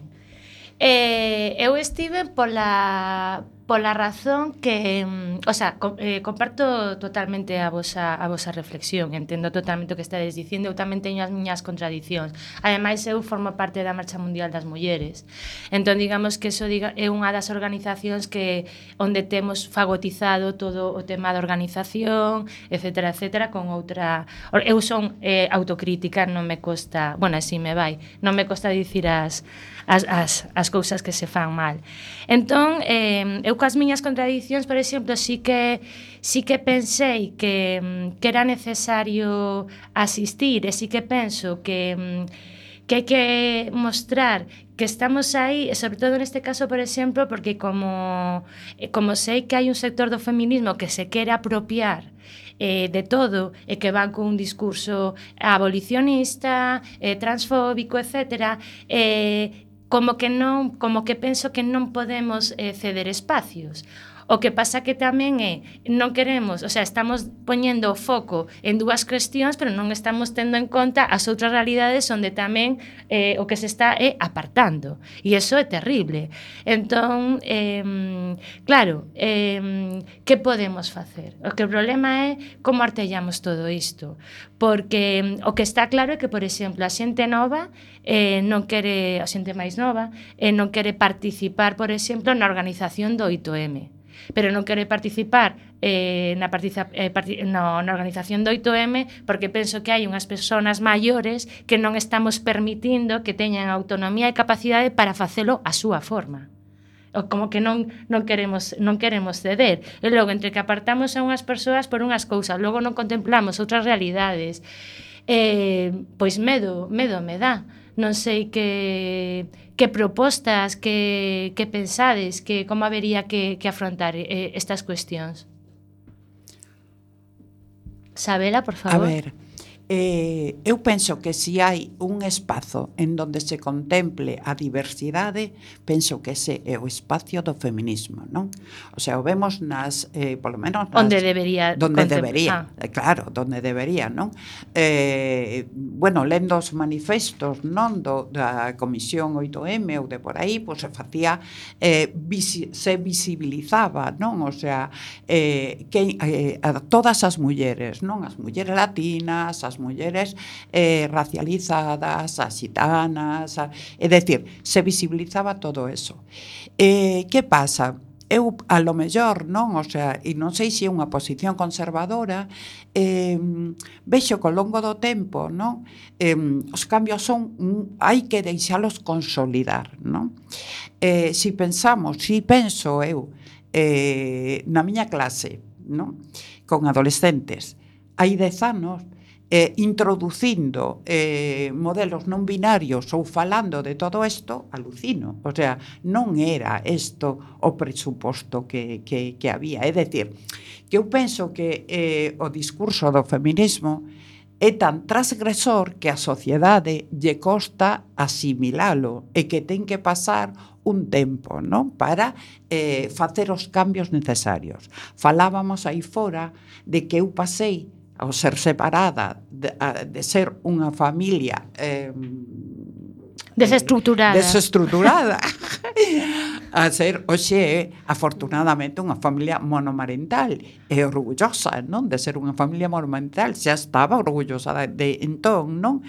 Eh, 0.80 1.54
eu 1.60 1.76
estive 1.76 2.24
pola, 2.32 3.44
pola 3.72 3.94
razón 3.94 4.52
que, 4.60 5.06
mm, 5.06 5.48
o 5.48 5.54
sea, 5.54 5.80
co, 5.80 5.96
eh, 5.96 6.20
comparto 6.20 6.98
totalmente 6.98 7.56
a 7.58 7.70
vosa, 7.70 8.12
a 8.14 8.28
vosa 8.28 8.52
reflexión, 8.52 9.14
entendo 9.16 9.48
totalmente 9.48 9.94
o 9.94 9.96
que 9.96 10.04
estades 10.04 10.36
dicindo, 10.36 10.68
eu 10.68 10.76
tamén 10.76 11.00
teño 11.00 11.24
as 11.24 11.32
miñas 11.32 11.64
contradicións. 11.64 12.36
Ademais, 12.60 13.00
eu 13.08 13.24
formo 13.24 13.56
parte 13.56 13.80
da 13.80 13.96
Marcha 13.96 14.20
Mundial 14.20 14.52
das 14.52 14.68
Mulleres. 14.68 15.24
Entón, 15.72 15.96
digamos 15.96 16.36
que 16.36 16.52
eso 16.52 16.68
diga, 16.68 16.92
é 17.00 17.08
unha 17.08 17.32
das 17.32 17.48
organizacións 17.48 18.28
que 18.28 18.68
onde 19.00 19.24
temos 19.24 19.64
fagotizado 19.64 20.52
todo 20.52 20.92
o 20.92 21.00
tema 21.08 21.32
da 21.32 21.40
organización, 21.40 22.52
etcétera, 22.68 23.16
etcétera, 23.16 23.48
con 23.48 23.72
outra... 23.72 24.28
Eu 24.52 24.84
son 24.84 25.16
eh, 25.24 25.48
autocrítica, 25.48 26.28
non 26.28 26.44
me 26.44 26.60
costa... 26.60 27.16
Bueno, 27.16 27.40
así 27.40 27.56
me 27.56 27.72
vai. 27.72 27.96
Non 28.20 28.36
me 28.36 28.44
costa 28.44 28.68
dicir 28.68 29.08
as, 29.08 29.48
as, 29.86 30.04
as, 30.04 30.44
as 30.52 30.68
cousas 30.68 31.00
que 31.00 31.16
se 31.16 31.24
fan 31.24 31.56
mal. 31.56 31.80
Entón, 32.28 32.84
eh, 32.84 33.40
eu 33.48 33.56
coas 33.62 33.78
miñas 33.78 34.02
contradicións, 34.02 34.66
por 34.66 34.74
exemplo, 34.74 35.14
sí 35.14 35.38
que 35.38 35.78
sí 36.18 36.42
que 36.42 36.58
pensei 36.58 37.30
que, 37.38 37.78
mm, 37.78 38.18
que 38.18 38.26
era 38.26 38.42
necesario 38.42 39.70
asistir 39.94 40.66
e 40.66 40.74
sí 40.74 40.90
que 40.90 40.98
penso 40.98 41.62
que 41.62 41.94
mm, 41.94 42.26
que 42.90 42.94
hai 42.98 43.04
que 43.06 43.24
mostrar 43.70 44.50
que 44.74 44.82
estamos 44.82 45.38
aí, 45.38 45.70
e 45.70 45.78
sobre 45.78 45.94
todo 45.94 46.18
neste 46.18 46.42
caso, 46.42 46.66
por 46.66 46.82
exemplo, 46.82 47.30
porque 47.30 47.54
como, 47.54 48.42
eh, 48.82 48.90
como 48.90 49.14
sei 49.14 49.46
que 49.46 49.54
hai 49.54 49.70
un 49.70 49.78
sector 49.78 50.10
do 50.10 50.18
feminismo 50.18 50.74
que 50.74 50.90
se 50.90 51.06
quere 51.06 51.30
apropiar 51.30 52.10
eh, 52.58 52.90
de 52.90 53.06
todo 53.06 53.54
e 53.70 53.78
que 53.78 53.94
van 53.94 54.10
con 54.10 54.26
un 54.26 54.34
discurso 54.34 55.14
abolicionista, 55.38 56.82
eh, 56.98 57.14
transfóbico, 57.14 57.94
etc. 57.94 58.58
Eh, 58.90 59.70
como 59.92 60.16
que 60.16 60.32
non 60.32 60.72
como 60.80 61.04
que 61.04 61.12
penso 61.12 61.52
que 61.52 61.60
non 61.60 61.92
podemos 61.92 62.56
eh, 62.56 62.72
ceder 62.72 63.12
espacios. 63.12 63.84
O 64.32 64.40
que 64.40 64.48
pasa 64.50 64.80
que 64.80 64.96
tamén 64.96 65.44
é, 65.44 65.60
non 65.92 66.16
queremos, 66.16 66.64
o 66.64 66.72
sea, 66.72 66.80
estamos 66.80 67.28
poñendo 67.44 67.92
o 67.92 67.96
foco 68.00 68.48
en 68.64 68.80
dúas 68.80 69.04
cuestións, 69.04 69.60
pero 69.60 69.68
non 69.68 69.92
estamos 69.92 70.32
tendo 70.32 70.56
en 70.56 70.72
conta 70.72 71.04
as 71.04 71.28
outras 71.28 71.52
realidades 71.52 72.08
onde 72.08 72.32
tamén 72.32 72.80
eh, 73.12 73.36
o 73.36 73.44
que 73.44 73.60
se 73.60 73.68
está 73.68 73.92
é 73.92 74.16
apartando. 74.24 74.96
E 75.20 75.36
iso 75.36 75.60
é 75.60 75.68
terrible. 75.68 76.32
Entón, 76.64 77.44
eh, 77.44 77.84
claro, 78.64 79.04
eh, 79.20 80.00
que 80.24 80.40
podemos 80.40 80.88
facer? 80.88 81.36
O 81.44 81.52
que 81.52 81.68
o 81.68 81.72
problema 81.72 82.32
é 82.32 82.40
como 82.64 82.80
artellamos 82.80 83.44
todo 83.44 83.68
isto. 83.68 84.16
Porque 84.56 85.36
o 85.44 85.52
que 85.52 85.60
está 85.60 85.92
claro 85.92 86.16
é 86.16 86.16
que, 86.16 86.32
por 86.32 86.40
exemplo, 86.40 86.80
a 86.80 86.88
xente 86.88 87.28
nova 87.28 87.68
eh, 88.00 88.40
non 88.40 88.64
quere, 88.64 89.20
a 89.20 89.28
xente 89.28 89.52
máis 89.52 89.76
nova, 89.76 90.08
eh, 90.40 90.56
non 90.56 90.72
quere 90.72 90.96
participar, 90.96 91.76
por 91.76 91.92
exemplo, 91.92 92.32
na 92.32 92.48
organización 92.48 93.20
do 93.20 93.28
8M 93.28 94.00
pero 94.32 94.52
non 94.54 94.64
quere 94.66 94.84
participar 94.84 95.56
eh, 95.82 96.38
na, 96.38 96.48
participa, 96.48 96.88
eh, 96.94 97.10
parti, 97.10 97.42
no, 97.42 97.82
na 97.82 97.92
organización 97.92 98.46
do 98.46 98.54
8M 98.54 99.26
porque 99.26 99.50
penso 99.50 99.82
que 99.82 99.90
hai 99.90 100.06
unhas 100.06 100.30
persoas 100.30 100.78
maiores 100.78 101.50
que 101.66 101.76
non 101.76 101.98
estamos 101.98 102.38
permitindo 102.38 103.26
que 103.26 103.34
teñan 103.34 103.68
autonomía 103.68 104.30
e 104.30 104.36
capacidade 104.36 104.94
para 104.94 105.12
facelo 105.12 105.60
a 105.66 105.72
súa 105.74 105.98
forma 106.00 106.52
o 107.12 107.28
como 107.28 107.52
que 107.52 107.60
non 107.60 107.92
non 108.08 108.24
queremos 108.24 108.72
non 108.80 108.96
queremos 108.96 109.44
ceder. 109.44 109.84
E 110.00 110.08
logo 110.08 110.32
entre 110.32 110.48
que 110.48 110.60
apartamos 110.60 111.12
a 111.14 111.20
unhas 111.20 111.44
persoas 111.44 111.84
por 111.84 112.00
unhas 112.00 112.24
cousas, 112.24 112.56
logo 112.56 112.80
non 112.80 112.96
contemplamos 112.96 113.60
outras 113.60 113.84
realidades. 113.84 114.64
Eh, 115.28 115.92
pois 116.16 116.40
medo, 116.40 116.88
medo 116.88 117.20
me 117.20 117.36
dá. 117.36 117.68
Non 118.00 118.16
sei 118.16 118.48
que 118.48 119.44
que 119.76 119.88
propostas, 119.88 120.76
que, 120.76 121.52
que 121.56 121.66
pensades, 121.66 122.40
que 122.40 122.66
como 122.66 122.84
habería 122.84 123.24
que, 123.24 123.58
que 123.58 123.68
afrontar 123.68 124.14
eh, 124.16 124.52
estas 124.54 124.82
cuestións? 124.82 125.46
Sabela, 128.14 128.62
por 128.62 128.74
favor. 128.74 129.06
A 129.06 129.10
ver, 129.10 129.32
Eh, 129.92 130.56
eu 130.64 130.80
penso 130.80 131.20
que 131.20 131.36
se 131.36 131.60
hai 131.60 131.92
un 132.00 132.24
espazo 132.24 132.96
en 132.96 133.12
donde 133.12 133.44
se 133.44 133.60
contemple 133.60 134.40
a 134.40 134.56
diversidade, 134.56 135.52
penso 135.84 136.24
que 136.24 136.32
ese 136.32 136.64
é 136.64 136.80
o 136.80 136.88
espacio 136.88 137.44
do 137.44 137.52
feminismo, 137.52 138.24
non? 138.32 138.48
O 138.96 139.00
sea, 139.04 139.20
o 139.20 139.22
vemos 139.22 139.60
nas, 139.60 140.08
eh, 140.16 140.40
polo 140.40 140.56
menos... 140.56 140.88
Nas, 140.88 140.96
onde 140.96 141.20
debería... 141.20 141.76
Donde 141.76 142.08
debería, 142.08 142.72
ah. 142.72 142.80
Eh, 142.80 142.88
claro, 142.88 143.28
donde 143.28 143.60
debería, 143.60 144.08
non? 144.08 144.32
Eh, 144.72 145.68
bueno, 145.76 146.24
lendo 146.24 146.56
os 146.56 146.72
manifestos, 146.72 147.60
non? 147.60 148.00
Do, 148.00 148.32
da 148.32 148.72
Comisión 148.80 149.36
8M 149.36 150.00
ou 150.00 150.08
de 150.08 150.16
por 150.16 150.40
aí, 150.40 150.56
pois 150.64 150.80
se 150.80 150.88
facía... 150.88 151.36
Eh, 151.84 152.08
visi, 152.16 152.72
se 152.72 152.96
visibilizaba, 152.96 154.08
non? 154.16 154.40
O 154.40 154.56
sea, 154.56 154.88
eh, 155.28 155.84
que, 155.92 156.16
eh, 156.16 156.56
a 156.64 156.80
todas 156.80 157.28
as 157.28 157.36
mulleres, 157.36 158.00
non? 158.00 158.24
As 158.24 158.40
mulleres 158.40 158.72
latinas, 158.72 159.60
as 159.60 159.81
mulleres 159.82 160.38
eh, 160.70 161.10
racializadas, 161.10 162.38
as 162.38 162.54
xitanas, 162.54 163.58
a... 163.58 163.74
é 163.98 164.06
dicir, 164.06 164.46
se 164.62 164.80
visibilizaba 164.86 165.58
todo 165.58 165.90
eso. 165.90 166.22
Eh, 166.78 167.26
que 167.26 167.42
pasa? 167.42 167.98
eu 168.32 168.56
a 168.66 168.80
lo 168.80 168.94
mellor, 168.96 169.44
non, 169.44 169.76
o 169.76 169.84
sea, 169.84 170.16
e 170.24 170.32
non 170.32 170.56
sei 170.56 170.72
se 170.72 170.88
é 170.88 170.90
unha 170.90 171.12
posición 171.12 171.52
conservadora, 171.52 172.48
eh, 172.96 173.36
vexo 174.08 174.40
ao 174.40 174.48
longo 174.48 174.80
do 174.80 174.96
tempo, 174.96 175.52
non, 175.52 175.84
eh, 176.16 176.32
os 176.72 176.88
cambios 176.88 177.20
son, 177.20 177.52
hai 178.00 178.24
que 178.32 178.40
deixalos 178.40 179.04
consolidar, 179.04 180.00
non? 180.00 180.32
Eh, 180.96 181.36
si 181.36 181.52
pensamos, 181.52 182.24
si 182.24 182.40
penso 182.40 183.04
eu, 183.04 183.28
eh, 183.76 184.64
na 184.64 184.80
miña 184.80 185.12
clase, 185.12 185.60
non, 185.84 186.24
con 186.64 186.88
adolescentes, 186.88 187.76
hai 188.16 188.40
dez 188.40 188.64
anos, 188.64 189.04
eh, 189.52 189.74
introducindo 189.76 191.02
eh, 191.04 191.68
modelos 191.76 192.24
non 192.24 192.48
binarios 192.48 193.12
ou 193.12 193.20
falando 193.20 193.84
de 193.84 194.00
todo 194.00 194.24
isto, 194.24 194.72
alucino. 194.72 195.44
O 195.44 195.52
sea, 195.52 195.76
non 196.08 196.40
era 196.40 196.80
isto 196.88 197.60
o 197.60 197.76
presuposto 197.76 198.64
que, 198.64 199.04
que, 199.04 199.36
que 199.36 199.52
había. 199.52 199.84
É 199.84 199.92
dicir, 199.92 200.32
que 200.88 200.96
eu 200.96 201.04
penso 201.12 201.52
que 201.52 201.84
eh, 201.84 202.32
o 202.40 202.48
discurso 202.48 203.12
do 203.12 203.28
feminismo 203.28 204.08
é 204.56 204.72
tan 204.72 205.04
transgresor 205.04 206.00
que 206.00 206.08
a 206.08 206.16
sociedade 206.16 207.12
lle 207.12 207.36
costa 207.36 208.08
asimilalo 208.16 209.28
e 209.36 209.44
que 209.52 209.60
ten 209.60 209.84
que 209.84 210.00
pasar 210.00 210.56
un 210.88 211.12
tempo 211.12 211.60
non 211.60 211.92
para 211.92 212.32
eh, 212.72 213.12
facer 213.12 213.52
os 213.52 213.68
cambios 213.68 214.16
necesarios. 214.16 214.88
Falábamos 215.12 215.84
aí 215.84 216.00
fora 216.00 216.56
de 216.88 217.04
que 217.04 217.20
eu 217.20 217.36
pasei 217.36 217.92
ao 218.18 218.32
ser 218.32 218.58
separada 218.58 219.40
de, 219.48 219.72
a, 219.80 220.04
de 220.04 220.22
ser 220.22 220.60
unha 220.64 220.92
familia 220.92 221.70
eh, 221.78 222.12
desestruturada 223.56 224.36
desestruturada 224.36 225.38
a 226.72 226.90
ser 226.90 227.24
hoxe 227.28 227.92
afortunadamente 228.08 229.04
unha 229.04 229.20
familia 229.20 229.60
monomarental 229.60 230.56
e 230.88 230.96
orgullosa, 231.04 231.84
non? 231.84 232.08
De 232.08 232.16
ser 232.16 232.40
unha 232.40 232.56
familia 232.56 232.88
monomarental, 232.88 233.52
xa 233.52 233.76
estaba 233.76 234.16
orgullosa 234.16 234.72
de, 234.72 234.88
de 234.88 235.08
entón, 235.20 235.84
non? 235.84 236.00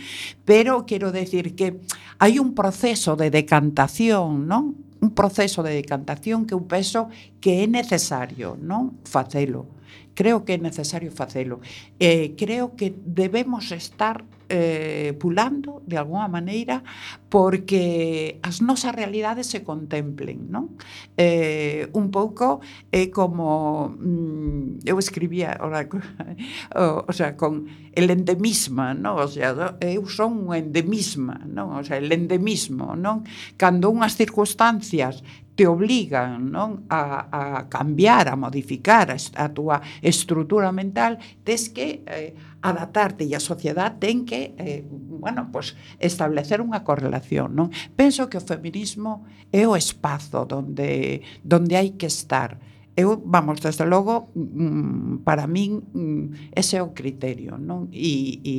Pero 0.47 0.87
quero 0.87 1.11
decir 1.11 1.51
que 1.53 1.83
hai 2.17 2.39
un 2.39 2.55
proceso 2.55 3.19
de 3.19 3.27
decantación, 3.27 4.47
non? 4.47 4.79
un 5.03 5.11
proceso 5.11 5.59
de 5.67 5.75
decantación 5.75 6.47
que 6.47 6.55
eu 6.55 6.63
penso 6.63 7.11
que 7.43 7.59
é 7.59 7.67
necesario, 7.67 8.55
non? 8.55 9.03
Facelo. 9.03 9.67
Creo 10.15 10.47
que 10.47 10.55
é 10.55 10.59
necesario 10.61 11.11
facelo. 11.11 11.59
Eh, 11.99 12.39
creo 12.39 12.79
que 12.79 12.95
debemos 12.95 13.75
estar 13.75 14.23
eh, 14.53 15.17
pulando 15.17 15.81
de 15.87 15.97
alguna 15.97 16.27
maneira 16.27 16.83
porque 17.27 18.37
as 18.45 18.61
nosas 18.61 18.93
realidades 18.93 19.49
se 19.49 19.65
contemplen, 19.65 20.53
non? 20.53 20.77
Eh, 21.17 21.89
un 21.97 22.13
pouco 22.13 22.61
é 22.93 23.01
eh, 23.01 23.07
como 23.09 23.89
mm, 23.97 24.85
eu 24.85 25.01
escribía 25.01 25.57
ora, 25.57 25.89
o, 26.77 27.09
o 27.09 27.13
sea, 27.17 27.33
con 27.33 27.65
el 27.97 28.13
endemisma, 28.13 28.93
non? 28.93 29.17
O 29.17 29.25
sea, 29.25 29.73
eu 29.81 30.05
son 30.05 30.45
un 30.45 30.53
endemisma, 30.53 31.41
non? 31.49 31.73
O 31.73 31.81
sea, 31.81 31.97
el 31.97 32.13
endemismo, 32.13 32.93
non? 32.93 33.25
Cando 33.57 33.89
unhas 33.89 34.13
circunstancias 34.13 35.25
te 35.55 35.65
obligan 35.65 36.49
non 36.49 36.85
a, 36.89 37.29
a 37.29 37.41
cambiar, 37.69 38.29
a 38.29 38.37
modificar 38.37 39.09
a, 39.09 39.17
a 39.17 39.45
túa 39.49 39.81
estrutura 40.01 40.73
mental, 40.73 41.21
tes 41.45 41.69
que 41.69 42.01
eh, 42.05 42.33
adaptarte 42.63 43.27
e 43.27 43.35
a 43.35 43.43
sociedade 43.43 43.99
ten 43.99 44.23
que 44.23 44.55
eh, 44.55 44.87
bueno, 44.87 45.51
pues, 45.51 45.75
establecer 45.99 46.63
unha 46.63 46.83
correlación. 46.87 47.51
Non? 47.55 47.71
Penso 47.95 48.31
que 48.31 48.39
o 48.39 48.43
feminismo 48.43 49.27
é 49.51 49.67
o 49.67 49.75
espazo 49.75 50.47
donde, 50.47 51.21
donde 51.43 51.75
hai 51.75 51.99
que 51.99 52.07
estar. 52.07 52.59
Eu, 52.93 53.19
vamos, 53.25 53.59
desde 53.59 53.83
logo, 53.89 54.29
mm, 54.35 55.25
para 55.25 55.47
min 55.49 55.81
mm, 55.81 56.53
ese 56.53 56.77
é 56.77 56.83
o 56.83 56.93
criterio, 56.93 57.57
non? 57.57 57.89
E, 57.89 58.39
e, 58.45 58.55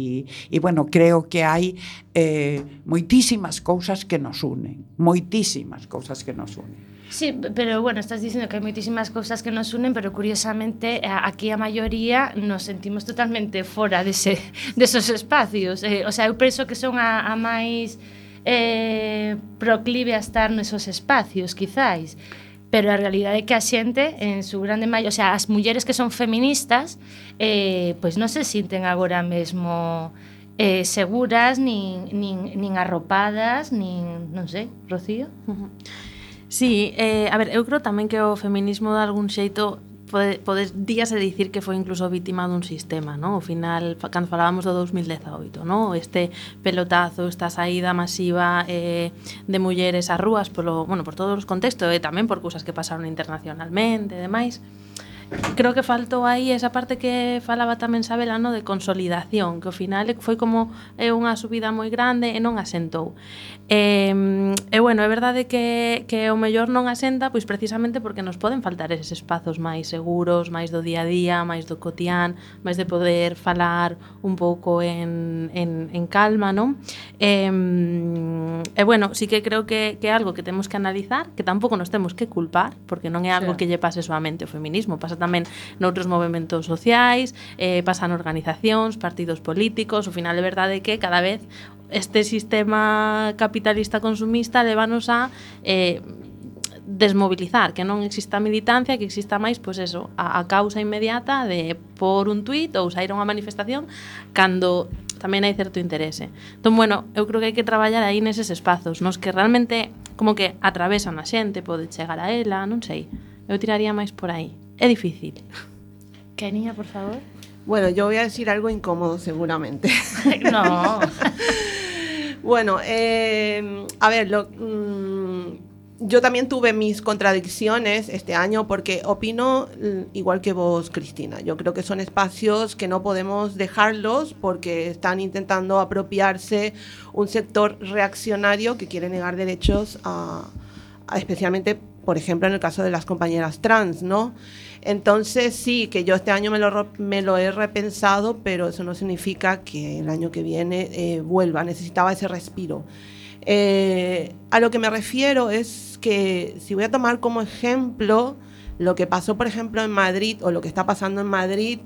e 0.50 0.56
bueno, 0.58 0.90
creo 0.90 1.30
que 1.30 1.46
hai 1.46 1.78
eh, 2.12 2.82
moitísimas 2.84 3.62
cousas 3.62 4.04
que 4.04 4.18
nos 4.18 4.42
unen, 4.42 4.84
moitísimas 4.98 5.86
cousas 5.86 6.26
que 6.26 6.34
nos 6.34 6.58
unen. 6.58 6.93
Sí, 7.14 7.32
pero 7.54 7.80
bueno, 7.80 8.00
estás 8.00 8.22
dicindo 8.22 8.48
que 8.50 8.58
hai 8.58 8.64
moitísimas 8.66 9.06
cousas 9.14 9.38
que 9.46 9.54
nos 9.54 9.70
unen, 9.70 9.94
pero 9.94 10.10
curiosamente 10.10 10.98
eh, 10.98 11.06
aquí 11.06 11.46
a 11.46 11.54
maioría 11.54 12.34
nos 12.34 12.66
sentimos 12.66 13.06
totalmente 13.06 13.62
fora 13.62 14.02
dese, 14.02 14.42
desos 14.74 15.06
espacios. 15.14 15.86
Eh, 15.86 16.02
o 16.02 16.10
sea, 16.10 16.26
eu 16.26 16.34
penso 16.34 16.66
que 16.66 16.74
son 16.74 16.98
a, 16.98 17.22
a 17.30 17.38
máis 17.38 18.02
eh, 18.42 19.38
proclive 19.62 20.10
a 20.10 20.18
estar 20.18 20.50
nesos 20.50 20.90
espacios, 20.90 21.54
quizáis 21.54 22.18
pero 22.74 22.90
a 22.90 22.98
realidade 22.98 23.38
é 23.38 23.46
que 23.46 23.54
a 23.54 23.62
xente 23.62 24.18
en 24.18 24.42
su 24.42 24.58
grande 24.58 24.90
maio, 24.90 25.06
o 25.06 25.14
sea, 25.14 25.38
as 25.38 25.46
mulleres 25.46 25.86
que 25.86 25.94
son 25.94 26.10
feministas, 26.10 26.98
eh, 27.38 27.94
pois 28.02 28.18
non 28.18 28.26
se 28.26 28.42
sinten 28.42 28.90
agora 28.90 29.22
mesmo 29.22 30.10
eh, 30.58 30.82
seguras, 30.82 31.62
nin, 31.62 32.10
nin, 32.10 32.58
nin 32.58 32.74
arropadas, 32.74 33.70
nin, 33.70 34.34
non 34.34 34.50
sei, 34.50 34.66
Rocío? 34.90 35.30
Uh 35.46 35.54
-huh. 35.54 35.70
Sí, 36.54 36.94
eh, 36.96 37.28
a 37.32 37.36
ver, 37.36 37.50
eu 37.50 37.66
creo 37.66 37.82
tamén 37.82 38.06
que 38.06 38.22
o 38.22 38.38
feminismo 38.38 38.94
de 38.94 39.02
algún 39.02 39.26
xeito 39.26 39.82
pode, 40.06 40.38
pode 40.38 40.70
díase 40.70 41.18
dicir 41.18 41.50
que 41.50 41.58
foi 41.58 41.74
incluso 41.74 42.06
vítima 42.06 42.46
dun 42.46 42.62
sistema, 42.62 43.18
no? 43.18 43.34
O 43.34 43.42
final, 43.42 43.98
cando 43.98 44.30
falábamos 44.30 44.62
do 44.62 44.70
2018, 44.70 45.66
no? 45.66 45.98
Este 45.98 46.30
pelotazo, 46.62 47.26
esta 47.26 47.50
saída 47.50 47.90
masiva 47.90 48.62
eh, 48.70 49.10
de 49.50 49.58
mulleres 49.58 50.14
ás 50.14 50.22
rúas 50.22 50.46
polo, 50.46 50.86
bueno, 50.86 51.02
por 51.02 51.18
todos 51.18 51.34
os 51.34 51.42
contextos 51.42 51.90
e 51.90 51.98
eh, 51.98 52.02
tamén 52.06 52.30
por 52.30 52.38
cousas 52.38 52.62
que 52.62 52.70
pasaron 52.70 53.02
internacionalmente 53.02 54.14
e 54.14 54.22
demais 54.22 54.62
creo 55.54 55.74
que 55.74 55.82
faltou 55.82 56.26
aí 56.26 56.50
esa 56.50 56.70
parte 56.70 56.98
que 56.98 57.40
falaba 57.44 57.78
tamén 57.78 58.02
Sabela, 58.02 58.38
no, 58.38 58.50
de 58.50 58.66
consolidación, 58.66 59.62
que 59.62 59.68
ao 59.70 59.76
final 59.76 60.06
foi 60.20 60.36
como 60.36 60.70
é 60.98 61.10
unha 61.10 61.34
subida 61.38 61.70
moi 61.70 61.88
grande 61.90 62.34
e 62.34 62.38
non 62.42 62.58
asentou. 62.58 63.14
E, 63.64 64.12
e 64.70 64.78
bueno, 64.80 65.00
é 65.00 65.08
verdade 65.08 65.48
que, 65.48 66.04
que 66.04 66.28
o 66.28 66.36
mellor 66.36 66.68
non 66.68 66.84
asenta 66.84 67.32
pois 67.32 67.48
precisamente 67.48 68.04
porque 68.04 68.20
nos 68.20 68.36
poden 68.36 68.60
faltar 68.60 68.92
eses 68.92 69.08
espazos 69.08 69.56
máis 69.56 69.88
seguros, 69.88 70.52
máis 70.52 70.68
do 70.68 70.84
día 70.84 71.02
a 71.02 71.08
día, 71.08 71.36
máis 71.48 71.64
do 71.64 71.80
cotián, 71.80 72.36
máis 72.60 72.76
de 72.76 72.84
poder 72.84 73.40
falar 73.40 73.96
un 74.20 74.36
pouco 74.36 74.84
en, 74.84 75.48
en, 75.56 75.88
en 75.96 76.04
calma, 76.04 76.52
non? 76.52 76.76
E, 77.16 77.48
e 77.48 78.82
bueno, 78.84 79.16
sí 79.16 79.24
que 79.24 79.40
creo 79.40 79.64
que, 79.64 79.96
que 79.96 80.08
é 80.08 80.12
algo 80.12 80.36
que 80.36 80.44
temos 80.44 80.68
que 80.68 80.76
analizar, 80.76 81.32
que 81.32 81.40
tampouco 81.40 81.80
nos 81.80 81.88
temos 81.88 82.12
que 82.12 82.28
culpar, 82.28 82.76
porque 82.84 83.08
non 83.08 83.24
é 83.24 83.32
algo 83.32 83.56
sí. 83.56 83.64
que 83.64 83.66
lle 83.70 83.80
pase 83.80 84.04
soamente 84.04 84.44
o 84.44 84.50
feminismo, 84.50 85.00
pasa 85.00 85.16
tamén 85.24 85.48
noutros 85.80 86.04
movimentos 86.04 86.68
sociais, 86.68 87.32
eh, 87.56 87.80
pasan 87.80 88.12
organizacións, 88.12 89.00
partidos 89.00 89.40
políticos, 89.40 90.04
o 90.04 90.12
final 90.12 90.36
é 90.36 90.44
verdade 90.44 90.84
que 90.84 91.00
cada 91.00 91.24
vez 91.24 91.40
este 91.88 92.24
sistema 92.24 93.32
capitalista 93.40 94.04
consumista 94.04 94.60
levanos 94.60 95.08
a 95.08 95.32
eh, 95.64 96.04
desmobilizar, 96.86 97.72
que 97.72 97.80
non 97.80 98.04
exista 98.04 98.44
militancia, 98.44 99.00
que 99.00 99.08
exista 99.08 99.40
máis, 99.40 99.56
pois 99.56 99.80
eso, 99.80 100.12
a, 100.20 100.36
a 100.36 100.44
causa 100.44 100.84
inmediata 100.84 101.48
de 101.48 101.80
por 101.96 102.28
un 102.28 102.44
tuit 102.44 102.76
ou 102.76 102.92
sair 102.92 103.08
a 103.08 103.16
unha 103.16 103.24
manifestación 103.24 103.88
cando 104.36 104.92
tamén 105.16 105.48
hai 105.48 105.56
certo 105.56 105.80
interese. 105.80 106.28
Entón, 106.60 106.76
bueno, 106.76 107.08
eu 107.16 107.24
creo 107.24 107.40
que 107.40 107.48
hai 107.48 107.56
que 107.56 107.64
traballar 107.64 108.04
aí 108.04 108.20
neses 108.20 108.52
espazos, 108.52 109.00
nos 109.00 109.16
que 109.16 109.32
realmente 109.32 109.88
como 110.20 110.36
que 110.36 110.60
atravesan 110.60 111.16
a 111.16 111.24
xente, 111.24 111.64
pode 111.64 111.88
chegar 111.88 112.20
a 112.20 112.28
ela, 112.28 112.68
non 112.68 112.84
sei. 112.84 113.08
Eu 113.48 113.56
tiraría 113.56 113.96
máis 113.96 114.12
por 114.12 114.28
aí. 114.28 114.52
É 114.78 114.88
difícil. 114.88 115.34
Kenia, 116.36 116.74
por 116.74 116.84
favor. 116.84 117.16
Bueno, 117.66 117.88
yo 117.88 118.06
voy 118.06 118.16
a 118.16 118.22
decir 118.24 118.50
algo 118.50 118.68
incómodo 118.70 119.18
seguramente. 119.18 119.88
no. 120.50 121.00
Bueno, 122.42 122.76
eh, 122.84 123.86
a 124.00 124.08
ver, 124.10 124.28
lo- 124.28 124.50
mm, 124.50 125.56
yo 126.00 126.20
también 126.20 126.46
tuve 126.46 126.74
mis 126.74 127.00
contradicciones 127.00 128.10
este 128.10 128.34
año 128.34 128.66
porque 128.66 129.00
opino 129.06 129.66
mm, 129.80 130.00
igual 130.12 130.42
que 130.42 130.52
vos, 130.52 130.90
Cristina. 130.90 131.40
Yo 131.40 131.56
creo 131.56 131.72
que 131.72 131.82
son 131.82 132.00
espacios 132.00 132.76
que 132.76 132.86
no 132.86 133.02
podemos 133.02 133.54
dejarlos 133.54 134.34
porque 134.34 134.90
están 134.90 135.20
intentando 135.20 135.80
apropiarse 135.80 136.74
un 137.14 137.28
sector 137.28 137.78
reaccionario 137.80 138.76
que 138.76 138.88
quiere 138.88 139.08
negar 139.08 139.36
derechos 139.36 139.98
a, 140.04 140.50
a- 141.06 141.16
especialmente, 141.18 141.78
por 142.04 142.16
ejemplo, 142.16 142.48
en 142.48 142.54
el 142.54 142.60
caso 142.60 142.82
de 142.82 142.90
las 142.90 143.04
compañeras 143.04 143.60
trans, 143.60 144.02
¿no? 144.02 144.34
Entonces 144.82 145.54
sí, 145.54 145.88
que 145.88 146.04
yo 146.04 146.14
este 146.14 146.30
año 146.30 146.50
me 146.50 146.58
lo, 146.58 146.88
me 146.98 147.22
lo 147.22 147.36
he 147.38 147.50
repensado, 147.50 148.38
pero 148.42 148.68
eso 148.68 148.84
no 148.84 148.94
significa 148.94 149.62
que 149.62 150.00
el 150.00 150.08
año 150.08 150.30
que 150.30 150.42
viene 150.42 150.90
eh, 150.92 151.20
vuelva. 151.20 151.64
Necesitaba 151.64 152.12
ese 152.12 152.28
respiro. 152.28 152.84
Eh, 153.46 154.34
a 154.50 154.60
lo 154.60 154.70
que 154.70 154.78
me 154.78 154.88
refiero 154.90 155.50
es 155.50 155.98
que 156.00 156.56
si 156.60 156.74
voy 156.74 156.84
a 156.84 156.90
tomar 156.90 157.20
como 157.20 157.42
ejemplo 157.42 158.36
lo 158.78 158.94
que 158.94 159.06
pasó, 159.06 159.36
por 159.36 159.46
ejemplo, 159.46 159.82
en 159.82 159.90
Madrid 159.90 160.38
o 160.42 160.50
lo 160.50 160.60
que 160.60 160.68
está 160.68 160.86
pasando 160.86 161.20
en 161.20 161.26
Madrid, 161.28 161.80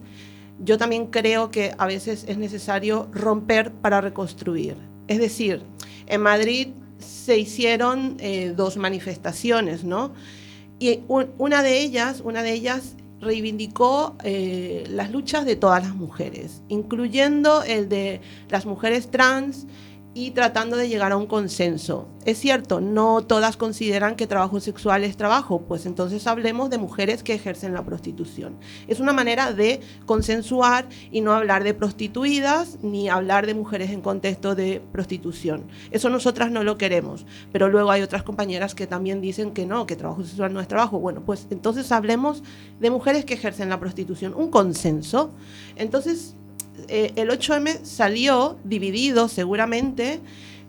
yo 0.60 0.78
también 0.78 1.06
creo 1.06 1.50
que 1.50 1.72
a 1.78 1.86
veces 1.86 2.24
es 2.28 2.38
necesario 2.38 3.08
romper 3.12 3.72
para 3.72 4.00
reconstruir. 4.00 4.76
Es 5.06 5.18
decir, 5.18 5.62
en 6.06 6.22
Madrid 6.22 6.68
se 6.98 7.38
hicieron 7.38 8.16
eh, 8.20 8.52
dos 8.56 8.76
manifestaciones, 8.76 9.84
¿no? 9.84 10.12
Y 10.78 11.00
un- 11.08 11.30
una 11.38 11.62
de 11.62 11.80
ellas, 11.80 12.20
una 12.24 12.42
de 12.42 12.52
ellas 12.52 12.94
reivindicó 13.20 14.16
eh, 14.22 14.84
las 14.90 15.10
luchas 15.10 15.44
de 15.44 15.56
todas 15.56 15.82
las 15.82 15.94
mujeres, 15.94 16.62
incluyendo 16.68 17.62
el 17.64 17.88
de 17.88 18.20
las 18.48 18.64
mujeres 18.64 19.10
trans 19.10 19.66
y 20.14 20.32
tratando 20.32 20.76
de 20.76 20.88
llegar 20.88 21.12
a 21.12 21.16
un 21.16 21.26
consenso. 21.26 22.08
Es 22.24 22.38
cierto, 22.38 22.80
no 22.80 23.22
todas 23.22 23.56
consideran 23.56 24.16
que 24.16 24.26
trabajo 24.26 24.60
sexual 24.60 25.04
es 25.04 25.16
trabajo, 25.16 25.62
pues 25.62 25.86
entonces 25.86 26.26
hablemos 26.26 26.70
de 26.70 26.78
mujeres 26.78 27.22
que 27.22 27.34
ejercen 27.34 27.72
la 27.72 27.84
prostitución. 27.84 28.58
Es 28.86 29.00
una 29.00 29.12
manera 29.12 29.52
de 29.52 29.80
consensuar 30.06 30.88
y 31.10 31.20
no 31.20 31.32
hablar 31.32 31.64
de 31.64 31.72
prostituidas 31.72 32.78
ni 32.82 33.08
hablar 33.08 33.46
de 33.46 33.54
mujeres 33.54 33.90
en 33.90 34.00
contexto 34.00 34.54
de 34.54 34.82
prostitución. 34.92 35.68
Eso 35.90 36.10
nosotras 36.10 36.50
no 36.50 36.64
lo 36.64 36.76
queremos, 36.78 37.24
pero 37.52 37.68
luego 37.68 37.90
hay 37.90 38.02
otras 38.02 38.24
compañeras 38.24 38.74
que 38.74 38.86
también 38.86 39.20
dicen 39.20 39.52
que 39.52 39.66
no, 39.66 39.86
que 39.86 39.96
trabajo 39.96 40.24
sexual 40.24 40.52
no 40.52 40.60
es 40.60 40.68
trabajo. 40.68 40.98
Bueno, 40.98 41.22
pues 41.24 41.46
entonces 41.50 41.92
hablemos 41.92 42.42
de 42.80 42.90
mujeres 42.90 43.24
que 43.24 43.34
ejercen 43.34 43.68
la 43.68 43.80
prostitución, 43.80 44.34
un 44.34 44.50
consenso. 44.50 45.32
Entonces, 45.76 46.36
eh, 46.88 47.12
el 47.16 47.30
8M 47.30 47.84
salió 47.84 48.58
dividido 48.64 49.28
seguramente, 49.28 50.20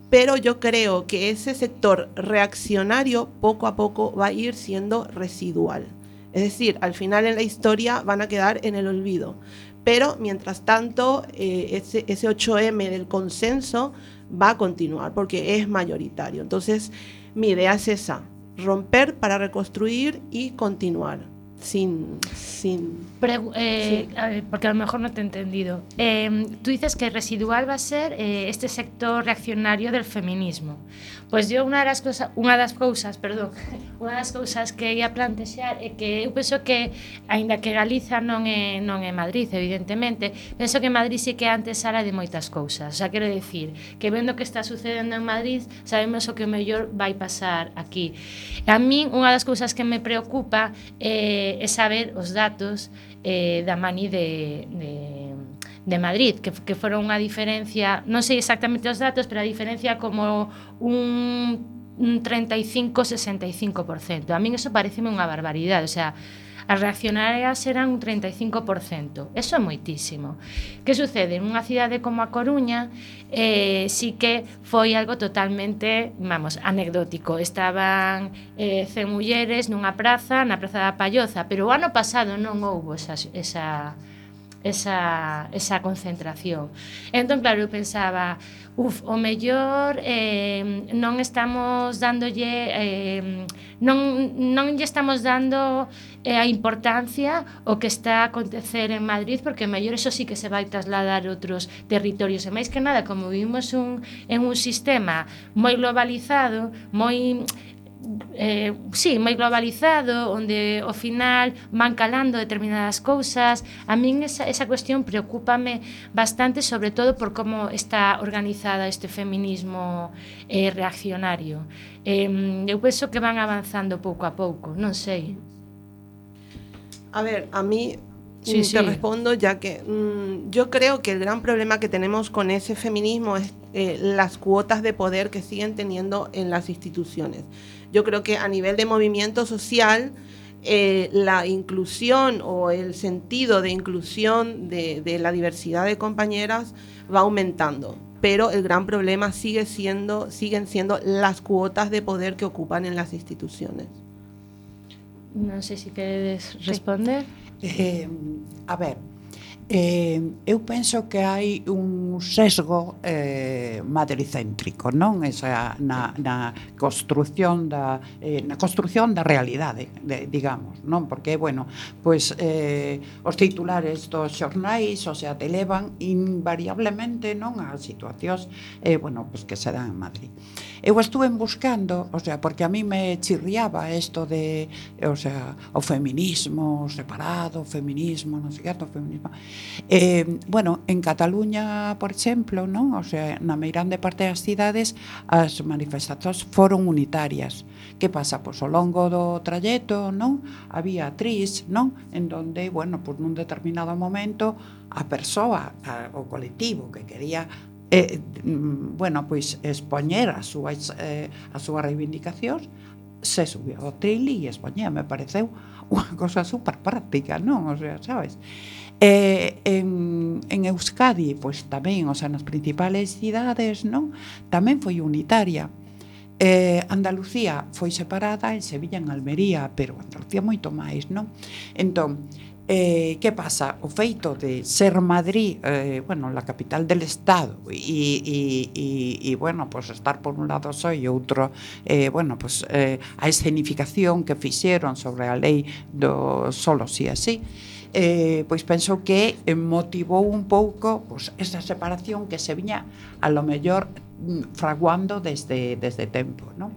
pero 0.10 0.38
yo 0.38 0.60
creo 0.60 1.06
que 1.06 1.30
ese 1.30 1.54
sector 1.54 2.10
reaccionario 2.16 3.30
poco 3.42 3.68
a 3.68 3.76
poco 3.76 4.14
va 4.16 4.28
a 4.28 4.32
ir 4.32 4.56
siendo 4.56 5.06
residual. 5.06 5.86
Es 6.34 6.44
decir, 6.44 6.78
al 6.82 6.94
final 6.94 7.26
en 7.26 7.36
la 7.36 7.42
historia 7.42 8.02
van 8.02 8.22
a 8.22 8.28
quedar 8.28 8.60
en 8.64 8.76
el 8.76 8.88
olvido. 8.88 9.36
Pero 9.84 10.18
mientras 10.20 10.66
tanto, 10.66 11.24
eh, 11.34 11.70
ese, 11.72 12.06
ese 12.08 12.28
8M 12.28 12.90
del 12.90 13.08
consenso 13.08 13.94
va 14.30 14.52
a 14.52 14.58
continuar 14.58 15.14
porque 15.14 15.56
es 15.56 15.68
mayoritario. 15.68 16.42
Entonces, 16.42 16.92
mi 17.36 17.50
idea 17.50 17.74
es 17.74 17.88
esa, 17.88 18.24
romper 18.58 19.16
para 19.16 19.38
reconstruir 19.38 20.22
y 20.32 20.52
continuar 20.52 21.29
sin... 21.62 22.20
sin 22.34 23.08
eh, 23.56 24.08
Sí. 24.10 24.16
a 24.18 24.28
ver, 24.30 24.44
porque 24.44 24.68
a 24.68 24.72
lo 24.72 24.76
mejor 24.76 25.00
no 25.00 25.12
te 25.12 25.22
he 25.22 25.24
entendido. 25.24 25.84
Eh, 25.98 26.48
tú 26.62 26.72
dices 26.72 26.96
que 26.96 27.10
residual 27.10 27.68
va 27.68 27.76
a 27.76 27.80
ser 27.80 28.14
eh, 28.14 28.50
este 28.50 28.68
sector 28.68 29.26
reaccionario 29.26 29.92
del 29.92 30.04
feminismo. 30.04 30.78
Pois 31.30 31.46
yo 31.46 31.62
unha 31.62 31.86
das 31.86 32.02
cousas, 32.02 32.34
unha 32.34 32.58
das 32.58 32.74
cousas, 32.74 33.22
perdón, 33.22 33.54
unha 34.02 34.18
das 34.18 34.34
cousas 34.34 34.74
que 34.74 34.98
ia 34.98 35.14
plantexar 35.14 35.78
é 35.78 35.94
que 35.94 36.26
eu 36.26 36.34
penso 36.34 36.66
que 36.66 36.90
aínda 37.30 37.62
que 37.62 37.70
Galiza 37.70 38.18
non 38.18 38.50
é 38.50 38.82
non 38.82 39.06
é 39.06 39.14
Madrid, 39.14 39.46
evidentemente, 39.54 40.34
penso 40.58 40.82
que 40.82 40.90
Madrid 40.90 41.22
sí 41.22 41.38
que 41.38 41.46
é 41.46 41.54
antesala 41.54 42.02
de 42.02 42.18
moitas 42.18 42.50
cousas. 42.50 42.90
O 42.90 42.98
sea, 42.98 43.14
quero 43.14 43.30
decir, 43.30 43.78
que 44.02 44.10
vendo 44.10 44.34
que 44.34 44.42
está 44.42 44.66
sucedendo 44.66 45.14
en 45.14 45.22
Madrid, 45.22 45.62
sabemos 45.86 46.26
o 46.26 46.34
que 46.34 46.50
o 46.50 46.50
mellor 46.50 46.90
vai 46.90 47.14
pasar 47.14 47.70
aquí. 47.78 48.18
A 48.66 48.82
min 48.82 49.14
unha 49.14 49.30
das 49.30 49.46
cousas 49.46 49.78
que 49.78 49.86
me 49.86 50.02
preocupa 50.02 50.74
eh, 50.98 51.62
é 51.62 51.68
saber 51.70 52.18
os 52.18 52.34
datos 52.34 52.90
eh, 53.22 53.62
da 53.70 53.78
mani 53.78 54.10
de, 54.10 54.66
de 54.66 54.92
de 55.86 56.00
Madrid, 56.00 56.40
que, 56.40 56.52
que 56.52 56.76
foron 56.76 57.08
unha 57.08 57.20
diferencia, 57.22 58.04
non 58.08 58.24
sei 58.26 58.40
exactamente 58.42 58.92
os 58.92 59.00
datos, 59.00 59.28
pero 59.28 59.44
a 59.44 59.48
diferencia 59.48 60.00
como 60.00 60.50
un 60.80 61.80
un 62.00 62.24
35-65%. 62.24 64.32
A 64.32 64.40
min 64.40 64.56
eso 64.56 64.72
pareceme 64.72 65.12
unha 65.12 65.28
barbaridade, 65.28 65.84
o 65.84 65.92
sea, 65.92 66.16
as 66.70 66.78
reaccionarias 66.80 67.66
eran 67.68 67.90
un 67.90 68.00
35%. 68.00 69.34
Eso 69.36 69.56
é 69.58 69.60
moitísimo. 69.60 70.38
Que 70.86 70.94
sucede? 70.96 71.42
En 71.42 71.50
unha 71.50 71.66
cidade 71.66 72.00
como 72.00 72.24
a 72.24 72.32
Coruña 72.32 72.88
eh, 73.34 73.90
sí 73.92 74.16
que 74.16 74.48
foi 74.64 74.96
algo 74.96 75.20
totalmente, 75.20 76.16
vamos, 76.22 76.62
anecdótico. 76.64 77.36
Estaban 77.42 78.32
eh, 78.56 78.86
100 78.86 79.10
mulleres 79.10 79.68
nunha 79.68 80.00
praza, 80.00 80.48
na 80.48 80.62
Praza 80.62 80.80
da 80.80 80.96
Palloza, 80.96 81.52
pero 81.52 81.68
o 81.68 81.74
ano 81.74 81.92
pasado 81.92 82.40
non 82.40 82.64
houbo 82.64 82.96
esa, 82.96 83.18
esa 83.34 83.98
esa, 84.64 85.50
esa 85.52 85.82
concentración. 85.82 86.70
Entón, 87.12 87.40
claro, 87.40 87.62
eu 87.64 87.70
pensaba, 87.72 88.38
uf, 88.80 89.04
o 89.04 89.20
mellor 89.20 90.00
eh, 90.04 90.88
non 90.96 91.20
estamos 91.20 92.00
dándolle 92.00 92.72
eh, 92.72 93.44
non, 93.84 94.32
non 94.56 94.80
lle 94.80 94.88
estamos 94.88 95.20
dando 95.20 95.92
eh, 96.24 96.40
a 96.40 96.48
importancia 96.48 97.44
o 97.68 97.76
que 97.76 97.92
está 97.92 98.24
a 98.24 98.32
acontecer 98.32 98.96
en 98.96 99.04
Madrid 99.04 99.44
porque 99.44 99.68
o 99.68 99.72
mellor 99.72 100.00
eso 100.00 100.16
sí 100.16 100.24
que 100.24 100.40
se 100.40 100.48
vai 100.48 100.64
trasladar 100.72 101.28
a 101.28 101.32
outros 101.32 101.68
territorios 101.92 102.48
e 102.48 102.56
máis 102.56 102.72
que 102.72 102.80
nada 102.80 103.04
como 103.04 103.28
vivimos 103.28 103.76
un, 103.76 104.00
en 104.32 104.48
un 104.48 104.56
sistema 104.56 105.28
moi 105.60 105.76
globalizado 105.76 106.72
moi 106.96 107.44
eh, 108.34 108.74
sí, 108.94 109.20
moi 109.20 109.36
globalizado, 109.36 110.32
onde 110.32 110.80
ao 110.80 110.96
final 110.96 111.52
van 111.72 112.00
calando 112.00 112.40
determinadas 112.40 113.04
cousas. 113.04 113.68
A 113.88 114.00
min 114.00 114.24
esa, 114.24 114.48
esa 114.48 114.68
cuestión 114.68 115.04
preocúpame 115.04 115.84
bastante, 116.16 116.62
sobre 116.64 116.92
todo 116.92 117.20
por 117.20 117.36
como 117.36 117.68
está 117.70 118.20
organizada 118.24 118.88
este 118.88 119.12
feminismo 119.12 120.12
eh, 120.48 120.72
reaccionario. 120.72 121.68
Eh, 122.08 122.32
eu 122.68 122.80
penso 122.80 123.12
que 123.12 123.20
van 123.20 123.38
avanzando 123.38 124.00
pouco 124.00 124.24
a 124.24 124.32
pouco, 124.32 124.72
non 124.72 124.96
sei. 124.96 125.36
A 127.12 127.20
ver, 127.22 127.52
a 127.52 127.60
mí 127.60 128.00
sí, 128.42 128.58
mm, 128.58 128.62
te 128.62 128.64
sí. 128.64 128.78
respondo 128.78 129.34
ya 129.34 129.60
que 129.60 129.84
mmm, 129.84 130.50
yo 130.52 130.70
creo 130.70 131.02
que 131.02 131.12
el 131.12 131.20
gran 131.20 131.42
problema 131.42 131.80
que 131.80 131.90
tenemos 131.90 132.30
con 132.30 132.52
ese 132.52 132.76
feminismo 132.76 133.36
es 133.36 133.54
eh, 133.74 134.00
las 134.02 134.38
cuotas 134.38 134.82
de 134.82 134.94
poder 134.94 135.30
que 135.30 135.42
siguen 135.42 135.76
teniendo 135.76 136.30
en 136.34 136.50
las 136.50 136.70
instituciones. 136.70 137.44
Yo 137.92 138.04
creo 138.04 138.24
que 138.24 138.38
a 138.38 138.48
nivel 138.48 138.76
de 138.76 138.86
movimiento 138.86 139.46
social 139.46 140.12
eh, 140.64 141.10
la 141.14 141.46
inclusión 141.46 142.42
o 142.44 142.72
el 142.72 142.94
sentido 142.94 143.62
de 143.62 143.70
inclusión 143.70 144.70
de, 144.70 145.02
de 145.02 145.20
la 145.20 145.32
diversidad 145.32 145.86
de 145.86 145.98
compañeras 145.98 146.74
va 147.14 147.22
aumentando. 147.22 147.98
Pero 148.22 148.52
el 148.52 148.64
gran 148.64 148.86
problema 148.86 149.32
sigue 149.32 149.66
siendo, 149.66 150.30
siguen 150.30 150.68
siendo 150.68 151.00
las 151.04 151.42
cuotas 151.42 151.90
de 151.90 152.02
poder 152.02 152.36
que 152.36 152.46
ocupan 152.46 152.86
en 152.86 152.96
las 152.96 153.14
instituciones. 153.14 153.88
Non 155.30 155.62
sei 155.62 155.78
se 155.78 155.94
queredes 155.94 156.58
responder. 156.66 157.22
Eh, 157.62 158.10
a 158.66 158.76
ver, 158.76 158.98
Eh, 159.72 160.20
eu 160.50 160.66
penso 160.66 161.06
que 161.06 161.22
hai 161.22 161.62
un 161.70 162.18
sesgo 162.26 162.98
eh, 163.06 163.86
madricéntrico, 163.86 164.90
non? 164.90 165.22
Esa, 165.22 165.78
na, 165.78 166.10
na 166.18 166.58
construción 166.74 167.70
da 167.70 168.02
eh, 168.18 168.42
na 168.42 168.58
construción 168.58 169.14
da 169.14 169.22
realidade, 169.22 169.94
de, 170.02 170.26
digamos, 170.26 170.82
non? 170.82 171.06
Porque, 171.06 171.38
bueno, 171.38 171.70
pois 172.02 172.34
eh, 172.42 172.98
os 173.22 173.38
titulares 173.38 174.10
dos 174.10 174.34
xornais, 174.34 175.06
o 175.06 175.14
sea, 175.14 175.38
te 175.38 175.46
levan 175.46 175.94
invariablemente, 176.02 177.38
non? 177.38 177.62
A 177.62 177.78
situacións, 177.78 178.50
eh, 178.82 178.98
bueno, 178.98 179.30
pois 179.30 179.46
que 179.46 179.54
se 179.54 179.70
dan 179.70 179.94
en 179.94 180.02
Madrid. 180.02 180.34
Eu 180.82 180.98
estuve 180.98 181.30
buscando, 181.30 182.10
o 182.10 182.18
sea, 182.18 182.42
porque 182.42 182.64
a 182.64 182.70
mí 182.74 182.82
me 182.84 183.20
chirriaba 183.22 183.94
isto 183.94 184.26
de, 184.26 184.66
o 185.04 185.14
sea, 185.14 185.54
o 185.78 185.82
feminismo 185.82 186.90
separado, 186.90 187.62
o 187.62 187.68
feminismo, 187.68 188.42
non 188.42 188.50
sei 188.50 188.66
que, 188.66 188.74
o 188.74 188.90
feminismo 188.90 189.30
Eh, 189.90 190.40
bueno, 190.48 190.82
en 190.88 191.02
Cataluña, 191.02 191.98
por 192.00 192.12
exemplo, 192.12 192.68
non? 192.68 192.94
O 192.94 193.04
sea, 193.04 193.40
na 193.42 193.58
meirande 193.58 193.98
parte 193.98 194.28
das 194.28 194.46
cidades 194.46 194.94
as 195.26 195.62
manifestacións 195.66 196.46
foron 196.46 196.86
unitarias. 196.86 197.66
Que 197.98 198.08
pasa? 198.08 198.44
Pois 198.46 198.62
ao 198.62 198.70
longo 198.70 199.10
do 199.10 199.42
trayecto, 199.42 200.14
non? 200.14 200.46
Había 200.70 201.14
tris, 201.18 201.66
non? 201.68 201.96
En 202.14 202.30
donde, 202.30 202.70
bueno, 202.70 203.02
por 203.02 203.18
nun 203.18 203.34
determinado 203.34 203.96
momento 203.98 204.54
a 204.90 205.06
persoa, 205.06 205.74
a, 205.86 206.14
o 206.14 206.26
colectivo 206.30 206.90
que 206.94 207.06
quería 207.06 207.50
eh, 207.92 208.22
mm, 208.44 208.98
bueno, 208.98 209.26
pois 209.28 209.58
expoñer 209.64 210.30
as 210.30 210.46
súas, 210.46 210.94
eh, 211.02 211.30
as 211.54 211.62
súas 211.66 211.82
reivindicacións 211.86 212.70
se 213.22 213.44
subiu 213.46 213.76
ao 213.82 214.00
trili 214.00 214.48
e 214.48 214.52
expoñía, 214.52 214.88
me 214.94 215.04
pareceu 215.04 215.52
unha 215.90 216.14
cosa 216.16 216.46
super 216.46 216.78
práctica, 216.80 217.42
non? 217.42 217.68
O 217.68 217.76
sea, 217.76 217.98
sabes? 218.00 218.38
eh, 219.00 219.60
en, 219.64 220.42
en 220.50 220.66
Euskadi, 220.66 221.36
pois 221.36 221.66
tamén, 221.72 222.12
o 222.12 222.16
sea, 222.16 222.28
nas 222.28 222.44
principales 222.44 223.16
cidades, 223.20 223.88
non? 223.88 224.12
Tamén 224.52 224.84
foi 224.84 225.00
unitaria. 225.00 225.72
Eh, 226.40 226.80
Andalucía 226.88 227.68
foi 227.76 227.92
separada 227.92 228.56
en 228.56 228.64
Sevilla 228.64 229.00
en 229.00 229.12
Almería, 229.12 229.72
pero 229.76 230.00
Andalucía 230.00 230.40
moito 230.40 230.72
máis, 230.72 231.12
non? 231.12 231.32
Entón, 231.76 232.28
Eh, 232.72 233.18
que 233.20 233.32
pasa? 233.32 233.82
O 233.82 233.90
feito 233.90 234.38
de 234.38 234.62
ser 234.62 235.02
Madrid, 235.02 235.58
eh, 235.66 236.04
bueno, 236.06 236.30
la 236.30 236.46
capital 236.46 236.86
del 236.86 237.02
Estado 237.02 237.58
e, 237.66 237.74
e, 237.74 238.70
e, 238.78 238.86
e 239.26 239.36
bueno, 239.42 239.68
pues 239.72 239.90
estar 239.90 240.22
por 240.22 240.38
un 240.38 240.46
lado 240.46 240.70
só 240.70 240.94
e 240.94 241.10
outro, 241.10 241.50
eh, 241.82 242.14
bueno, 242.14 242.38
pues 242.38 242.62
eh, 242.70 243.02
a 243.18 243.26
escenificación 243.26 244.22
que 244.22 244.38
fixeron 244.38 244.94
sobre 244.94 245.26
a 245.26 245.34
lei 245.34 245.66
do 245.90 246.54
solo 246.54 246.86
si 246.86 247.10
así, 247.10 247.42
eh, 247.94 248.46
pois 248.48 248.62
penso 248.64 249.02
que 249.02 249.42
eh, 249.46 249.58
motivou 249.58 250.26
un 250.30 250.46
pouco 250.46 251.02
pois, 251.10 251.34
esa 251.42 251.62
separación 251.62 252.30
que 252.30 252.38
se 252.38 252.54
viña 252.54 252.86
a 253.22 253.28
lo 253.30 253.42
mellor 253.42 253.90
mm, 254.22 254.54
fraguando 254.54 255.20
desde, 255.20 255.76
desde 255.76 256.06
tempo. 256.06 256.46
Non? 256.58 256.72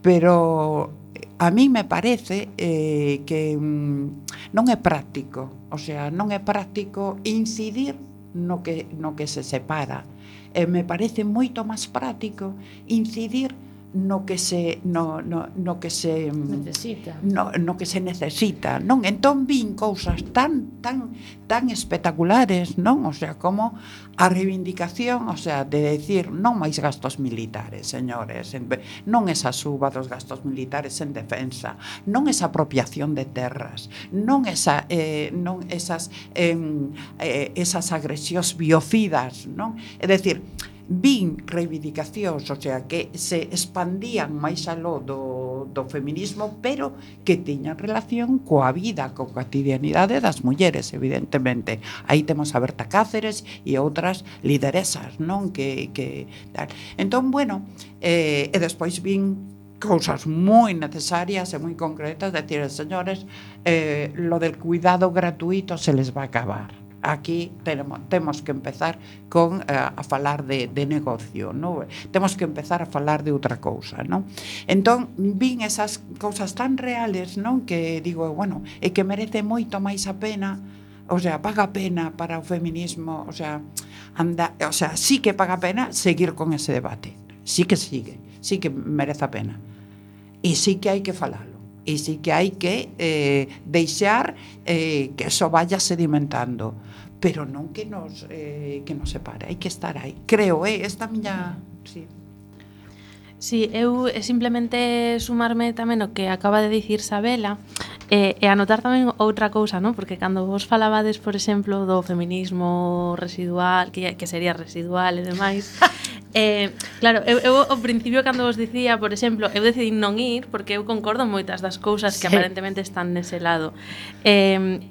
Pero 0.00 0.94
eh, 1.14 1.26
a 1.38 1.50
mí 1.50 1.68
me 1.68 1.82
parece 1.82 2.48
eh, 2.56 3.26
que 3.26 3.58
mm, 3.58 4.54
non 4.54 4.70
é 4.70 4.78
práctico, 4.78 5.50
o 5.74 5.78
sea, 5.78 6.14
non 6.14 6.30
é 6.30 6.38
práctico 6.38 7.18
incidir 7.26 7.98
no 8.36 8.62
que, 8.62 8.86
no 8.94 9.18
que 9.18 9.26
se 9.26 9.42
separa. 9.42 10.06
Eh, 10.54 10.70
me 10.70 10.86
parece 10.86 11.26
moito 11.26 11.66
máis 11.66 11.90
práctico 11.90 12.54
incidir 12.86 13.50
no 13.96 14.26
que 14.26 14.36
se 14.36 14.80
no, 14.84 15.22
no, 15.22 15.48
no 15.56 15.80
que 15.80 15.88
se 15.88 16.30
mm, 16.30 16.50
necesita. 16.50 17.16
No, 17.22 17.50
no 17.52 17.76
que 17.76 17.86
se 17.86 18.00
necesita, 18.00 18.78
non? 18.78 19.08
Entón 19.08 19.48
vin 19.48 19.72
cousas 19.72 20.20
tan 20.36 20.84
tan 20.84 21.16
tan 21.48 21.72
espectaculares, 21.72 22.76
non? 22.76 23.08
O 23.08 23.16
sea, 23.16 23.40
como 23.40 23.72
a 24.20 24.28
reivindicación, 24.28 25.32
o 25.32 25.36
sea, 25.40 25.64
de 25.64 25.96
decir 25.96 26.28
non 26.28 26.60
máis 26.60 26.76
gastos 26.76 27.16
militares, 27.16 27.88
señores, 27.88 28.52
en, 28.52 28.68
non 29.08 29.32
esa 29.32 29.56
suba 29.56 29.88
dos 29.88 30.12
gastos 30.12 30.44
militares 30.44 31.00
en 31.00 31.16
defensa, 31.16 31.80
non 32.04 32.28
esa 32.28 32.52
apropiación 32.52 33.16
de 33.16 33.24
terras, 33.24 33.88
non 34.12 34.44
esa 34.44 34.84
eh, 34.92 35.32
non 35.32 35.64
esas 35.72 36.12
eh, 36.36 36.52
eh, 37.16 37.48
esas 37.56 37.96
agresións 37.96 38.60
biocidas, 38.60 39.48
non? 39.48 39.80
É 39.96 40.04
dicir, 40.04 40.44
vin 40.88 41.42
reivindicacións, 41.46 42.46
o 42.50 42.56
sea, 42.56 42.86
que 42.86 43.10
se 43.18 43.50
expandían 43.50 44.30
máis 44.38 44.70
aló 44.70 45.02
do, 45.02 45.66
do 45.74 45.82
feminismo, 45.90 46.62
pero 46.62 46.94
que 47.26 47.34
tiñan 47.34 47.74
relación 47.74 48.38
coa 48.46 48.70
vida, 48.70 49.10
coa 49.10 49.34
cotidianidade 49.34 50.22
das 50.22 50.46
mulleres, 50.46 50.94
evidentemente. 50.94 51.82
Aí 52.06 52.22
temos 52.22 52.54
a 52.54 52.62
Berta 52.62 52.86
Cáceres 52.86 53.42
e 53.66 53.74
outras 53.82 54.22
lideresas, 54.46 55.18
non? 55.18 55.50
Que, 55.50 55.90
que 55.90 56.30
tal. 56.54 56.70
Entón, 56.94 57.34
bueno, 57.34 57.66
eh, 57.98 58.54
e 58.54 58.58
despois 58.62 59.02
vin 59.02 59.56
cousas 59.82 60.24
moi 60.30 60.70
necesarias 60.70 61.50
e 61.50 61.58
moi 61.58 61.74
concretas, 61.74 62.30
decir, 62.30 62.62
señores, 62.70 63.26
eh, 63.66 64.14
lo 64.14 64.38
del 64.38 64.54
cuidado 64.54 65.10
gratuito 65.10 65.74
se 65.74 65.90
les 65.90 66.14
va 66.14 66.22
a 66.22 66.30
acabar 66.30 66.85
aquí 67.12 67.52
temos, 67.62 68.00
temos 68.08 68.42
que 68.42 68.50
empezar 68.50 68.98
con 69.28 69.62
a, 69.68 69.94
a 69.94 70.02
falar 70.02 70.44
de, 70.44 70.66
de 70.66 70.86
negocio, 70.86 71.52
¿no? 71.52 71.86
Temos 72.10 72.36
que 72.36 72.44
empezar 72.44 72.82
a 72.82 72.86
falar 72.86 73.22
de 73.22 73.32
outra 73.32 73.62
cousa, 73.62 74.02
non? 74.02 74.26
Entón, 74.66 75.14
vin 75.16 75.62
esas 75.62 76.02
cousas 76.18 76.54
tan 76.58 76.76
reales, 76.76 77.38
non? 77.38 77.62
Que 77.64 78.02
digo, 78.02 78.30
bueno, 78.34 78.66
e 78.82 78.90
que 78.90 79.06
merece 79.06 79.46
moito 79.46 79.78
máis 79.78 80.04
a 80.10 80.18
pena 80.18 80.58
o 81.08 81.18
sea, 81.18 81.40
paga 81.42 81.70
pena 81.70 82.10
para 82.16 82.38
o 82.38 82.42
feminismo, 82.42 83.24
o 83.28 83.32
sea, 83.32 83.62
anda, 84.18 84.54
o 84.66 84.74
sea, 84.74 84.96
sí 84.96 85.22
que 85.22 85.34
paga 85.34 85.58
pena 85.62 85.92
seguir 85.92 86.34
con 86.34 86.52
ese 86.52 86.72
debate. 86.72 87.14
Sí 87.44 87.62
que 87.62 87.76
sigue, 87.76 88.18
sí 88.40 88.58
que 88.58 88.70
merece 88.70 89.24
a 89.24 89.30
pena. 89.30 89.54
E 90.42 90.54
sí 90.54 90.76
que 90.82 90.90
hai 90.90 91.02
que 91.02 91.14
falalo 91.14 91.55
e 91.86 91.96
si 91.96 92.18
que 92.18 92.34
hai 92.34 92.58
que 92.58 92.90
eh, 92.98 93.46
deixar 93.64 94.34
eh, 94.66 95.14
que 95.14 95.30
eso 95.30 95.48
vaya 95.48 95.78
sedimentando 95.78 96.74
pero 97.20 97.48
non 97.48 97.72
que 97.72 97.88
nos 97.88 98.28
eh, 98.28 98.84
que 98.84 98.92
nos 98.92 99.10
separe, 99.10 99.48
hai 99.48 99.56
que 99.56 99.72
estar 99.72 99.96
aí. 99.96 100.14
Creo, 100.28 100.68
eh, 100.68 100.84
esta 100.84 101.08
miña, 101.08 101.56
si. 101.82 102.04
Sí. 102.04 102.26
Si, 103.38 103.68
sí, 103.68 103.70
eu 103.72 104.08
eh, 104.08 104.24
simplemente 104.24 105.20
sumarme 105.20 105.72
tamén 105.76 106.00
o 106.04 106.12
que 106.12 106.28
acaba 106.28 106.60
de 106.64 106.72
dicir 106.72 107.04
Sabela 107.04 107.60
eh, 108.08 108.38
e 108.40 108.46
anotar 108.48 108.80
tamén 108.80 109.12
outra 109.20 109.52
cousa, 109.52 109.80
non? 109.80 109.92
Porque 109.92 110.16
cando 110.16 110.48
vos 110.48 110.64
falabades, 110.64 111.20
por 111.20 111.36
exemplo, 111.36 111.84
do 111.84 112.00
feminismo 112.00 113.12
residual, 113.18 113.92
que, 113.92 114.16
que 114.16 114.26
sería 114.28 114.56
residual 114.56 115.20
e 115.20 115.24
demais, 115.26 115.76
Eh, 116.36 116.68
claro, 117.00 117.24
eu, 117.24 117.40
eu 117.40 117.64
ao 117.64 117.80
principio 117.80 118.20
cando 118.20 118.44
vos 118.44 118.60
dicía, 118.60 119.00
por 119.00 119.16
exemplo, 119.16 119.48
eu 119.56 119.64
decidí 119.64 119.88
non 119.88 120.20
ir 120.20 120.52
porque 120.52 120.76
eu 120.76 120.84
concordo 120.84 121.24
moitas 121.24 121.64
das 121.64 121.80
cousas 121.80 122.20
que 122.20 122.28
sí. 122.28 122.36
aparentemente 122.36 122.84
están 122.84 123.16
nese 123.16 123.40
lado. 123.40 123.72
Eh, 124.20 124.84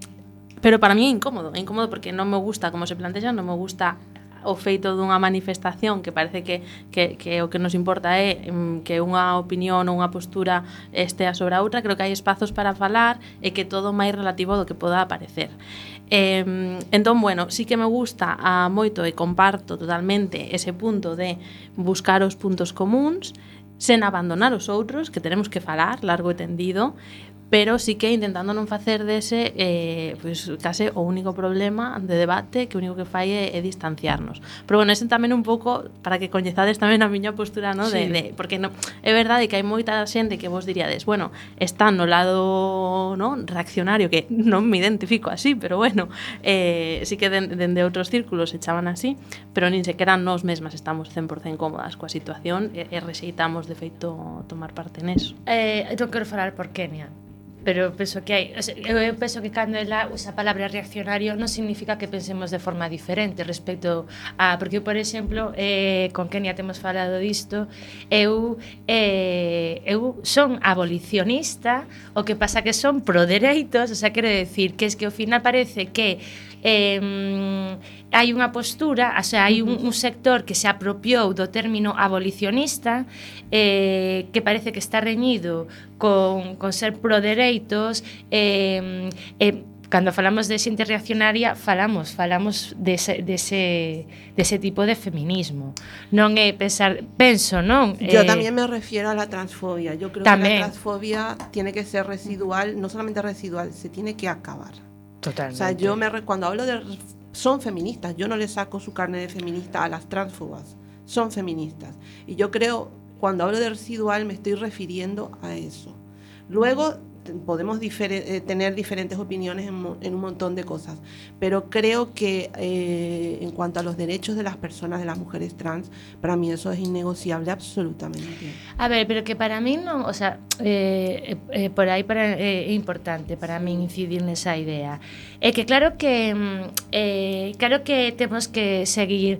pero 0.65 0.81
para 0.81 0.97
mí 0.97 1.05
é 1.05 1.13
incómodo, 1.13 1.53
é 1.53 1.61
incómodo 1.61 1.85
porque 1.85 2.09
non 2.09 2.25
me 2.33 2.41
gusta 2.41 2.73
como 2.73 2.89
se 2.89 2.97
plantexa, 2.97 3.29
non 3.29 3.45
me 3.45 3.53
gusta 3.53 4.01
o 4.45 4.57
feito 4.57 4.97
dunha 4.97 5.17
manifestación 5.21 6.01
que 6.01 6.13
parece 6.13 6.41
que, 6.41 6.61
que, 6.89 7.17
que 7.17 7.41
o 7.41 7.49
que 7.49 7.59
nos 7.59 7.73
importa 7.73 8.17
é 8.17 8.49
que 8.85 9.01
unha 9.01 9.37
opinión 9.41 9.85
ou 9.89 9.97
unha 9.97 10.09
postura 10.13 10.65
estea 10.93 11.33
sobre 11.33 11.57
a 11.57 11.61
outra, 11.61 11.81
creo 11.81 11.97
que 11.97 12.05
hai 12.05 12.13
espazos 12.13 12.53
para 12.53 12.77
falar 12.77 13.21
e 13.41 13.51
que 13.51 13.65
todo 13.65 13.93
máis 13.93 14.13
relativo 14.13 14.57
do 14.57 14.65
que 14.65 14.77
poda 14.77 15.01
aparecer. 15.01 15.49
Eh, 16.11 16.79
entón, 16.91 17.21
bueno, 17.21 17.49
sí 17.49 17.65
que 17.65 17.77
me 17.77 17.85
gusta 17.85 18.37
a 18.37 18.69
moito 18.69 19.01
e 19.05 19.17
comparto 19.17 19.73
totalmente 19.73 20.53
ese 20.53 20.69
punto 20.69 21.17
de 21.17 21.41
buscar 21.73 22.21
os 22.21 22.37
puntos 22.37 22.73
comuns 22.73 23.33
sen 23.75 24.07
abandonar 24.07 24.55
os 24.55 24.71
outros, 24.71 25.11
que 25.11 25.19
tenemos 25.19 25.51
que 25.51 25.59
falar 25.59 25.99
largo 26.05 26.31
e 26.31 26.39
tendido, 26.39 26.95
pero 27.49 27.77
sí 27.77 27.95
que 27.95 28.11
intentando 28.11 28.53
non 28.57 28.65
facer 28.65 29.05
dese 29.05 29.53
eh, 29.55 30.17
pois, 30.17 30.49
case 30.59 30.89
o 30.97 31.05
único 31.05 31.37
problema 31.37 32.01
de 32.01 32.17
debate 32.17 32.65
que 32.65 32.75
o 32.77 32.81
único 32.81 32.97
que 32.97 33.05
fai 33.05 33.29
é, 33.29 33.53
é 33.53 33.59
distanciarnos. 33.61 34.41
Pero 34.65 34.81
bueno, 34.81 34.89
ese 34.89 35.05
tamén 35.05 35.29
un 35.29 35.45
pouco 35.45 35.93
para 36.01 36.17
que 36.17 36.33
coñezades 36.33 36.81
tamén 36.81 37.05
a 37.05 37.09
miña 37.09 37.37
postura, 37.37 37.77
no? 37.77 37.85
Sí. 37.85 38.09
De, 38.09 38.09
de, 38.09 38.23
porque 38.33 38.57
no, 38.57 38.73
é 39.05 39.13
verdade 39.13 39.45
que 39.45 39.55
hai 39.55 39.65
moita 39.65 40.01
xente 40.09 40.41
que 40.41 40.49
vos 40.49 40.65
diríades, 40.65 41.05
bueno, 41.05 41.29
está 41.61 41.93
no 41.93 42.09
lado 42.09 43.13
no 43.13 43.37
reaccionario, 43.45 44.09
que 44.09 44.25
non 44.33 44.65
me 44.65 44.81
identifico 44.81 45.29
así, 45.29 45.53
pero 45.53 45.77
bueno, 45.77 46.09
eh, 46.41 47.05
sí 47.05 47.15
que 47.15 47.29
dende 47.29 47.69
de 47.69 47.83
outros 47.85 48.09
círculos 48.09 48.49
se 48.49 48.57
chaman 48.57 48.89
así, 48.89 49.21
pero 49.53 49.69
nin 49.69 49.85
sequera 49.85 50.17
nós 50.17 50.41
mesmas 50.41 50.73
estamos 50.73 51.13
100% 51.13 51.61
cómodas 51.61 51.93
coa 51.93 52.09
situación 52.09 52.73
e, 52.73 52.89
e 52.89 52.97
rexeitamos 52.97 53.69
de 53.69 53.77
feito 53.77 54.41
tomar 54.49 54.73
parte 54.73 55.05
neso. 55.05 55.37
Eh, 55.45 55.85
eu 55.93 56.09
quero 56.09 56.25
falar 56.25 56.57
por 56.57 56.73
Kenia 56.73 57.07
pero 57.65 57.97
penso 57.97 58.21
que 58.23 58.31
hai, 58.31 58.45
eu 58.85 59.17
penso 59.17 59.41
que 59.41 59.49
cando 59.49 59.75
ela 59.75 60.07
usa 60.13 60.31
a 60.31 60.37
palabra 60.37 60.69
reaccionario 60.69 61.33
non 61.33 61.49
significa 61.49 61.97
que 61.97 62.05
pensemos 62.05 62.53
de 62.53 62.61
forma 62.61 62.85
diferente 62.85 63.41
respecto 63.41 64.05
a, 64.37 64.61
porque 64.61 64.77
eu, 64.77 64.85
por 64.85 64.95
exemplo, 64.95 65.51
eh, 65.57 66.13
con 66.13 66.29
Kenia 66.29 66.53
temos 66.53 66.77
falado 66.77 67.17
disto, 67.17 67.65
eu 68.13 68.61
eh, 68.85 69.81
eu 69.89 70.21
son 70.21 70.61
abolicionista, 70.61 71.89
o 72.13 72.21
que 72.21 72.37
pasa 72.37 72.61
que 72.61 72.71
son 72.71 73.01
pro 73.01 73.25
dereitos, 73.25 73.89
o 73.89 73.97
sea, 73.97 74.13
quero 74.13 74.29
decir 74.29 74.77
que 74.77 74.85
es 74.85 74.93
que 74.93 75.09
ao 75.09 75.11
final 75.11 75.41
parece 75.41 75.89
que 75.89 76.21
eh, 76.65 77.77
hai 78.09 78.33
unha 78.33 78.49
postura, 78.49 79.13
o 79.13 79.21
sea, 79.21 79.45
hai 79.45 79.61
un, 79.61 79.77
un 79.77 79.93
sector 79.93 80.49
que 80.49 80.57
se 80.57 80.65
apropiou 80.65 81.37
do 81.37 81.53
término 81.53 81.93
abolicionista 81.93 83.05
eh, 83.53 84.25
que 84.33 84.41
parece 84.41 84.73
que 84.73 84.81
está 84.81 84.97
reñido 84.97 85.69
con, 86.01 86.57
con 86.57 86.73
ser 86.73 86.97
pro 86.97 87.21
dereitos 87.21 88.01
eh, 88.33 89.13
eh, 89.37 89.61
cando 89.93 90.09
falamos 90.09 90.49
de 90.49 90.57
xente 90.57 90.87
reaccionaria 90.89 91.53
falamos, 91.53 92.17
falamos 92.17 92.73
dese, 92.81 93.21
dese, 93.21 94.07
dese 94.33 94.57
tipo 94.57 94.89
de 94.89 94.97
feminismo 94.97 95.77
non 96.09 96.33
é 96.41 96.49
pensar, 96.57 97.05
penso, 97.19 97.61
non? 97.61 97.93
Yo 98.01 98.25
eh, 98.25 98.27
tamén 98.27 98.55
me 98.55 98.65
refiero 98.65 99.11
a 99.11 99.15
la 99.15 99.29
transfobia 99.29 99.93
yo 99.93 100.09
creo 100.09 100.25
tamén. 100.25 100.57
que 100.57 100.65
la 100.65 100.73
transfobia 100.73 101.21
tiene 101.53 101.69
que 101.75 101.85
ser 101.85 102.09
residual, 102.09 102.79
no 102.81 102.89
solamente 102.89 103.21
residual 103.21 103.69
se 103.69 103.93
tiene 103.93 104.17
que 104.17 104.25
acabar 104.25 104.73
O 105.25 105.31
totalmente 105.31 105.57
sea, 105.57 105.71
yo 105.71 105.95
me 105.95 106.21
cuando 106.23 106.47
hablo 106.47 106.65
de 106.65 106.81
son 107.31 107.61
feministas, 107.61 108.15
yo 108.15 108.27
no 108.27 108.37
le 108.37 108.47
saco 108.47 108.79
su 108.79 108.93
carne 108.93 109.19
de 109.19 109.29
feminista 109.29 109.83
a 109.83 109.89
las 109.89 110.07
transfobas, 110.07 110.77
son 111.05 111.31
feministas. 111.31 111.95
Y 112.27 112.35
yo 112.35 112.49
creo, 112.51 112.91
cuando 113.19 113.43
hablo 113.43 113.59
de 113.59 113.69
residual 113.69 114.25
me 114.25 114.33
estoy 114.33 114.55
refiriendo 114.55 115.31
a 115.41 115.53
eso. 115.53 115.93
Luego 116.47 116.95
podemos 117.45 117.79
difere- 117.79 118.23
eh, 118.25 118.41
tener 118.41 118.75
diferentes 118.75 119.17
opiniones 119.17 119.67
en, 119.67 119.75
en 120.01 120.13
un 120.15 120.21
montón 120.21 120.55
de 120.55 120.63
cosas, 120.63 120.97
pero 121.39 121.69
creo 121.69 122.13
que 122.13 122.49
eh, 122.57 123.39
en 123.41 123.51
cuanto 123.51 123.79
a 123.79 123.83
los 123.83 123.97
derechos 123.97 124.35
de 124.35 124.43
las 124.43 124.57
personas, 124.57 124.99
de 124.99 125.05
las 125.05 125.17
mujeres 125.17 125.55
trans, 125.55 125.91
para 126.21 126.35
mí 126.35 126.51
eso 126.51 126.71
es 126.71 126.79
innegociable 126.79 127.51
absolutamente. 127.51 128.51
A 128.77 128.87
ver, 128.87 129.07
pero 129.07 129.23
que 129.23 129.35
para 129.35 129.59
mí 129.61 129.77
non, 129.77 130.05
o 130.05 130.13
sea, 130.13 130.39
eh, 130.59 131.37
eh, 131.51 131.69
por 131.69 131.89
aí 131.89 132.03
para, 132.03 132.37
é 132.37 132.71
importante 132.73 133.37
para 133.37 133.59
min 133.59 133.81
incidir 133.81 134.21
nesa 134.23 134.55
idea. 134.57 134.99
É 135.41 135.51
que 135.51 135.65
claro 135.65 135.97
que 135.97 136.33
mm, 136.33 137.55
claro 137.59 137.83
que 137.83 138.11
temos 138.15 138.47
que 138.47 138.85
seguir 138.85 139.39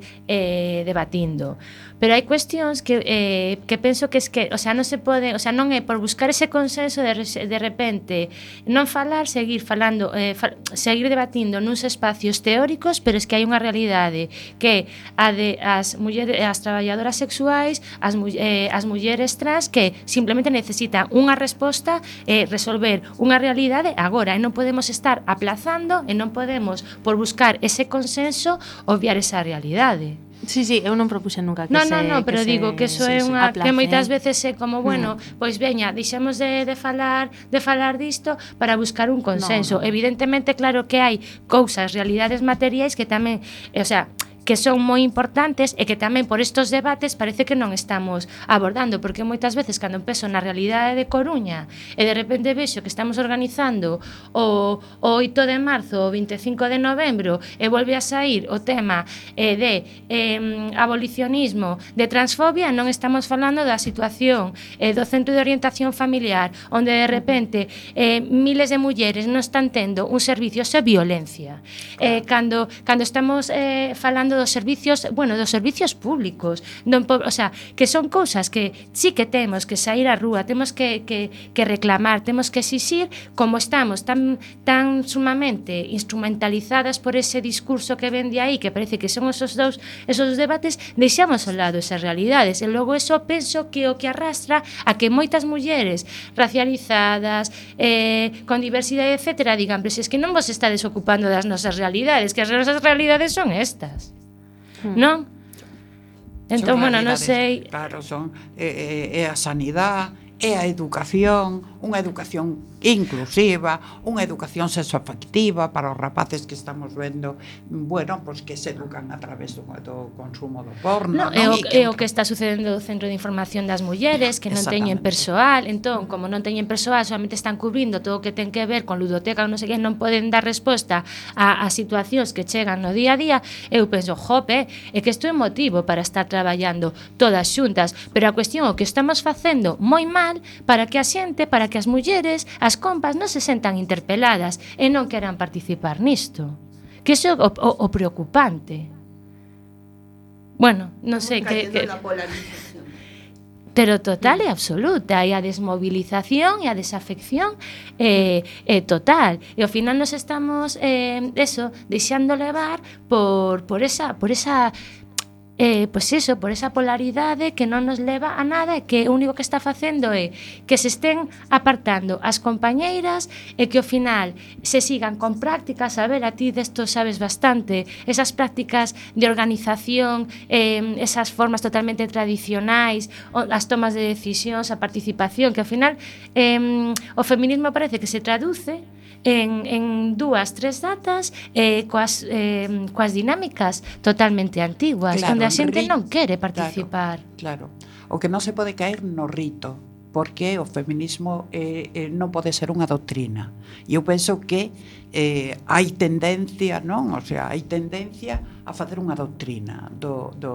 debatindo, 0.86 1.58
pero 2.00 2.12
hai 2.12 2.28
cuestións 2.28 2.84
que, 2.84 3.00
eh, 3.08 3.64
que 3.68 3.78
penso 3.80 4.12
que 4.12 4.20
es 4.20 4.28
que, 4.28 4.52
o 4.52 4.60
sea, 4.60 4.76
non 4.76 4.84
se 4.84 5.00
pode, 5.00 5.32
o 5.32 5.40
sea, 5.40 5.56
non 5.56 5.72
é 5.72 5.80
por 5.80 6.04
buscar 6.04 6.28
ese 6.28 6.52
consenso 6.52 7.00
de, 7.00 7.16
de 7.24 7.60
repente 7.60 8.28
non 8.68 8.84
falar, 8.84 9.32
seguir 9.32 9.64
falando, 9.64 10.12
eh, 10.12 10.36
fal, 10.36 10.60
seguir 10.76 11.08
debatindo 11.08 11.64
nuns 11.64 11.88
espacios 11.88 12.44
teóricos, 12.44 13.00
pero 13.00 13.16
es 13.16 13.24
que 13.24 13.40
hai 13.40 13.48
unha 13.48 13.64
realidade 13.64 14.28
que 14.60 14.92
a 15.16 15.32
de 15.32 15.56
as 15.64 15.96
mulleres, 15.96 16.36
as 16.44 16.60
traballadoras 16.60 17.16
sexuais, 17.16 17.80
as, 18.04 18.20
eh, 18.36 18.68
as 18.76 18.84
mulleres 18.84 19.40
trans 19.40 19.72
que 19.72 19.96
simplemente 20.04 20.52
necesitan 20.52 21.08
unha 21.16 21.40
resposta 21.40 22.04
eh, 22.28 22.44
resolver 22.46 23.08
unha 23.16 23.40
realidade 23.40 23.96
agora 23.96 24.36
e 24.36 24.40
non 24.44 24.52
podemos 24.52 24.92
estar 24.92 25.24
aplazando 25.24 26.04
e 26.06 26.14
non 26.14 26.36
podemos 26.36 26.84
por 27.08 27.16
buscar 27.16 27.56
ese 27.64 27.88
consenso 27.88 28.60
obviar 28.84 29.16
esa 29.16 29.40
realidade. 29.40 30.20
Sí, 30.48 30.66
sí, 30.66 30.82
eu 30.86 30.94
non 30.94 31.10
propuxen 31.10 31.46
nunca 31.46 31.66
que 31.66 31.74
no, 31.74 31.82
se... 31.82 31.92
Non, 31.92 32.06
non, 32.06 32.22
pero 32.24 32.42
que 32.42 32.48
digo 32.48 32.74
se, 32.74 32.76
que 32.78 32.86
iso 32.86 33.06
sí, 33.06 33.18
é 33.18 33.22
unha... 33.26 33.50
Sí, 33.50 33.62
que 33.62 33.72
moitas 33.74 34.06
veces 34.08 34.38
é 34.46 34.54
como, 34.54 34.80
mm. 34.80 34.86
bueno, 34.86 35.10
mm. 35.18 35.42
pois 35.42 35.58
veña, 35.58 35.92
deixemos 35.92 36.38
de, 36.38 36.64
de 36.64 36.76
falar 36.78 37.34
de 37.50 37.60
falar 37.60 37.98
disto 37.98 38.38
para 38.62 38.78
buscar 38.78 39.10
un 39.10 39.22
consenso. 39.22 39.78
No, 39.78 39.82
no. 39.82 39.88
Evidentemente, 39.88 40.54
claro 40.54 40.86
que 40.86 41.02
hai 41.02 41.22
cousas, 41.50 41.94
realidades 41.94 42.46
materiais 42.46 42.94
que 42.94 43.06
tamén... 43.10 43.42
Eh, 43.74 43.82
o 43.82 43.88
sea, 43.88 44.10
que 44.46 44.56
son 44.56 44.78
moi 44.78 45.02
importantes 45.02 45.74
e 45.76 45.90
que 45.90 45.98
tamén 45.98 46.30
por 46.30 46.38
estos 46.38 46.70
debates 46.70 47.18
parece 47.18 47.44
que 47.44 47.58
non 47.58 47.74
estamos 47.74 48.30
abordando, 48.46 49.02
porque 49.02 49.26
moitas 49.26 49.58
veces 49.58 49.82
cando 49.82 49.98
empezo 49.98 50.30
na 50.30 50.40
realidade 50.40 50.94
de 50.94 51.10
Coruña 51.10 51.66
e 51.98 52.06
de 52.06 52.14
repente 52.14 52.54
vexo 52.54 52.86
que 52.86 52.92
estamos 52.94 53.18
organizando 53.18 54.00
o, 54.32 54.80
o 55.02 55.10
8 55.18 55.50
de 55.50 55.58
marzo 55.58 56.06
o 56.06 56.14
25 56.14 56.70
de 56.70 56.78
novembro 56.78 57.42
e 57.58 57.66
volve 57.68 57.98
a 57.98 58.06
sair 58.06 58.46
o 58.54 58.62
tema 58.62 59.10
eh, 59.34 59.58
de 59.58 59.74
eh, 60.08 60.72
abolicionismo 60.78 61.82
de 61.98 62.06
transfobia, 62.06 62.70
non 62.70 62.86
estamos 62.86 63.26
falando 63.26 63.66
da 63.66 63.82
situación 63.82 64.54
eh, 64.78 64.94
do 64.94 65.04
centro 65.10 65.34
de 65.34 65.42
orientación 65.42 65.90
familiar, 65.90 66.54
onde 66.70 66.94
de 66.94 67.10
repente 67.10 67.66
eh, 67.98 68.22
miles 68.22 68.70
de 68.70 68.78
mulleres 68.78 69.26
non 69.26 69.42
están 69.42 69.74
tendo 69.74 70.06
un 70.06 70.22
servicio 70.22 70.62
de 70.62 70.82
violencia. 70.86 71.62
Eh, 72.00 72.22
cando, 72.26 72.70
cando 72.84 73.02
estamos 73.02 73.50
eh, 73.50 73.94
falando 73.96 74.35
falando 74.36 74.38
dos 74.38 74.50
servicios, 74.50 75.08
bueno, 75.12 75.38
dos 75.38 75.50
servicios 75.50 75.96
públicos, 75.96 76.64
non, 76.86 77.08
o 77.08 77.32
sea, 77.32 77.52
que 77.76 77.88
son 77.88 78.10
cousas 78.12 78.50
que 78.52 78.74
sí 78.94 79.14
que 79.14 79.26
temos 79.26 79.66
que 79.66 79.78
sair 79.80 80.08
á 80.08 80.16
rúa, 80.16 80.44
temos 80.46 80.74
que, 80.74 81.04
que, 81.08 81.32
que 81.56 81.64
reclamar, 81.66 82.22
temos 82.22 82.52
que 82.52 82.60
exixir 82.60 83.10
como 83.36 83.58
estamos 83.58 84.04
tan, 84.04 84.38
tan 84.64 85.08
sumamente 85.08 85.88
instrumentalizadas 85.88 87.00
por 87.00 87.16
ese 87.16 87.42
discurso 87.42 87.98
que 87.98 88.12
vende 88.12 88.42
aí, 88.42 88.60
que 88.60 88.72
parece 88.72 89.00
que 89.00 89.10
son 89.10 89.30
esos 89.32 89.56
dous 89.56 89.80
esos 90.08 90.38
debates, 90.38 90.78
deixamos 91.00 91.48
ao 91.48 91.56
lado 91.56 91.80
esas 91.80 92.04
realidades 92.04 92.62
e 92.62 92.68
logo 92.68 92.94
eso 92.94 93.24
penso 93.26 93.72
que 93.72 93.88
o 93.88 93.98
que 93.98 94.12
arrastra 94.12 94.62
a 94.86 95.00
que 95.00 95.10
moitas 95.10 95.48
mulleres 95.48 96.06
racializadas, 96.36 97.52
eh, 97.80 98.44
con 98.46 98.60
diversidade, 98.60 99.16
etc., 99.16 99.56
digan, 99.56 99.82
pero 99.82 99.94
se 99.94 100.02
es 100.04 100.10
que 100.12 100.20
non 100.20 100.36
vos 100.36 100.52
estades 100.52 100.84
ocupando 100.84 101.32
das 101.32 101.48
nosas 101.48 101.80
realidades, 101.80 102.36
que 102.36 102.44
as 102.44 102.52
nosas 102.52 102.84
realidades 102.84 103.34
son 103.34 103.52
estas. 103.56 104.16
Hmm. 104.86 104.94
non? 104.94 105.18
Entón, 106.46 106.78
bueno, 106.78 107.02
non 107.02 107.18
sei... 107.18 107.66
Claro, 107.66 108.06
son... 108.06 108.30
É, 108.54 109.26
é 109.26 109.26
a 109.26 109.34
sanidade, 109.34 110.14
é 110.38 110.54
a 110.54 110.70
educación, 110.70 111.66
unha 111.86 112.02
educación 112.02 112.66
inclusiva, 112.82 114.02
unha 114.02 114.26
educación 114.26 114.74
sexoafectiva 114.74 115.70
para 115.70 115.94
os 115.94 115.98
rapaces 115.98 116.50
que 116.50 116.58
estamos 116.58 116.98
vendo, 116.98 117.38
bueno, 117.70 118.26
pois 118.26 118.42
que 118.42 118.58
se 118.58 118.74
educan 118.74 119.14
a 119.14 119.22
través 119.22 119.54
do, 119.54 119.62
do 119.86 120.10
consumo 120.18 120.66
do 120.66 120.74
porno. 120.82 121.14
No, 121.14 121.30
non? 121.30 121.38
É, 121.38 121.46
o, 121.46 121.56
que... 121.62 121.78
é 121.78 121.84
o 121.86 121.94
que 121.94 122.10
está 122.10 122.26
sucedendo 122.26 122.74
no 122.74 122.82
Centro 122.82 123.06
de 123.06 123.14
Información 123.14 123.70
das 123.70 123.86
Mulleres, 123.86 124.42
que 124.42 124.50
non 124.50 124.66
teñen 124.66 124.98
persoal, 124.98 125.70
entón, 125.70 126.10
como 126.10 126.26
non 126.26 126.42
teñen 126.42 126.66
persoal, 126.66 127.06
solamente 127.06 127.38
están 127.38 127.62
cubrindo 127.62 128.02
todo 128.02 128.18
o 128.18 128.22
que 128.26 128.34
ten 128.34 128.50
que 128.50 128.66
ver 128.66 128.84
con 128.90 128.98
ludoteca 128.98 129.46
ou 129.46 129.50
non 129.52 129.62
sei 129.62 129.70
que, 129.70 129.78
non 129.78 130.02
poden 130.02 130.34
dar 130.34 130.42
resposta 130.42 131.06
a, 131.38 131.62
a 131.62 131.68
situacións 131.70 132.34
que 132.34 132.48
chegan 132.48 132.82
no 132.82 132.90
día 132.98 133.14
a 133.14 133.22
día, 133.22 133.38
eu 133.70 133.86
penso, 133.86 134.18
jope, 134.18 134.66
é 134.66 134.98
que 135.06 135.14
isto 135.14 135.30
é 135.30 135.34
motivo 135.36 135.86
para 135.86 136.02
estar 136.02 136.26
traballando 136.26 136.98
todas 137.22 137.46
xuntas, 137.54 137.94
pero 138.10 138.26
a 138.26 138.34
cuestión 138.34 138.66
o 138.66 138.74
que 138.74 138.88
estamos 138.88 139.22
facendo 139.22 139.78
moi 139.78 140.08
mal 140.10 140.42
para 140.66 140.90
que 140.90 140.98
a 140.98 141.06
xente, 141.06 141.46
para 141.46 141.68
que 141.68 141.75
que 141.76 141.84
as 141.84 141.92
mulleres, 141.92 142.48
as 142.64 142.80
compas 142.80 143.20
non 143.20 143.28
se 143.28 143.44
sentan 143.44 143.76
interpeladas 143.76 144.64
e 144.80 144.88
non 144.88 145.12
queran 145.12 145.36
participar 145.36 146.00
nisto. 146.00 146.56
Que 147.04 147.20
iso 147.20 147.36
o, 147.36 147.52
o, 147.52 147.70
o 147.84 147.88
preocupante. 147.92 148.88
Bueno, 150.56 150.96
non 151.04 151.20
sei 151.20 151.44
que, 151.44 151.68
que 151.68 151.84
pero 153.76 154.00
total 154.00 154.40
e 154.40 154.48
absoluta, 154.48 155.28
e 155.28 155.36
a 155.36 155.44
desmovilización 155.44 156.64
e 156.64 156.72
a 156.72 156.80
desafección 156.80 157.60
eh, 158.00 158.48
eh, 158.64 158.80
total. 158.80 159.44
E 159.60 159.60
ao 159.60 159.68
final 159.68 160.00
nos 160.00 160.16
estamos 160.16 160.80
eh, 160.80 161.20
eso, 161.36 161.76
deixando 161.92 162.40
levar 162.40 162.80
por, 163.12 163.68
por, 163.68 163.84
esa, 163.84 164.16
por 164.16 164.32
esa 164.32 164.72
Eh, 165.58 165.88
pois 165.88 166.12
iso, 166.12 166.36
por 166.36 166.52
esa 166.52 166.76
polaridade 166.76 167.56
que 167.56 167.64
non 167.64 167.88
nos 167.88 168.04
leva 168.04 168.36
a 168.36 168.44
nada 168.44 168.76
e 168.76 168.84
que 168.84 169.08
o 169.08 169.16
único 169.16 169.32
que 169.32 169.46
está 169.46 169.64
facendo 169.64 170.12
é 170.12 170.36
que 170.68 170.76
se 170.76 170.92
estén 170.92 171.32
apartando 171.48 172.20
as 172.20 172.44
compañeiras 172.44 173.32
e 173.56 173.72
que 173.72 173.80
ao 173.80 173.88
final 173.88 174.36
se 174.68 174.84
sigan 174.84 175.16
con 175.16 175.40
prácticas, 175.40 175.96
a 175.96 176.12
ver, 176.12 176.28
a 176.28 176.36
ti 176.36 176.52
desto 176.52 176.84
sabes 176.92 177.24
bastante, 177.24 177.88
esas 178.04 178.36
prácticas 178.36 179.00
de 179.16 179.32
organización, 179.32 180.28
eh, 180.52 181.00
esas 181.00 181.32
formas 181.32 181.64
totalmente 181.64 182.04
tradicionais, 182.12 183.08
as 183.32 183.72
tomas 183.72 183.96
de 183.96 184.12
decisións, 184.12 184.76
a 184.76 184.84
participación, 184.84 185.56
que 185.56 185.64
ao 185.64 185.70
final 185.72 185.96
eh, 186.36 186.92
o 187.16 187.24
feminismo 187.24 187.72
parece 187.72 187.96
que 187.96 188.12
se 188.12 188.20
traduce 188.20 188.84
en, 189.26 189.66
en 189.66 190.16
dúas, 190.16 190.54
tres 190.54 190.80
datas 190.80 191.34
eh, 191.58 191.90
coas, 191.90 192.24
eh, 192.30 192.86
coas 192.94 193.12
dinámicas 193.12 193.84
totalmente 194.06 194.62
antiguas, 194.62 195.18
claro, 195.18 195.34
onde 195.34 195.46
a 195.50 195.52
xente 195.52 195.82
non 195.90 196.06
quere 196.08 196.38
participar. 196.38 197.20
Claro, 197.36 197.74
claro, 197.74 198.14
o 198.14 198.22
que 198.22 198.30
non 198.30 198.40
se 198.40 198.54
pode 198.54 198.78
caer 198.78 199.02
no 199.02 199.26
rito, 199.26 199.82
porque 200.16 200.56
o 200.60 200.64
feminismo 200.64 201.52
eh, 201.52 201.92
eh, 201.92 202.08
non 202.08 202.32
pode 202.32 202.56
ser 202.56 202.72
unha 202.72 202.88
doutrina. 202.88 203.52
E 203.84 204.00
eu 204.00 204.02
penso 204.06 204.40
que 204.40 204.72
eh, 205.12 205.60
hai 205.68 205.92
tendencia, 205.92 206.80
non? 206.80 207.12
O 207.12 207.20
sea, 207.20 207.52
hai 207.52 207.68
tendencia 207.68 208.40
a 208.64 208.72
facer 208.72 208.96
unha 208.96 209.12
doutrina 209.12 209.92
do, 209.92 210.32
do, 210.40 210.54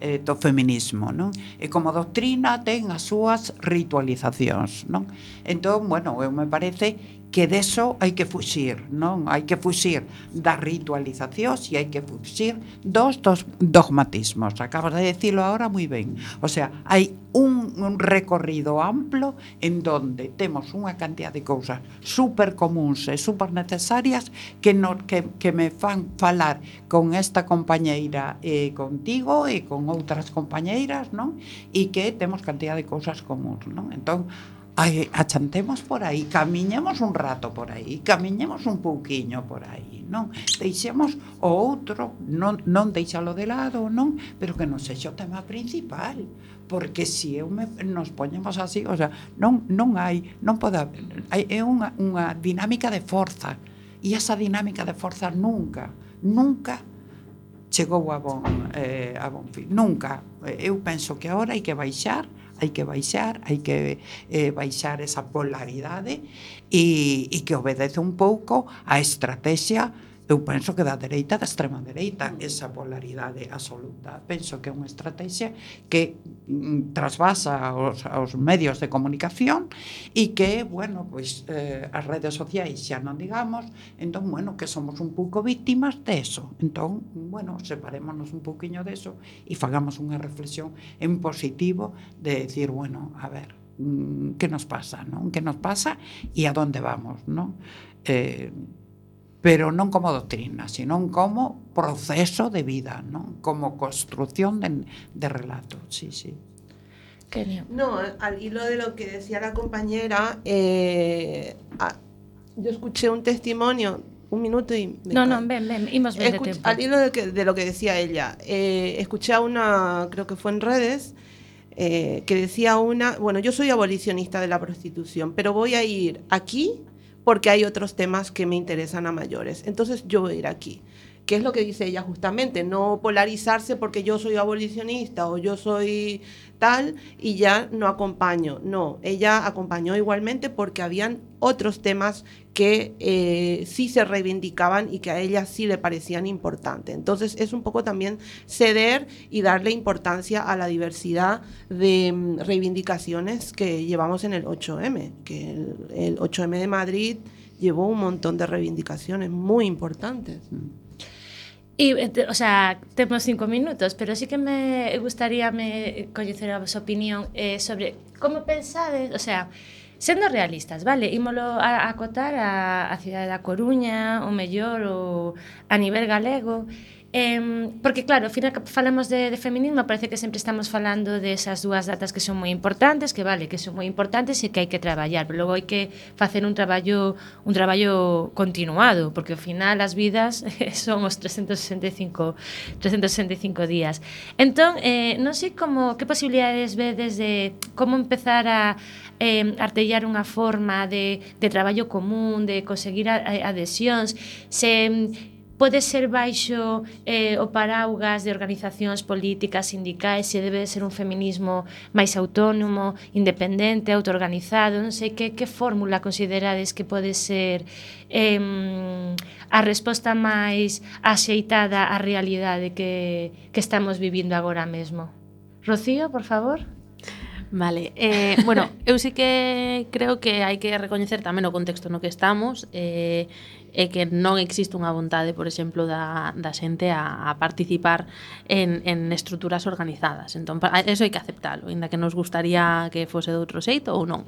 eh, 0.00 0.24
do 0.24 0.40
feminismo, 0.40 1.12
non? 1.12 1.28
E 1.60 1.68
como 1.68 1.92
doutrina 1.92 2.64
ten 2.64 2.88
as 2.88 3.04
súas 3.04 3.52
ritualizacións, 3.60 4.88
non? 4.88 5.04
Entón, 5.44 5.84
bueno, 5.84 6.16
eu 6.24 6.32
me 6.32 6.48
parece 6.48 7.17
que 7.30 7.46
deso 7.46 7.96
hai 8.00 8.16
que 8.16 8.24
fuxir, 8.24 8.88
non? 8.88 9.28
Hai 9.28 9.44
que 9.44 9.60
fuxir 9.60 10.08
das 10.32 10.56
ritualizacións 10.56 11.68
e 11.68 11.76
hai 11.76 11.92
que 11.92 12.00
fuxir 12.00 12.56
dos, 12.80 13.20
dos 13.20 13.44
dogmatismos. 13.60 14.56
Acabas 14.64 14.96
de 14.96 15.04
dicilo 15.04 15.44
agora 15.44 15.68
moi 15.68 15.84
ben. 15.84 16.16
O 16.40 16.48
sea, 16.48 16.72
hai 16.88 17.12
un, 17.36 17.76
un 17.76 18.00
recorrido 18.00 18.80
amplo 18.80 19.36
en 19.60 19.84
donde 19.84 20.32
temos 20.32 20.72
unha 20.72 20.96
cantidad 20.96 21.28
de 21.28 21.44
cousas 21.44 21.84
super 22.00 22.56
comuns 22.56 23.04
e 23.12 23.20
super 23.20 23.52
necesarias 23.52 24.32
que, 24.64 24.72
no, 24.72 24.96
que, 25.04 25.28
que 25.36 25.52
me 25.52 25.68
fan 25.68 26.16
falar 26.16 26.64
con 26.88 27.12
esta 27.12 27.44
compañeira 27.44 28.40
e 28.40 28.72
eh, 28.72 28.74
contigo 28.74 29.44
e 29.44 29.68
con 29.68 29.84
outras 29.92 30.32
compañeiras, 30.32 31.12
non? 31.12 31.36
E 31.76 31.92
que 31.92 32.08
temos 32.16 32.40
cantidad 32.40 32.72
de 32.72 32.88
cousas 32.88 33.20
comuns, 33.20 33.68
non? 33.68 33.92
Entón, 33.92 34.32
Ai, 34.78 35.10
achantemos 35.12 35.82
por 35.82 36.04
aí, 36.04 36.30
camiñemos 36.30 37.00
un 37.00 37.12
rato 37.12 37.52
por 37.52 37.72
aí, 37.72 37.98
camiñemos 37.98 38.64
un 38.70 38.78
pouquiño 38.78 39.42
por 39.42 39.66
aí, 39.66 40.06
non? 40.06 40.30
Deixemos 40.54 41.18
o 41.42 41.50
outro, 41.50 42.14
non, 42.22 42.62
non 42.62 42.94
deixalo 42.94 43.34
de 43.34 43.50
lado, 43.50 43.90
non? 43.90 44.14
Pero 44.38 44.54
que 44.54 44.70
non 44.70 44.78
sexa 44.78 45.10
o 45.10 45.18
tema 45.18 45.42
principal, 45.42 46.22
porque 46.70 47.10
se 47.10 47.42
eu 47.42 47.50
me, 47.50 47.66
nos 47.82 48.14
poñemos 48.14 48.54
así, 48.62 48.86
o 48.86 48.94
sea, 48.94 49.10
non, 49.34 49.66
non 49.66 49.98
hai, 49.98 50.38
non 50.46 50.62
pode 50.62 50.78
haber, 50.78 51.26
hai, 51.34 51.42
é 51.50 51.58
unha, 51.58 51.98
unha 51.98 52.38
dinámica 52.38 52.86
de 52.86 53.02
forza, 53.02 53.58
e 53.98 54.14
esa 54.14 54.38
dinámica 54.38 54.86
de 54.86 54.94
forza 54.94 55.26
nunca, 55.34 55.90
nunca 56.22 56.78
chegou 57.78 58.10
a 58.10 58.18
bon, 58.18 58.42
eh, 58.74 59.14
a 59.14 59.30
bon 59.30 59.46
fin. 59.54 59.70
Nunca, 59.70 60.22
eu 60.58 60.82
penso 60.82 61.14
que 61.14 61.30
agora 61.30 61.54
hai 61.54 61.62
que 61.62 61.78
baixar, 61.78 62.26
hai 62.58 62.74
que 62.74 62.82
baixar, 62.82 63.38
hai 63.46 63.62
que 63.62 64.02
eh, 64.26 64.50
baixar 64.50 64.98
esa 64.98 65.30
polaridade 65.30 66.18
e, 66.66 67.30
e 67.30 67.38
que 67.46 67.54
obedece 67.54 68.02
un 68.02 68.18
pouco 68.18 68.66
a 68.82 68.98
estrategia 68.98 69.94
eu 70.28 70.44
penso 70.44 70.76
que 70.76 70.84
da 70.84 71.00
dereita 71.00 71.40
da 71.40 71.48
extrema 71.48 71.80
dereita 71.80 72.36
esa 72.36 72.68
polaridade 72.68 73.48
absoluta 73.48 74.20
penso 74.28 74.60
que 74.60 74.68
é 74.68 74.72
unha 74.76 74.84
estrategia 74.84 75.56
que 75.88 76.20
mm, 76.44 76.92
trasvasa 76.92 77.56
aos, 77.72 78.04
aos 78.04 78.36
medios 78.36 78.76
de 78.76 78.92
comunicación 78.92 79.72
e 80.12 80.36
que, 80.36 80.68
bueno, 80.68 81.08
pois 81.08 81.48
eh, 81.48 81.88
as 81.88 82.04
redes 82.04 82.36
sociais 82.36 82.76
xa 82.84 83.00
non 83.00 83.16
digamos 83.16 83.64
entón, 83.96 84.28
bueno, 84.28 84.60
que 84.60 84.68
somos 84.68 85.00
un 85.00 85.16
pouco 85.16 85.40
víctimas 85.40 85.96
eso. 86.04 86.52
entón, 86.60 87.08
bueno 87.16 87.56
separémonos 87.64 88.36
un 88.36 88.44
pouquiño 88.44 88.84
eso 88.84 89.16
e 89.48 89.56
fagamos 89.56 89.96
unha 89.96 90.20
reflexión 90.20 90.76
en 91.00 91.24
positivo 91.24 91.96
de 92.20 92.44
decir, 92.44 92.68
bueno, 92.68 93.16
a 93.16 93.32
ver 93.32 93.56
mm, 93.80 94.36
que 94.36 94.48
nos 94.48 94.68
pasa, 94.68 95.08
non? 95.08 95.32
Que 95.32 95.40
nos 95.40 95.56
pasa 95.56 95.96
e 96.36 96.44
a 96.44 96.52
donde 96.52 96.84
vamos, 96.84 97.24
non? 97.24 97.56
Eh, 98.04 98.52
pero 99.48 99.72
non 99.72 99.88
como 99.88 100.12
doctrina, 100.12 100.68
sino 100.68 101.08
como 101.08 101.72
proceso 101.72 102.52
de 102.52 102.60
vida, 102.60 103.00
non? 103.00 103.40
Como 103.40 103.80
construcción 103.80 104.60
de, 104.60 104.84
de 105.16 105.28
relato, 105.32 105.80
sí, 105.88 106.12
sí. 106.12 106.36
Kenia. 107.32 107.64
No, 107.72 107.96
al 108.20 108.36
hilo 108.44 108.60
de 108.60 108.76
lo 108.76 108.92
que 108.92 109.08
decía 109.08 109.40
la 109.40 109.56
compañera, 109.56 110.36
eh, 110.44 111.56
yo 112.60 112.68
escuché 112.68 113.08
un 113.08 113.22
testimonio, 113.22 114.02
un 114.28 114.42
minuto 114.42 114.74
y... 114.76 115.00
me 115.08 115.14
No, 115.16 115.24
no, 115.24 115.40
ven, 115.40 115.64
ven, 115.64 115.88
ben 115.88 115.88
de 115.88 116.08
Escuch- 116.28 116.44
tempo. 116.44 116.68
al 116.68 116.76
hilo 116.80 116.98
de, 117.00 117.08
que- 117.10 117.32
de 117.32 117.44
lo 117.48 117.54
que 117.56 117.64
decía 117.64 117.96
ella, 117.98 118.36
eh, 118.44 118.96
escuché 118.98 119.32
a 119.32 119.40
una, 119.40 120.08
creo 120.10 120.26
que 120.26 120.36
fue 120.36 120.52
en 120.52 120.60
redes, 120.60 121.14
eh, 121.76 122.22
que 122.26 122.34
decía 122.34 122.76
una, 122.76 123.16
bueno, 123.16 123.38
yo 123.38 123.52
soy 123.52 123.70
abolicionista 123.70 124.42
de 124.42 124.48
la 124.48 124.60
prostitución, 124.60 125.32
pero 125.32 125.54
voy 125.54 125.72
a 125.74 125.84
ir 125.84 126.20
aquí 126.28 126.80
porque 127.28 127.50
hay 127.50 127.64
otros 127.64 127.94
temas 127.94 128.32
que 128.32 128.46
me 128.46 128.56
interesan 128.56 129.06
a 129.06 129.12
mayores. 129.12 129.64
Entonces 129.66 130.04
yo 130.08 130.22
voy 130.22 130.32
a 130.32 130.36
ir 130.36 130.46
aquí. 130.46 130.80
¿Qué 131.26 131.36
es 131.36 131.42
lo 131.42 131.52
que 131.52 131.60
dice 131.60 131.84
ella 131.84 132.00
justamente? 132.00 132.64
No 132.64 133.00
polarizarse 133.02 133.76
porque 133.76 134.02
yo 134.02 134.18
soy 134.18 134.36
abolicionista 134.36 135.28
o 135.28 135.36
yo 135.36 135.58
soy 135.58 136.22
tal 136.58 136.96
y 137.18 137.36
ya 137.36 137.68
no 137.72 137.86
acompaño. 137.86 138.60
No, 138.62 138.98
ella 139.02 139.46
acompañó 139.46 139.96
igualmente 139.96 140.50
porque 140.50 140.82
habían 140.82 141.20
otros 141.40 141.80
temas 141.80 142.24
que 142.52 142.96
eh, 142.98 143.64
sí 143.66 143.88
se 143.88 144.04
reivindicaban 144.04 144.92
y 144.92 144.98
que 144.98 145.10
a 145.10 145.20
ella 145.20 145.46
sí 145.46 145.66
le 145.66 145.78
parecían 145.78 146.26
importantes. 146.26 146.94
Entonces 146.94 147.36
es 147.38 147.52
un 147.52 147.62
poco 147.62 147.84
también 147.84 148.18
ceder 148.46 149.06
y 149.30 149.42
darle 149.42 149.70
importancia 149.70 150.42
a 150.42 150.56
la 150.56 150.66
diversidad 150.66 151.42
de 151.68 152.12
mm, 152.12 152.38
reivindicaciones 152.40 153.52
que 153.52 153.84
llevamos 153.84 154.24
en 154.24 154.32
el 154.32 154.44
8M, 154.44 155.12
que 155.24 155.50
el, 155.50 155.76
el 155.94 156.18
8M 156.18 156.58
de 156.58 156.66
Madrid 156.66 157.16
llevó 157.60 157.86
un 157.86 157.98
montón 157.98 158.36
de 158.36 158.46
reivindicaciones 158.46 159.30
muy 159.30 159.66
importantes. 159.66 160.40
Eh, 161.78 162.10
e, 162.14 162.26
o 162.26 162.34
sea, 162.34 162.80
temos 162.96 163.22
cinco 163.22 163.46
minutos, 163.46 163.94
pero 163.94 164.16
sí 164.16 164.26
que 164.26 164.36
me 164.36 164.98
gustaría 164.98 165.52
me 165.52 166.08
coñecer 166.12 166.50
a 166.50 166.58
vosa 166.58 166.80
opinión 166.80 167.28
eh, 167.34 167.60
sobre 167.60 167.94
como 168.18 168.44
pensades, 168.44 169.14
o 169.14 169.18
sea, 169.20 169.48
sendo 169.98 170.28
realistas, 170.28 170.82
vale, 170.82 171.06
ímolo 171.14 171.42
a, 171.42 171.86
a 171.86 171.88
acotar 171.90 172.34
a, 172.34 172.90
a 172.90 172.96
cidade 172.98 173.30
da 173.30 173.46
Coruña, 173.46 174.26
o 174.26 174.30
mellor, 174.34 174.82
o 174.90 175.34
a 175.70 175.78
nivel 175.78 176.06
galego, 176.10 176.66
eh, 176.66 176.97
Eh, 177.10 177.70
porque 177.82 178.04
claro, 178.04 178.28
ao 178.28 178.32
final 178.32 178.52
que 178.52 178.60
falamos 178.68 179.08
de, 179.08 179.32
de 179.32 179.38
feminismo 179.40 179.80
parece 179.88 180.12
que 180.12 180.20
sempre 180.20 180.36
estamos 180.36 180.68
falando 180.68 181.24
de 181.24 181.32
esas 181.32 181.64
dúas 181.64 181.88
datas 181.88 182.12
que 182.12 182.20
son 182.20 182.36
moi 182.36 182.52
importantes, 182.52 183.16
que 183.16 183.24
vale, 183.24 183.48
que 183.48 183.56
son 183.56 183.80
moi 183.80 183.88
importantes 183.88 184.44
e 184.44 184.52
que 184.52 184.60
hai 184.60 184.68
que 184.68 184.76
traballar, 184.76 185.24
pero 185.24 185.40
logo 185.40 185.56
hai 185.56 185.64
que 185.64 185.88
facer 186.20 186.44
un 186.44 186.52
traballo 186.52 187.16
un 187.48 187.56
traballo 187.56 188.28
continuado, 188.36 189.16
porque 189.16 189.32
ao 189.32 189.40
final 189.40 189.80
as 189.80 189.96
vidas 189.96 190.44
son 190.76 191.00
os 191.08 191.16
365 191.16 192.36
365 192.76 193.64
días. 193.64 194.04
Entón, 194.36 194.76
eh, 194.84 195.16
non 195.16 195.32
sei 195.32 195.56
como 195.56 195.96
que 195.96 196.04
posibilidades 196.04 196.76
vedes 196.76 197.16
de 197.16 197.56
como 197.72 197.96
empezar 197.96 198.44
a 198.44 198.76
eh, 199.16 199.56
artellar 199.56 200.04
unha 200.04 200.28
forma 200.28 200.84
de, 200.84 201.24
de 201.40 201.48
traballo 201.48 201.88
común, 201.88 202.44
de 202.44 202.68
conseguir 202.68 203.08
adhesións, 203.08 204.12
se 204.52 205.08
pode 205.58 205.82
ser 205.82 206.06
baixo 206.06 206.86
eh, 207.04 207.36
o 207.42 207.50
paraugas 207.50 208.22
de 208.22 208.30
organizacións 208.30 209.02
políticas, 209.02 209.74
sindicais, 209.74 210.30
se 210.30 210.40
debe 210.40 210.62
de 210.62 210.70
ser 210.70 210.86
un 210.86 210.94
feminismo 210.94 211.66
máis 211.90 212.14
autónomo, 212.14 212.94
independente, 213.12 213.90
autoorganizado, 213.90 214.78
non 214.78 214.94
sei 214.94 215.12
que, 215.18 215.34
que 215.34 215.50
fórmula 215.50 215.98
considerades 215.98 216.70
que 216.70 216.86
pode 216.86 217.12
ser 217.12 217.66
eh, 218.08 218.38
a 219.50 219.60
resposta 219.60 220.14
máis 220.14 220.80
axeitada 221.02 221.90
á 221.90 221.98
realidade 221.98 222.70
que, 222.72 223.34
que 223.50 223.60
estamos 223.60 223.98
vivindo 223.98 224.38
agora 224.38 224.62
mesmo. 224.64 225.10
Rocío, 225.66 226.08
por 226.08 226.22
favor. 226.22 226.78
Vale, 227.50 227.92
eh, 227.96 228.36
bueno, 228.44 228.68
eu 228.84 228.98
sí 228.98 229.12
que 229.12 229.86
creo 229.90 230.20
que 230.20 230.44
hai 230.44 230.60
que 230.60 230.68
recoñecer 230.76 231.24
tamén 231.24 231.48
o 231.48 231.54
contexto 231.54 231.88
no 231.88 231.96
que 231.96 232.12
estamos 232.12 232.68
eh, 232.76 233.24
e 233.78 233.86
que 233.94 234.10
non 234.10 234.42
existe 234.42 234.74
unha 234.74 234.90
vontade, 234.90 235.38
por 235.38 235.46
exemplo, 235.46 235.86
da, 235.86 236.34
da 236.34 236.50
xente 236.50 236.90
a, 236.90 237.30
a 237.30 237.38
participar 237.38 238.10
en, 238.50 238.82
en 238.82 239.14
estruturas 239.14 239.70
organizadas. 239.70 240.34
Entón, 240.34 240.58
eso 240.90 241.06
hai 241.06 241.14
que 241.14 241.22
aceptalo, 241.22 241.70
inda 241.70 241.86
que 241.86 241.94
nos 241.94 242.18
gustaría 242.18 242.90
que 242.90 243.06
fose 243.06 243.30
de 243.30 243.38
outro 243.38 243.62
xeito 243.62 243.94
ou 243.94 244.02
non. 244.02 244.26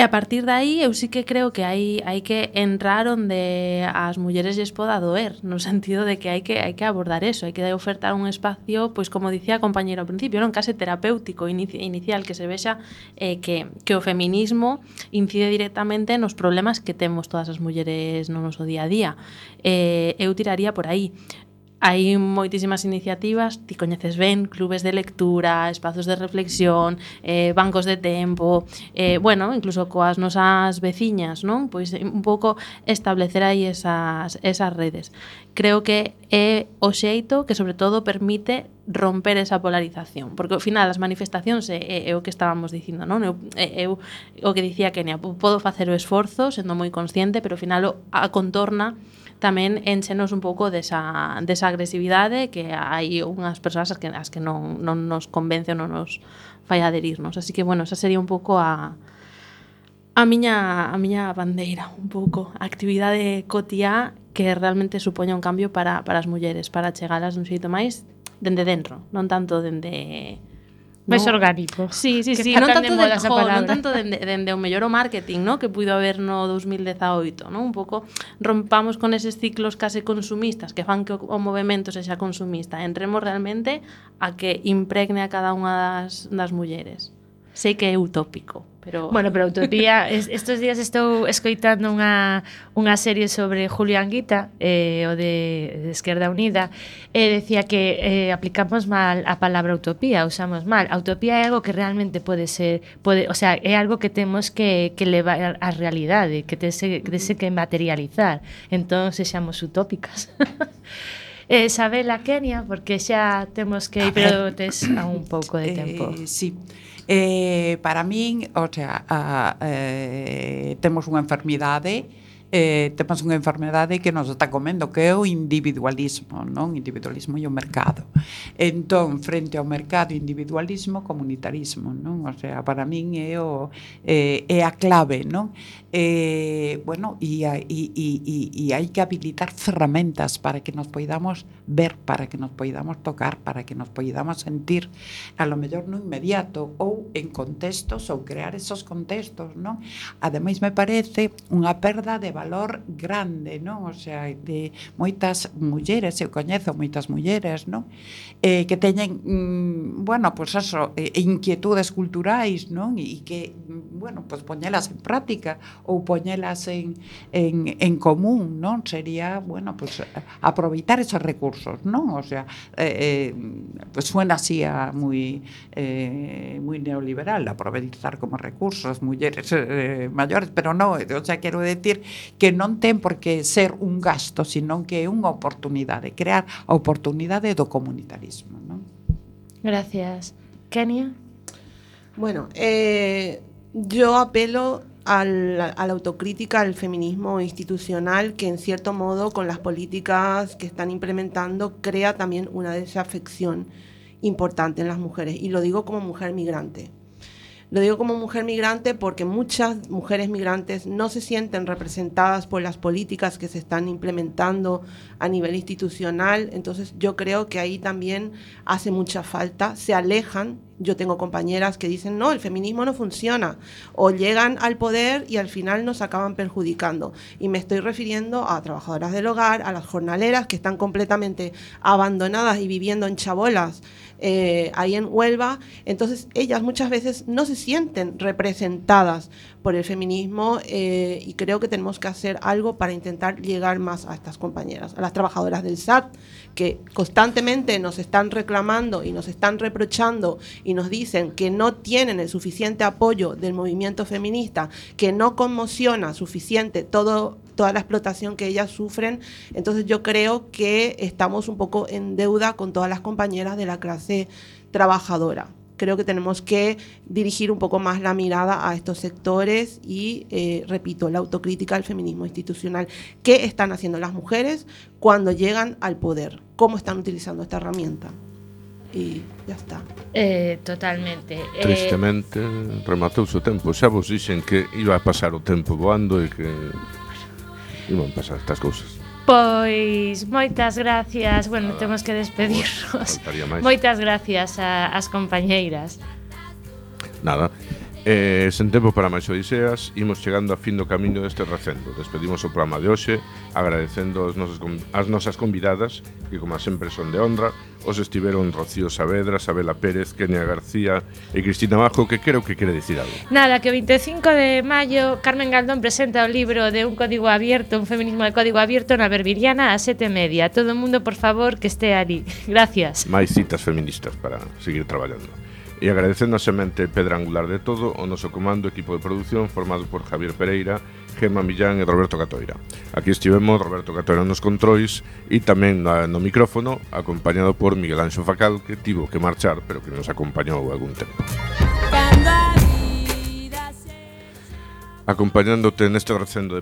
E 0.00 0.02
a 0.02 0.08
partir 0.08 0.48
de 0.48 0.52
aí 0.56 0.80
eu 0.80 0.96
sí 0.96 1.12
que 1.12 1.28
creo 1.28 1.52
que 1.52 1.60
hai 1.60 2.00
hai 2.08 2.24
que 2.24 2.48
entrar 2.56 3.04
onde 3.04 3.84
as 3.84 4.16
mulleres 4.16 4.56
lles 4.56 4.72
poda 4.72 4.96
doer, 4.96 5.36
no 5.44 5.60
sentido 5.60 6.08
de 6.08 6.16
que 6.16 6.32
hai 6.32 6.40
que 6.40 6.56
hai 6.56 6.72
que 6.72 6.88
abordar 6.88 7.20
eso, 7.20 7.44
hai 7.44 7.52
que 7.52 7.60
ofertar 7.76 8.16
un 8.16 8.24
espacio, 8.24 8.96
pois 8.96 9.12
como 9.12 9.28
dicía 9.28 9.60
a 9.60 9.60
compañeira 9.60 10.00
ao 10.00 10.08
principio, 10.08 10.40
non 10.40 10.56
case 10.56 10.72
terapéutico 10.72 11.52
inicial 11.52 12.24
que 12.24 12.32
se 12.32 12.48
vexa 12.48 12.80
eh, 13.20 13.44
que 13.44 13.68
que 13.84 13.92
o 13.92 14.00
feminismo 14.00 14.80
incide 15.12 15.52
directamente 15.52 16.16
nos 16.16 16.32
problemas 16.32 16.80
que 16.80 16.96
temos 16.96 17.28
todas 17.28 17.52
as 17.52 17.60
mulleres 17.60 18.32
no 18.32 18.40
noso 18.40 18.64
día 18.64 18.88
a 18.88 18.88
día. 18.88 19.10
Eh, 19.60 20.16
eu 20.16 20.32
tiraría 20.32 20.72
por 20.72 20.88
aí. 20.88 21.12
Hai 21.80 22.20
moitísimas 22.20 22.84
iniciativas, 22.84 23.64
ti 23.64 23.72
coñeces 23.72 24.20
ben, 24.20 24.44
clubes 24.44 24.84
de 24.84 24.92
lectura, 24.92 25.72
espazos 25.72 26.04
de 26.04 26.12
reflexión, 26.12 27.00
eh, 27.24 27.56
bancos 27.56 27.88
de 27.88 27.96
tempo, 27.96 28.68
eh, 28.92 29.16
bueno, 29.16 29.56
incluso 29.56 29.88
coas 29.88 30.20
nosas 30.20 30.84
veciñas, 30.84 31.40
non? 31.40 31.72
Pois 31.72 31.96
eh, 31.96 32.04
un 32.04 32.20
pouco 32.20 32.60
establecer 32.84 33.40
aí 33.40 33.64
esas, 33.64 34.36
esas 34.44 34.76
redes. 34.76 35.08
Creo 35.56 35.80
que 35.80 36.12
é 36.28 36.68
o 36.84 36.92
xeito 36.92 37.48
que 37.48 37.56
sobre 37.56 37.72
todo 37.72 38.04
permite 38.04 38.68
romper 38.90 39.38
esa 39.38 39.62
polarización, 39.62 40.34
porque 40.34 40.54
ao 40.58 40.62
final 40.62 40.90
as 40.90 40.98
manifestacións 40.98 41.70
é, 41.70 41.78
é, 41.78 42.10
é 42.10 42.12
o 42.18 42.22
que 42.26 42.30
estábamos 42.34 42.74
dicindo, 42.74 43.06
non? 43.06 43.22
Eu, 43.22 43.38
é, 43.54 43.86
eu 43.86 44.02
o 44.42 44.50
que 44.50 44.62
dicía 44.66 44.90
Kenia, 44.90 45.16
podo 45.16 45.62
facer 45.62 45.86
o 45.86 45.94
esforzo 45.94 46.50
sendo 46.50 46.74
moi 46.74 46.90
consciente, 46.90 47.38
pero 47.38 47.54
ao 47.54 47.62
final 47.62 48.02
a 48.10 48.28
contorna 48.34 48.98
tamén 49.38 49.80
enchenos 49.88 50.34
un 50.34 50.42
pouco 50.42 50.68
desa, 50.68 51.40
desa 51.46 51.70
agresividade 51.70 52.50
que 52.50 52.74
hai 52.74 53.22
unhas 53.22 53.62
persoas 53.62 53.94
as 53.94 53.98
que, 54.02 54.10
as 54.10 54.28
que 54.28 54.42
non, 54.42 54.82
non 54.82 55.06
nos 55.06 55.30
convence 55.30 55.70
ou 55.72 55.78
non 55.78 55.94
nos 55.94 56.18
fai 56.66 56.82
aderirnos. 56.84 57.38
Así 57.40 57.54
que, 57.54 57.64
bueno, 57.64 57.86
esa 57.86 57.96
sería 57.96 58.20
un 58.20 58.28
pouco 58.28 58.60
a, 58.60 58.98
a 60.14 60.22
miña, 60.26 60.90
a 60.92 60.96
miña 60.98 61.32
bandeira, 61.32 61.94
un 61.96 62.12
pouco, 62.12 62.52
a 62.58 62.66
actividade 62.68 63.46
cotiá 63.48 64.12
que 64.34 64.54
realmente 64.54 65.00
supoña 65.00 65.34
un 65.34 65.40
cambio 65.40 65.72
para, 65.72 66.04
para 66.04 66.20
as 66.20 66.28
mulleres, 66.28 66.68
para 66.68 66.92
chegalas 66.92 67.34
dun 67.34 67.48
xeito 67.48 67.72
máis 67.72 68.04
dende 68.40 68.64
dentro, 68.64 69.06
non 69.12 69.28
tanto 69.28 69.60
dende 69.60 70.40
máis 71.10 71.26
no. 71.26 71.34
orgánico. 71.34 71.90
Sí, 71.90 72.22
sí, 72.22 72.38
que 72.38 72.44
sí, 72.44 72.54
non 72.54 72.70
tanto, 72.70 72.94
de 72.94 73.08
de, 73.10 73.18
jo, 73.18 73.34
non 73.34 73.66
tanto 73.66 73.90
dende, 73.90 74.22
dende 74.22 74.54
o 74.54 74.58
mellor 74.60 74.86
o 74.86 74.90
marketing, 74.92 75.42
no? 75.42 75.58
que 75.58 75.66
puido 75.66 75.92
haber 75.96 76.22
no 76.22 76.46
2018, 76.46 77.50
no? 77.50 77.58
un 77.66 77.74
pouco 77.74 78.06
rompamos 78.38 78.94
con 78.94 79.10
eses 79.10 79.34
ciclos 79.36 79.74
case 79.74 80.06
consumistas 80.06 80.70
que 80.70 80.86
fan 80.86 81.02
que 81.02 81.18
o, 81.18 81.18
o 81.18 81.38
movemento 81.42 81.90
sexa 81.90 82.14
consumista, 82.14 82.86
entremos 82.86 83.18
realmente 83.26 83.82
a 84.22 84.38
que 84.38 84.62
impregne 84.62 85.26
a 85.26 85.28
cada 85.28 85.50
unha 85.50 85.74
das, 85.74 86.30
das 86.30 86.54
mulleres. 86.54 87.10
Sei 87.50 87.74
que 87.74 87.90
é 87.90 87.98
utópico, 87.98 88.62
pero 88.82 89.10
Bueno, 89.10 89.32
pero 89.32 89.46
Utopía 89.46 90.08
es, 90.08 90.28
estos 90.28 90.60
días 90.60 90.78
estou 90.78 91.28
escoitando 91.28 91.92
unha 91.92 92.42
unha 92.72 92.96
serie 92.96 93.28
sobre 93.28 93.68
Julián 93.68 94.08
Anguita 94.08 94.48
eh 94.56 95.04
o 95.04 95.12
de, 95.12 95.84
de 95.84 95.90
Esquerda 95.92 96.32
Unida, 96.32 96.72
e 97.12 97.28
eh, 97.28 97.28
decía 97.28 97.68
que 97.68 98.00
eh, 98.00 98.32
aplicamos 98.32 98.88
mal 98.88 99.20
a 99.28 99.36
palabra 99.36 99.76
utopía, 99.76 100.24
usamos 100.24 100.64
mal. 100.64 100.88
A 100.88 100.96
utopía 100.96 101.38
é 101.40 101.44
algo 101.44 101.60
que 101.60 101.76
realmente 101.76 102.24
pode 102.24 102.48
ser, 102.48 102.80
pode, 103.04 103.28
o 103.28 103.36
sea, 103.36 103.60
é 103.60 103.76
algo 103.76 104.00
que 104.00 104.08
temos 104.08 104.48
que 104.48 104.96
que 104.96 105.04
levar 105.04 105.60
á 105.60 105.68
realidade, 105.76 106.48
que 106.48 106.56
tese 106.56 107.04
que 107.04 107.10
tese 107.12 107.36
que 107.36 107.52
materializar. 107.52 108.40
Entón, 108.72 109.12
sexamos 109.12 109.60
utópicas. 109.60 110.32
eh, 111.52 111.68
Sabela 111.68 112.24
Kenia, 112.24 112.64
porque 112.64 112.96
xa 112.96 113.44
temos 113.52 113.92
que 113.92 114.08
ir, 114.08 114.14
pero 114.16 114.54
tes 114.56 114.88
a 114.96 115.04
un 115.04 115.28
pouco 115.28 115.58
de 115.60 115.68
eh, 115.68 115.76
tempo. 115.76 116.14
Eh, 116.16 116.24
sí. 116.24 116.56
Eh, 117.10 117.82
para 117.82 118.06
min, 118.06 118.46
o 118.54 118.70
sea, 118.70 119.02
a, 119.10 119.58
eh, 119.66 120.78
temos 120.78 121.10
unha 121.10 121.18
enfermidade 121.18 122.06
eh, 122.50 122.90
temos 122.98 123.22
unha 123.22 123.38
enfermedade 123.38 124.02
que 124.02 124.10
nos 124.10 124.26
está 124.26 124.50
comendo, 124.50 124.90
que 124.90 125.06
é 125.06 125.14
o 125.14 125.22
individualismo, 125.22 126.42
non? 126.42 126.74
Individualismo 126.74 127.38
e 127.38 127.46
o 127.46 127.52
mercado. 127.54 128.02
Entón, 128.58 129.22
frente 129.22 129.54
ao 129.54 129.66
mercado, 129.66 130.10
individualismo, 130.10 131.06
comunitarismo, 131.06 131.94
non? 131.94 132.26
O 132.26 132.34
sea, 132.34 132.66
para 132.66 132.82
min 132.82 133.14
é 133.14 133.38
o 133.38 133.70
eh, 134.02 134.42
é 134.50 134.66
a 134.66 134.74
clave, 134.74 135.22
non? 135.22 135.54
Eh, 135.94 136.82
bueno, 136.82 137.18
e, 137.22 137.46
e, 137.46 137.80
e, 137.94 138.08
e, 138.26 138.36
e 138.50 138.64
hai 138.74 138.90
que 138.90 138.98
habilitar 138.98 139.54
ferramentas 139.54 140.38
para 140.42 140.58
que 140.58 140.74
nos 140.74 140.90
poidamos 140.90 141.46
ver, 141.70 141.94
para 142.02 142.26
que 142.26 142.38
nos 142.38 142.50
poidamos 142.50 142.98
tocar, 143.06 143.38
para 143.38 143.62
que 143.62 143.78
nos 143.78 143.94
poidamos 143.94 144.42
sentir, 144.42 144.90
a 145.38 145.46
lo 145.46 145.54
mellor 145.54 145.86
no 145.86 146.02
inmediato 146.02 146.74
ou 146.82 147.10
en 147.14 147.30
contextos 147.30 148.10
ou 148.10 148.26
crear 148.26 148.58
esos 148.58 148.82
contextos, 148.82 149.54
non? 149.54 149.78
Ademais 150.18 150.58
me 150.58 150.74
parece 150.74 151.30
unha 151.46 151.78
perda 151.78 152.18
de 152.18 152.34
valor 152.40 152.82
grande, 152.88 153.60
non? 153.60 153.84
O 153.84 153.94
sea, 153.94 154.24
de 154.32 154.72
moitas 154.96 155.52
mulleres, 155.60 156.20
eu 156.24 156.32
coñezo 156.32 156.72
moitas 156.72 157.12
mulleres, 157.12 157.68
non? 157.68 157.84
Eh, 158.40 158.64
que 158.64 158.80
teñen, 158.80 159.20
mm, 159.20 160.04
bueno, 160.08 160.32
pois 160.32 160.56
pues 160.56 160.64
eso, 160.64 160.96
eh, 160.96 161.12
inquietudes 161.20 161.92
culturais, 161.92 162.72
non? 162.72 162.96
E 162.96 163.20
que, 163.20 163.52
bueno, 163.68 164.24
pois 164.24 164.40
pues 164.40 164.56
poñelas 164.56 164.88
en 164.88 164.98
práctica 165.04 165.60
ou 165.84 166.00
poñelas 166.00 166.64
en, 166.72 166.96
en, 167.32 167.76
en 167.76 167.94
común, 168.00 168.56
non? 168.58 168.80
Sería, 168.88 169.44
bueno, 169.44 169.76
pois 169.76 170.00
pues, 170.00 170.08
aproveitar 170.40 170.98
esos 170.98 171.20
recursos, 171.20 171.84
non? 171.84 172.16
O 172.16 172.24
sea, 172.24 172.48
eh, 172.80 172.96
eh, 173.00 173.34
pues 173.92 174.06
suena 174.06 174.40
así 174.40 174.64
a 174.64 174.92
moi 174.96 175.44
eh, 175.76 176.56
moi 176.64 176.80
neoliberal, 176.80 177.44
aproveitar 177.48 178.16
como 178.16 178.40
recursos 178.40 179.02
mulleres 179.04 179.52
eh, 179.52 180.08
maiores, 180.08 180.50
pero 180.54 180.72
non, 180.72 180.96
o 180.96 181.24
sea, 181.24 181.40
quero 181.40 181.60
decir 181.60 182.02
que 182.38 182.52
non 182.52 182.78
ten 182.78 183.00
por 183.00 183.18
que 183.18 183.42
ser 183.44 183.74
un 183.80 184.00
gasto, 184.00 184.44
sino 184.44 184.84
que 184.86 185.02
é 185.02 185.08
unha 185.08 185.28
oportunidade, 185.32 186.12
crear 186.14 186.46
a 186.66 186.72
oportunidade 186.76 187.54
do 187.56 187.66
comunitarismo, 187.66 188.58
non? 188.62 188.84
Gracias. 189.62 190.32
Kenia? 190.70 191.12
Bueno, 192.16 192.48
eh, 192.54 193.42
yo 193.72 194.16
apelo 194.16 194.82
al- 195.04 195.60
a 195.76 195.86
la 195.86 195.92
autocrítica 195.92 196.60
al 196.60 196.74
feminismo 196.74 197.40
institucional 197.40 198.34
que 198.34 198.46
en 198.48 198.58
cierto 198.58 198.92
modo 198.92 199.30
con 199.30 199.46
las 199.46 199.58
políticas 199.58 200.56
que 200.56 200.66
están 200.66 200.90
implementando 200.90 201.80
crea 201.80 202.16
también 202.16 202.48
una 202.52 202.72
desafección 202.72 203.66
importante 204.22 204.82
en 204.82 204.88
las 204.88 204.98
mujeres. 204.98 205.36
Y 205.40 205.48
lo 205.48 205.60
digo 205.60 205.84
como 205.84 206.00
mujer 206.00 206.32
migrante. 206.34 206.90
Lo 207.70 207.80
digo 207.80 207.96
como 207.98 208.16
mujer 208.16 208.42
migrante 208.42 208.96
porque 208.96 209.24
muchas 209.24 209.88
mujeres 209.88 210.28
migrantes 210.28 210.86
no 210.86 211.08
se 211.08 211.20
sienten 211.20 211.68
representadas 211.68 212.48
por 212.48 212.62
las 212.62 212.76
políticas 212.76 213.38
que 213.38 213.46
se 213.46 213.58
están 213.58 213.86
implementando 213.86 214.82
a 215.20 215.28
nivel 215.28 215.54
institucional. 215.54 216.50
Entonces 216.52 216.94
yo 216.98 217.14
creo 217.14 217.46
que 217.46 217.60
ahí 217.60 217.78
también 217.78 218.32
hace 218.64 218.90
mucha 218.90 219.22
falta. 219.22 219.76
Se 219.76 219.94
alejan. 219.94 220.58
Yo 220.82 220.96
tengo 220.96 221.18
compañeras 221.18 221.76
que 221.76 221.88
dicen, 221.88 222.18
no, 222.18 222.32
el 222.32 222.40
feminismo 222.40 222.84
no 222.86 222.94
funciona. 222.94 223.58
O 223.92 224.10
llegan 224.10 224.56
al 224.60 224.76
poder 224.76 225.26
y 225.28 225.36
al 225.36 225.48
final 225.48 225.84
nos 225.84 226.00
acaban 226.02 226.34
perjudicando. 226.34 227.12
Y 227.38 227.48
me 227.48 227.58
estoy 227.58 227.78
refiriendo 227.78 228.48
a 228.48 228.60
trabajadoras 228.62 229.12
del 229.12 229.26
hogar, 229.28 229.62
a 229.62 229.72
las 229.72 229.86
jornaleras 229.86 230.46
que 230.46 230.56
están 230.56 230.76
completamente 230.76 231.52
abandonadas 231.82 232.58
y 232.58 232.66
viviendo 232.66 233.06
en 233.06 233.16
chabolas 233.16 233.82
eh, 234.20 234.70
ahí 234.74 234.94
en 234.94 235.06
Huelva. 235.08 235.58
Entonces 235.84 236.28
ellas 236.34 236.62
muchas 236.62 236.90
veces 236.90 237.24
no 237.26 237.46
se 237.46 237.56
sienten 237.56 238.18
representadas 238.18 239.30
por 239.62 239.74
el 239.74 239.84
feminismo 239.84 240.58
eh, 240.64 241.22
y 241.24 241.34
creo 241.34 241.60
que 241.60 241.68
tenemos 241.68 241.98
que 241.98 242.08
hacer 242.08 242.38
algo 242.42 242.76
para 242.76 242.92
intentar 242.92 243.40
llegar 243.40 243.78
más 243.78 244.06
a 244.06 244.14
estas 244.14 244.38
compañeras, 244.38 244.94
a 244.96 245.00
las 245.00 245.12
trabajadoras 245.12 245.62
del 245.62 245.76
SAT, 245.76 246.14
que 246.54 246.80
constantemente 246.94 247.78
nos 247.78 247.98
están 247.98 248.30
reclamando 248.30 249.04
y 249.04 249.12
nos 249.12 249.28
están 249.28 249.58
reprochando 249.58 250.38
y 250.64 250.74
nos 250.74 250.90
dicen 250.90 251.32
que 251.32 251.50
no 251.50 251.74
tienen 251.74 252.20
el 252.20 252.28
suficiente 252.28 252.84
apoyo 252.84 253.34
del 253.34 253.54
movimiento 253.54 254.06
feminista, 254.06 254.70
que 254.96 255.12
no 255.12 255.36
conmociona 255.36 256.14
suficiente 256.14 256.82
todo 256.82 257.38
toda 257.60 257.74
la 257.74 257.80
explotación 257.80 258.36
que 258.36 258.46
ellas 258.46 258.70
sufren. 258.70 259.20
Entonces 259.52 259.84
yo 259.84 260.02
creo 260.02 260.50
que 260.50 260.96
estamos 260.98 261.46
un 261.46 261.58
poco 261.58 261.86
en 261.90 262.16
deuda 262.16 262.54
con 262.54 262.72
todas 262.72 262.88
las 262.88 263.00
compañeras 263.00 263.58
de 263.58 263.66
la 263.66 263.78
clase 263.78 264.28
trabajadora. 264.70 265.48
Creo 265.76 265.98
que 265.98 266.04
tenemos 266.04 266.40
que 266.40 266.78
dirigir 267.04 267.50
un 267.50 267.58
poco 267.58 267.78
más 267.78 268.00
la 268.00 268.14
mirada 268.14 268.66
a 268.66 268.74
estos 268.74 268.96
sectores 268.96 269.78
y, 269.86 270.26
eh, 270.30 270.64
repito, 270.68 271.10
la 271.10 271.18
autocrítica 271.18 271.76
al 271.76 271.84
feminismo 271.84 272.24
institucional. 272.24 272.88
¿Qué 273.22 273.44
están 273.44 273.72
haciendo 273.72 273.98
las 273.98 274.14
mujeres 274.14 274.66
cuando 274.98 275.30
llegan 275.30 275.76
al 275.82 275.96
poder? 275.98 276.40
¿Cómo 276.56 276.78
están 276.78 276.96
utilizando 276.96 277.42
esta 277.42 277.58
herramienta? 277.58 278.08
Y 278.94 279.20
ya 279.46 279.54
está. 279.54 279.82
Eh, 280.14 280.60
totalmente. 280.64 281.34
Eh, 281.34 281.60
Tristemente, 281.60 282.40
rematouse 282.86 283.36
o 283.36 283.42
tempo. 283.42 283.74
Xa 283.76 283.88
vos 283.92 284.08
dixen 284.08 284.40
que 284.40 284.64
iba 284.80 284.96
a 284.96 285.04
pasar 285.04 285.36
o 285.36 285.40
tempo 285.44 285.76
voando 285.76 286.24
e 286.24 286.28
que 286.32 286.48
non 287.92 288.10
pasar 288.14 288.38
estas 288.38 288.58
cousas. 288.62 289.00
Pois 289.26 290.26
moitas 290.26 290.74
gracias, 290.74 291.46
bueno, 291.46 291.74
Nada. 291.74 291.78
temos 291.78 292.02
que 292.02 292.14
despedirnos. 292.14 293.20
Moitas 293.62 294.00
gracias 294.00 294.58
a, 294.58 294.90
as 294.90 295.06
compañeiras. 295.06 296.00
Nada. 297.22 297.50
E, 298.00 298.48
sen 298.48 298.72
tempo 298.72 298.96
para 298.96 299.12
máis 299.12 299.28
odiseas, 299.28 299.92
imos 299.92 300.24
chegando 300.24 300.56
a 300.56 300.58
fin 300.58 300.80
do 300.80 300.88
camiño 300.88 301.20
deste 301.20 301.44
recendo. 301.44 301.92
Despedimos 301.92 302.40
o 302.44 302.48
programa 302.48 302.80
de 302.80 302.88
hoxe, 302.88 303.20
agradecendo 303.52 304.24
as 304.24 304.40
nosas, 304.40 304.56
as 304.96 305.06
nosas 305.12 305.36
convidadas, 305.36 306.00
que 306.32 306.40
como 306.40 306.56
sempre 306.56 306.88
son 306.88 307.12
de 307.12 307.20
honra, 307.20 307.52
os 307.84 308.00
estiveron 308.00 308.56
Rocío 308.56 308.88
Saavedra, 308.88 309.36
Sabela 309.36 309.76
Pérez, 309.76 310.16
Kenia 310.16 310.48
García 310.48 311.04
e 311.36 311.44
Cristina 311.44 311.76
Bajo, 311.76 312.08
que 312.08 312.24
creo 312.24 312.40
que 312.40 312.56
quere 312.56 312.72
dicir 312.72 312.96
algo. 312.96 313.12
Nada, 313.28 313.60
que 313.60 313.68
o 313.68 313.76
25 313.76 314.32
de 314.32 314.64
maio 314.64 315.20
Carmen 315.20 315.52
Galdón 315.52 315.84
presenta 315.84 316.24
o 316.24 316.28
libro 316.28 316.72
de 316.72 316.88
un 316.88 316.96
código 316.96 317.28
abierto, 317.28 317.76
un 317.76 317.84
feminismo 317.84 318.24
de 318.24 318.32
código 318.32 318.56
abierto 318.56 318.96
na 318.96 319.12
Berbiriana 319.12 319.76
a 319.76 319.78
sete 319.80 320.08
media. 320.08 320.48
Todo 320.48 320.72
o 320.72 320.78
mundo, 320.78 321.04
por 321.04 321.20
favor, 321.20 321.60
que 321.60 321.68
este 321.68 321.92
ali. 321.92 322.24
Gracias. 322.48 323.04
Máis 323.04 323.28
citas 323.28 323.60
feministas 323.60 324.16
para 324.16 324.40
seguir 324.56 324.88
traballando. 324.88 325.28
E 325.80 325.88
agradecendo 325.88 326.36
a 326.36 326.44
semente 326.44 326.84
pedra 326.92 327.16
angular 327.16 327.48
de 327.48 327.56
todo 327.56 327.96
o 327.96 328.04
noso 328.04 328.28
comando 328.28 328.68
equipo 328.68 328.92
de 328.92 329.00
produción 329.00 329.48
formado 329.48 329.88
por 329.88 330.04
Javier 330.04 330.36
Pereira, 330.36 330.76
Gema 331.16 331.40
Millán 331.40 331.80
e 331.80 331.88
Roberto 331.88 332.20
Catoira. 332.20 332.60
Aquí 332.92 333.08
estivemos 333.08 333.56
Roberto 333.56 333.96
Catoira 333.96 334.20
nos 334.20 334.44
controis 334.44 335.00
e 335.32 335.40
tamén 335.40 335.80
no 335.80 336.20
micrófono 336.20 336.84
acompañado 336.92 337.56
por 337.56 337.80
Miguel 337.80 338.04
Anxo 338.04 338.28
Facal 338.28 338.60
que 338.60 338.76
tivo 338.76 339.08
que 339.08 339.16
marchar 339.16 339.64
pero 339.64 339.80
que 339.80 339.88
nos 339.88 340.12
acompañou 340.12 340.68
algún 340.68 340.92
tempo. 340.92 341.16
Acompañándote 345.06 345.88
neste 345.88 346.12
recendo 346.12 346.54
de 346.54 346.58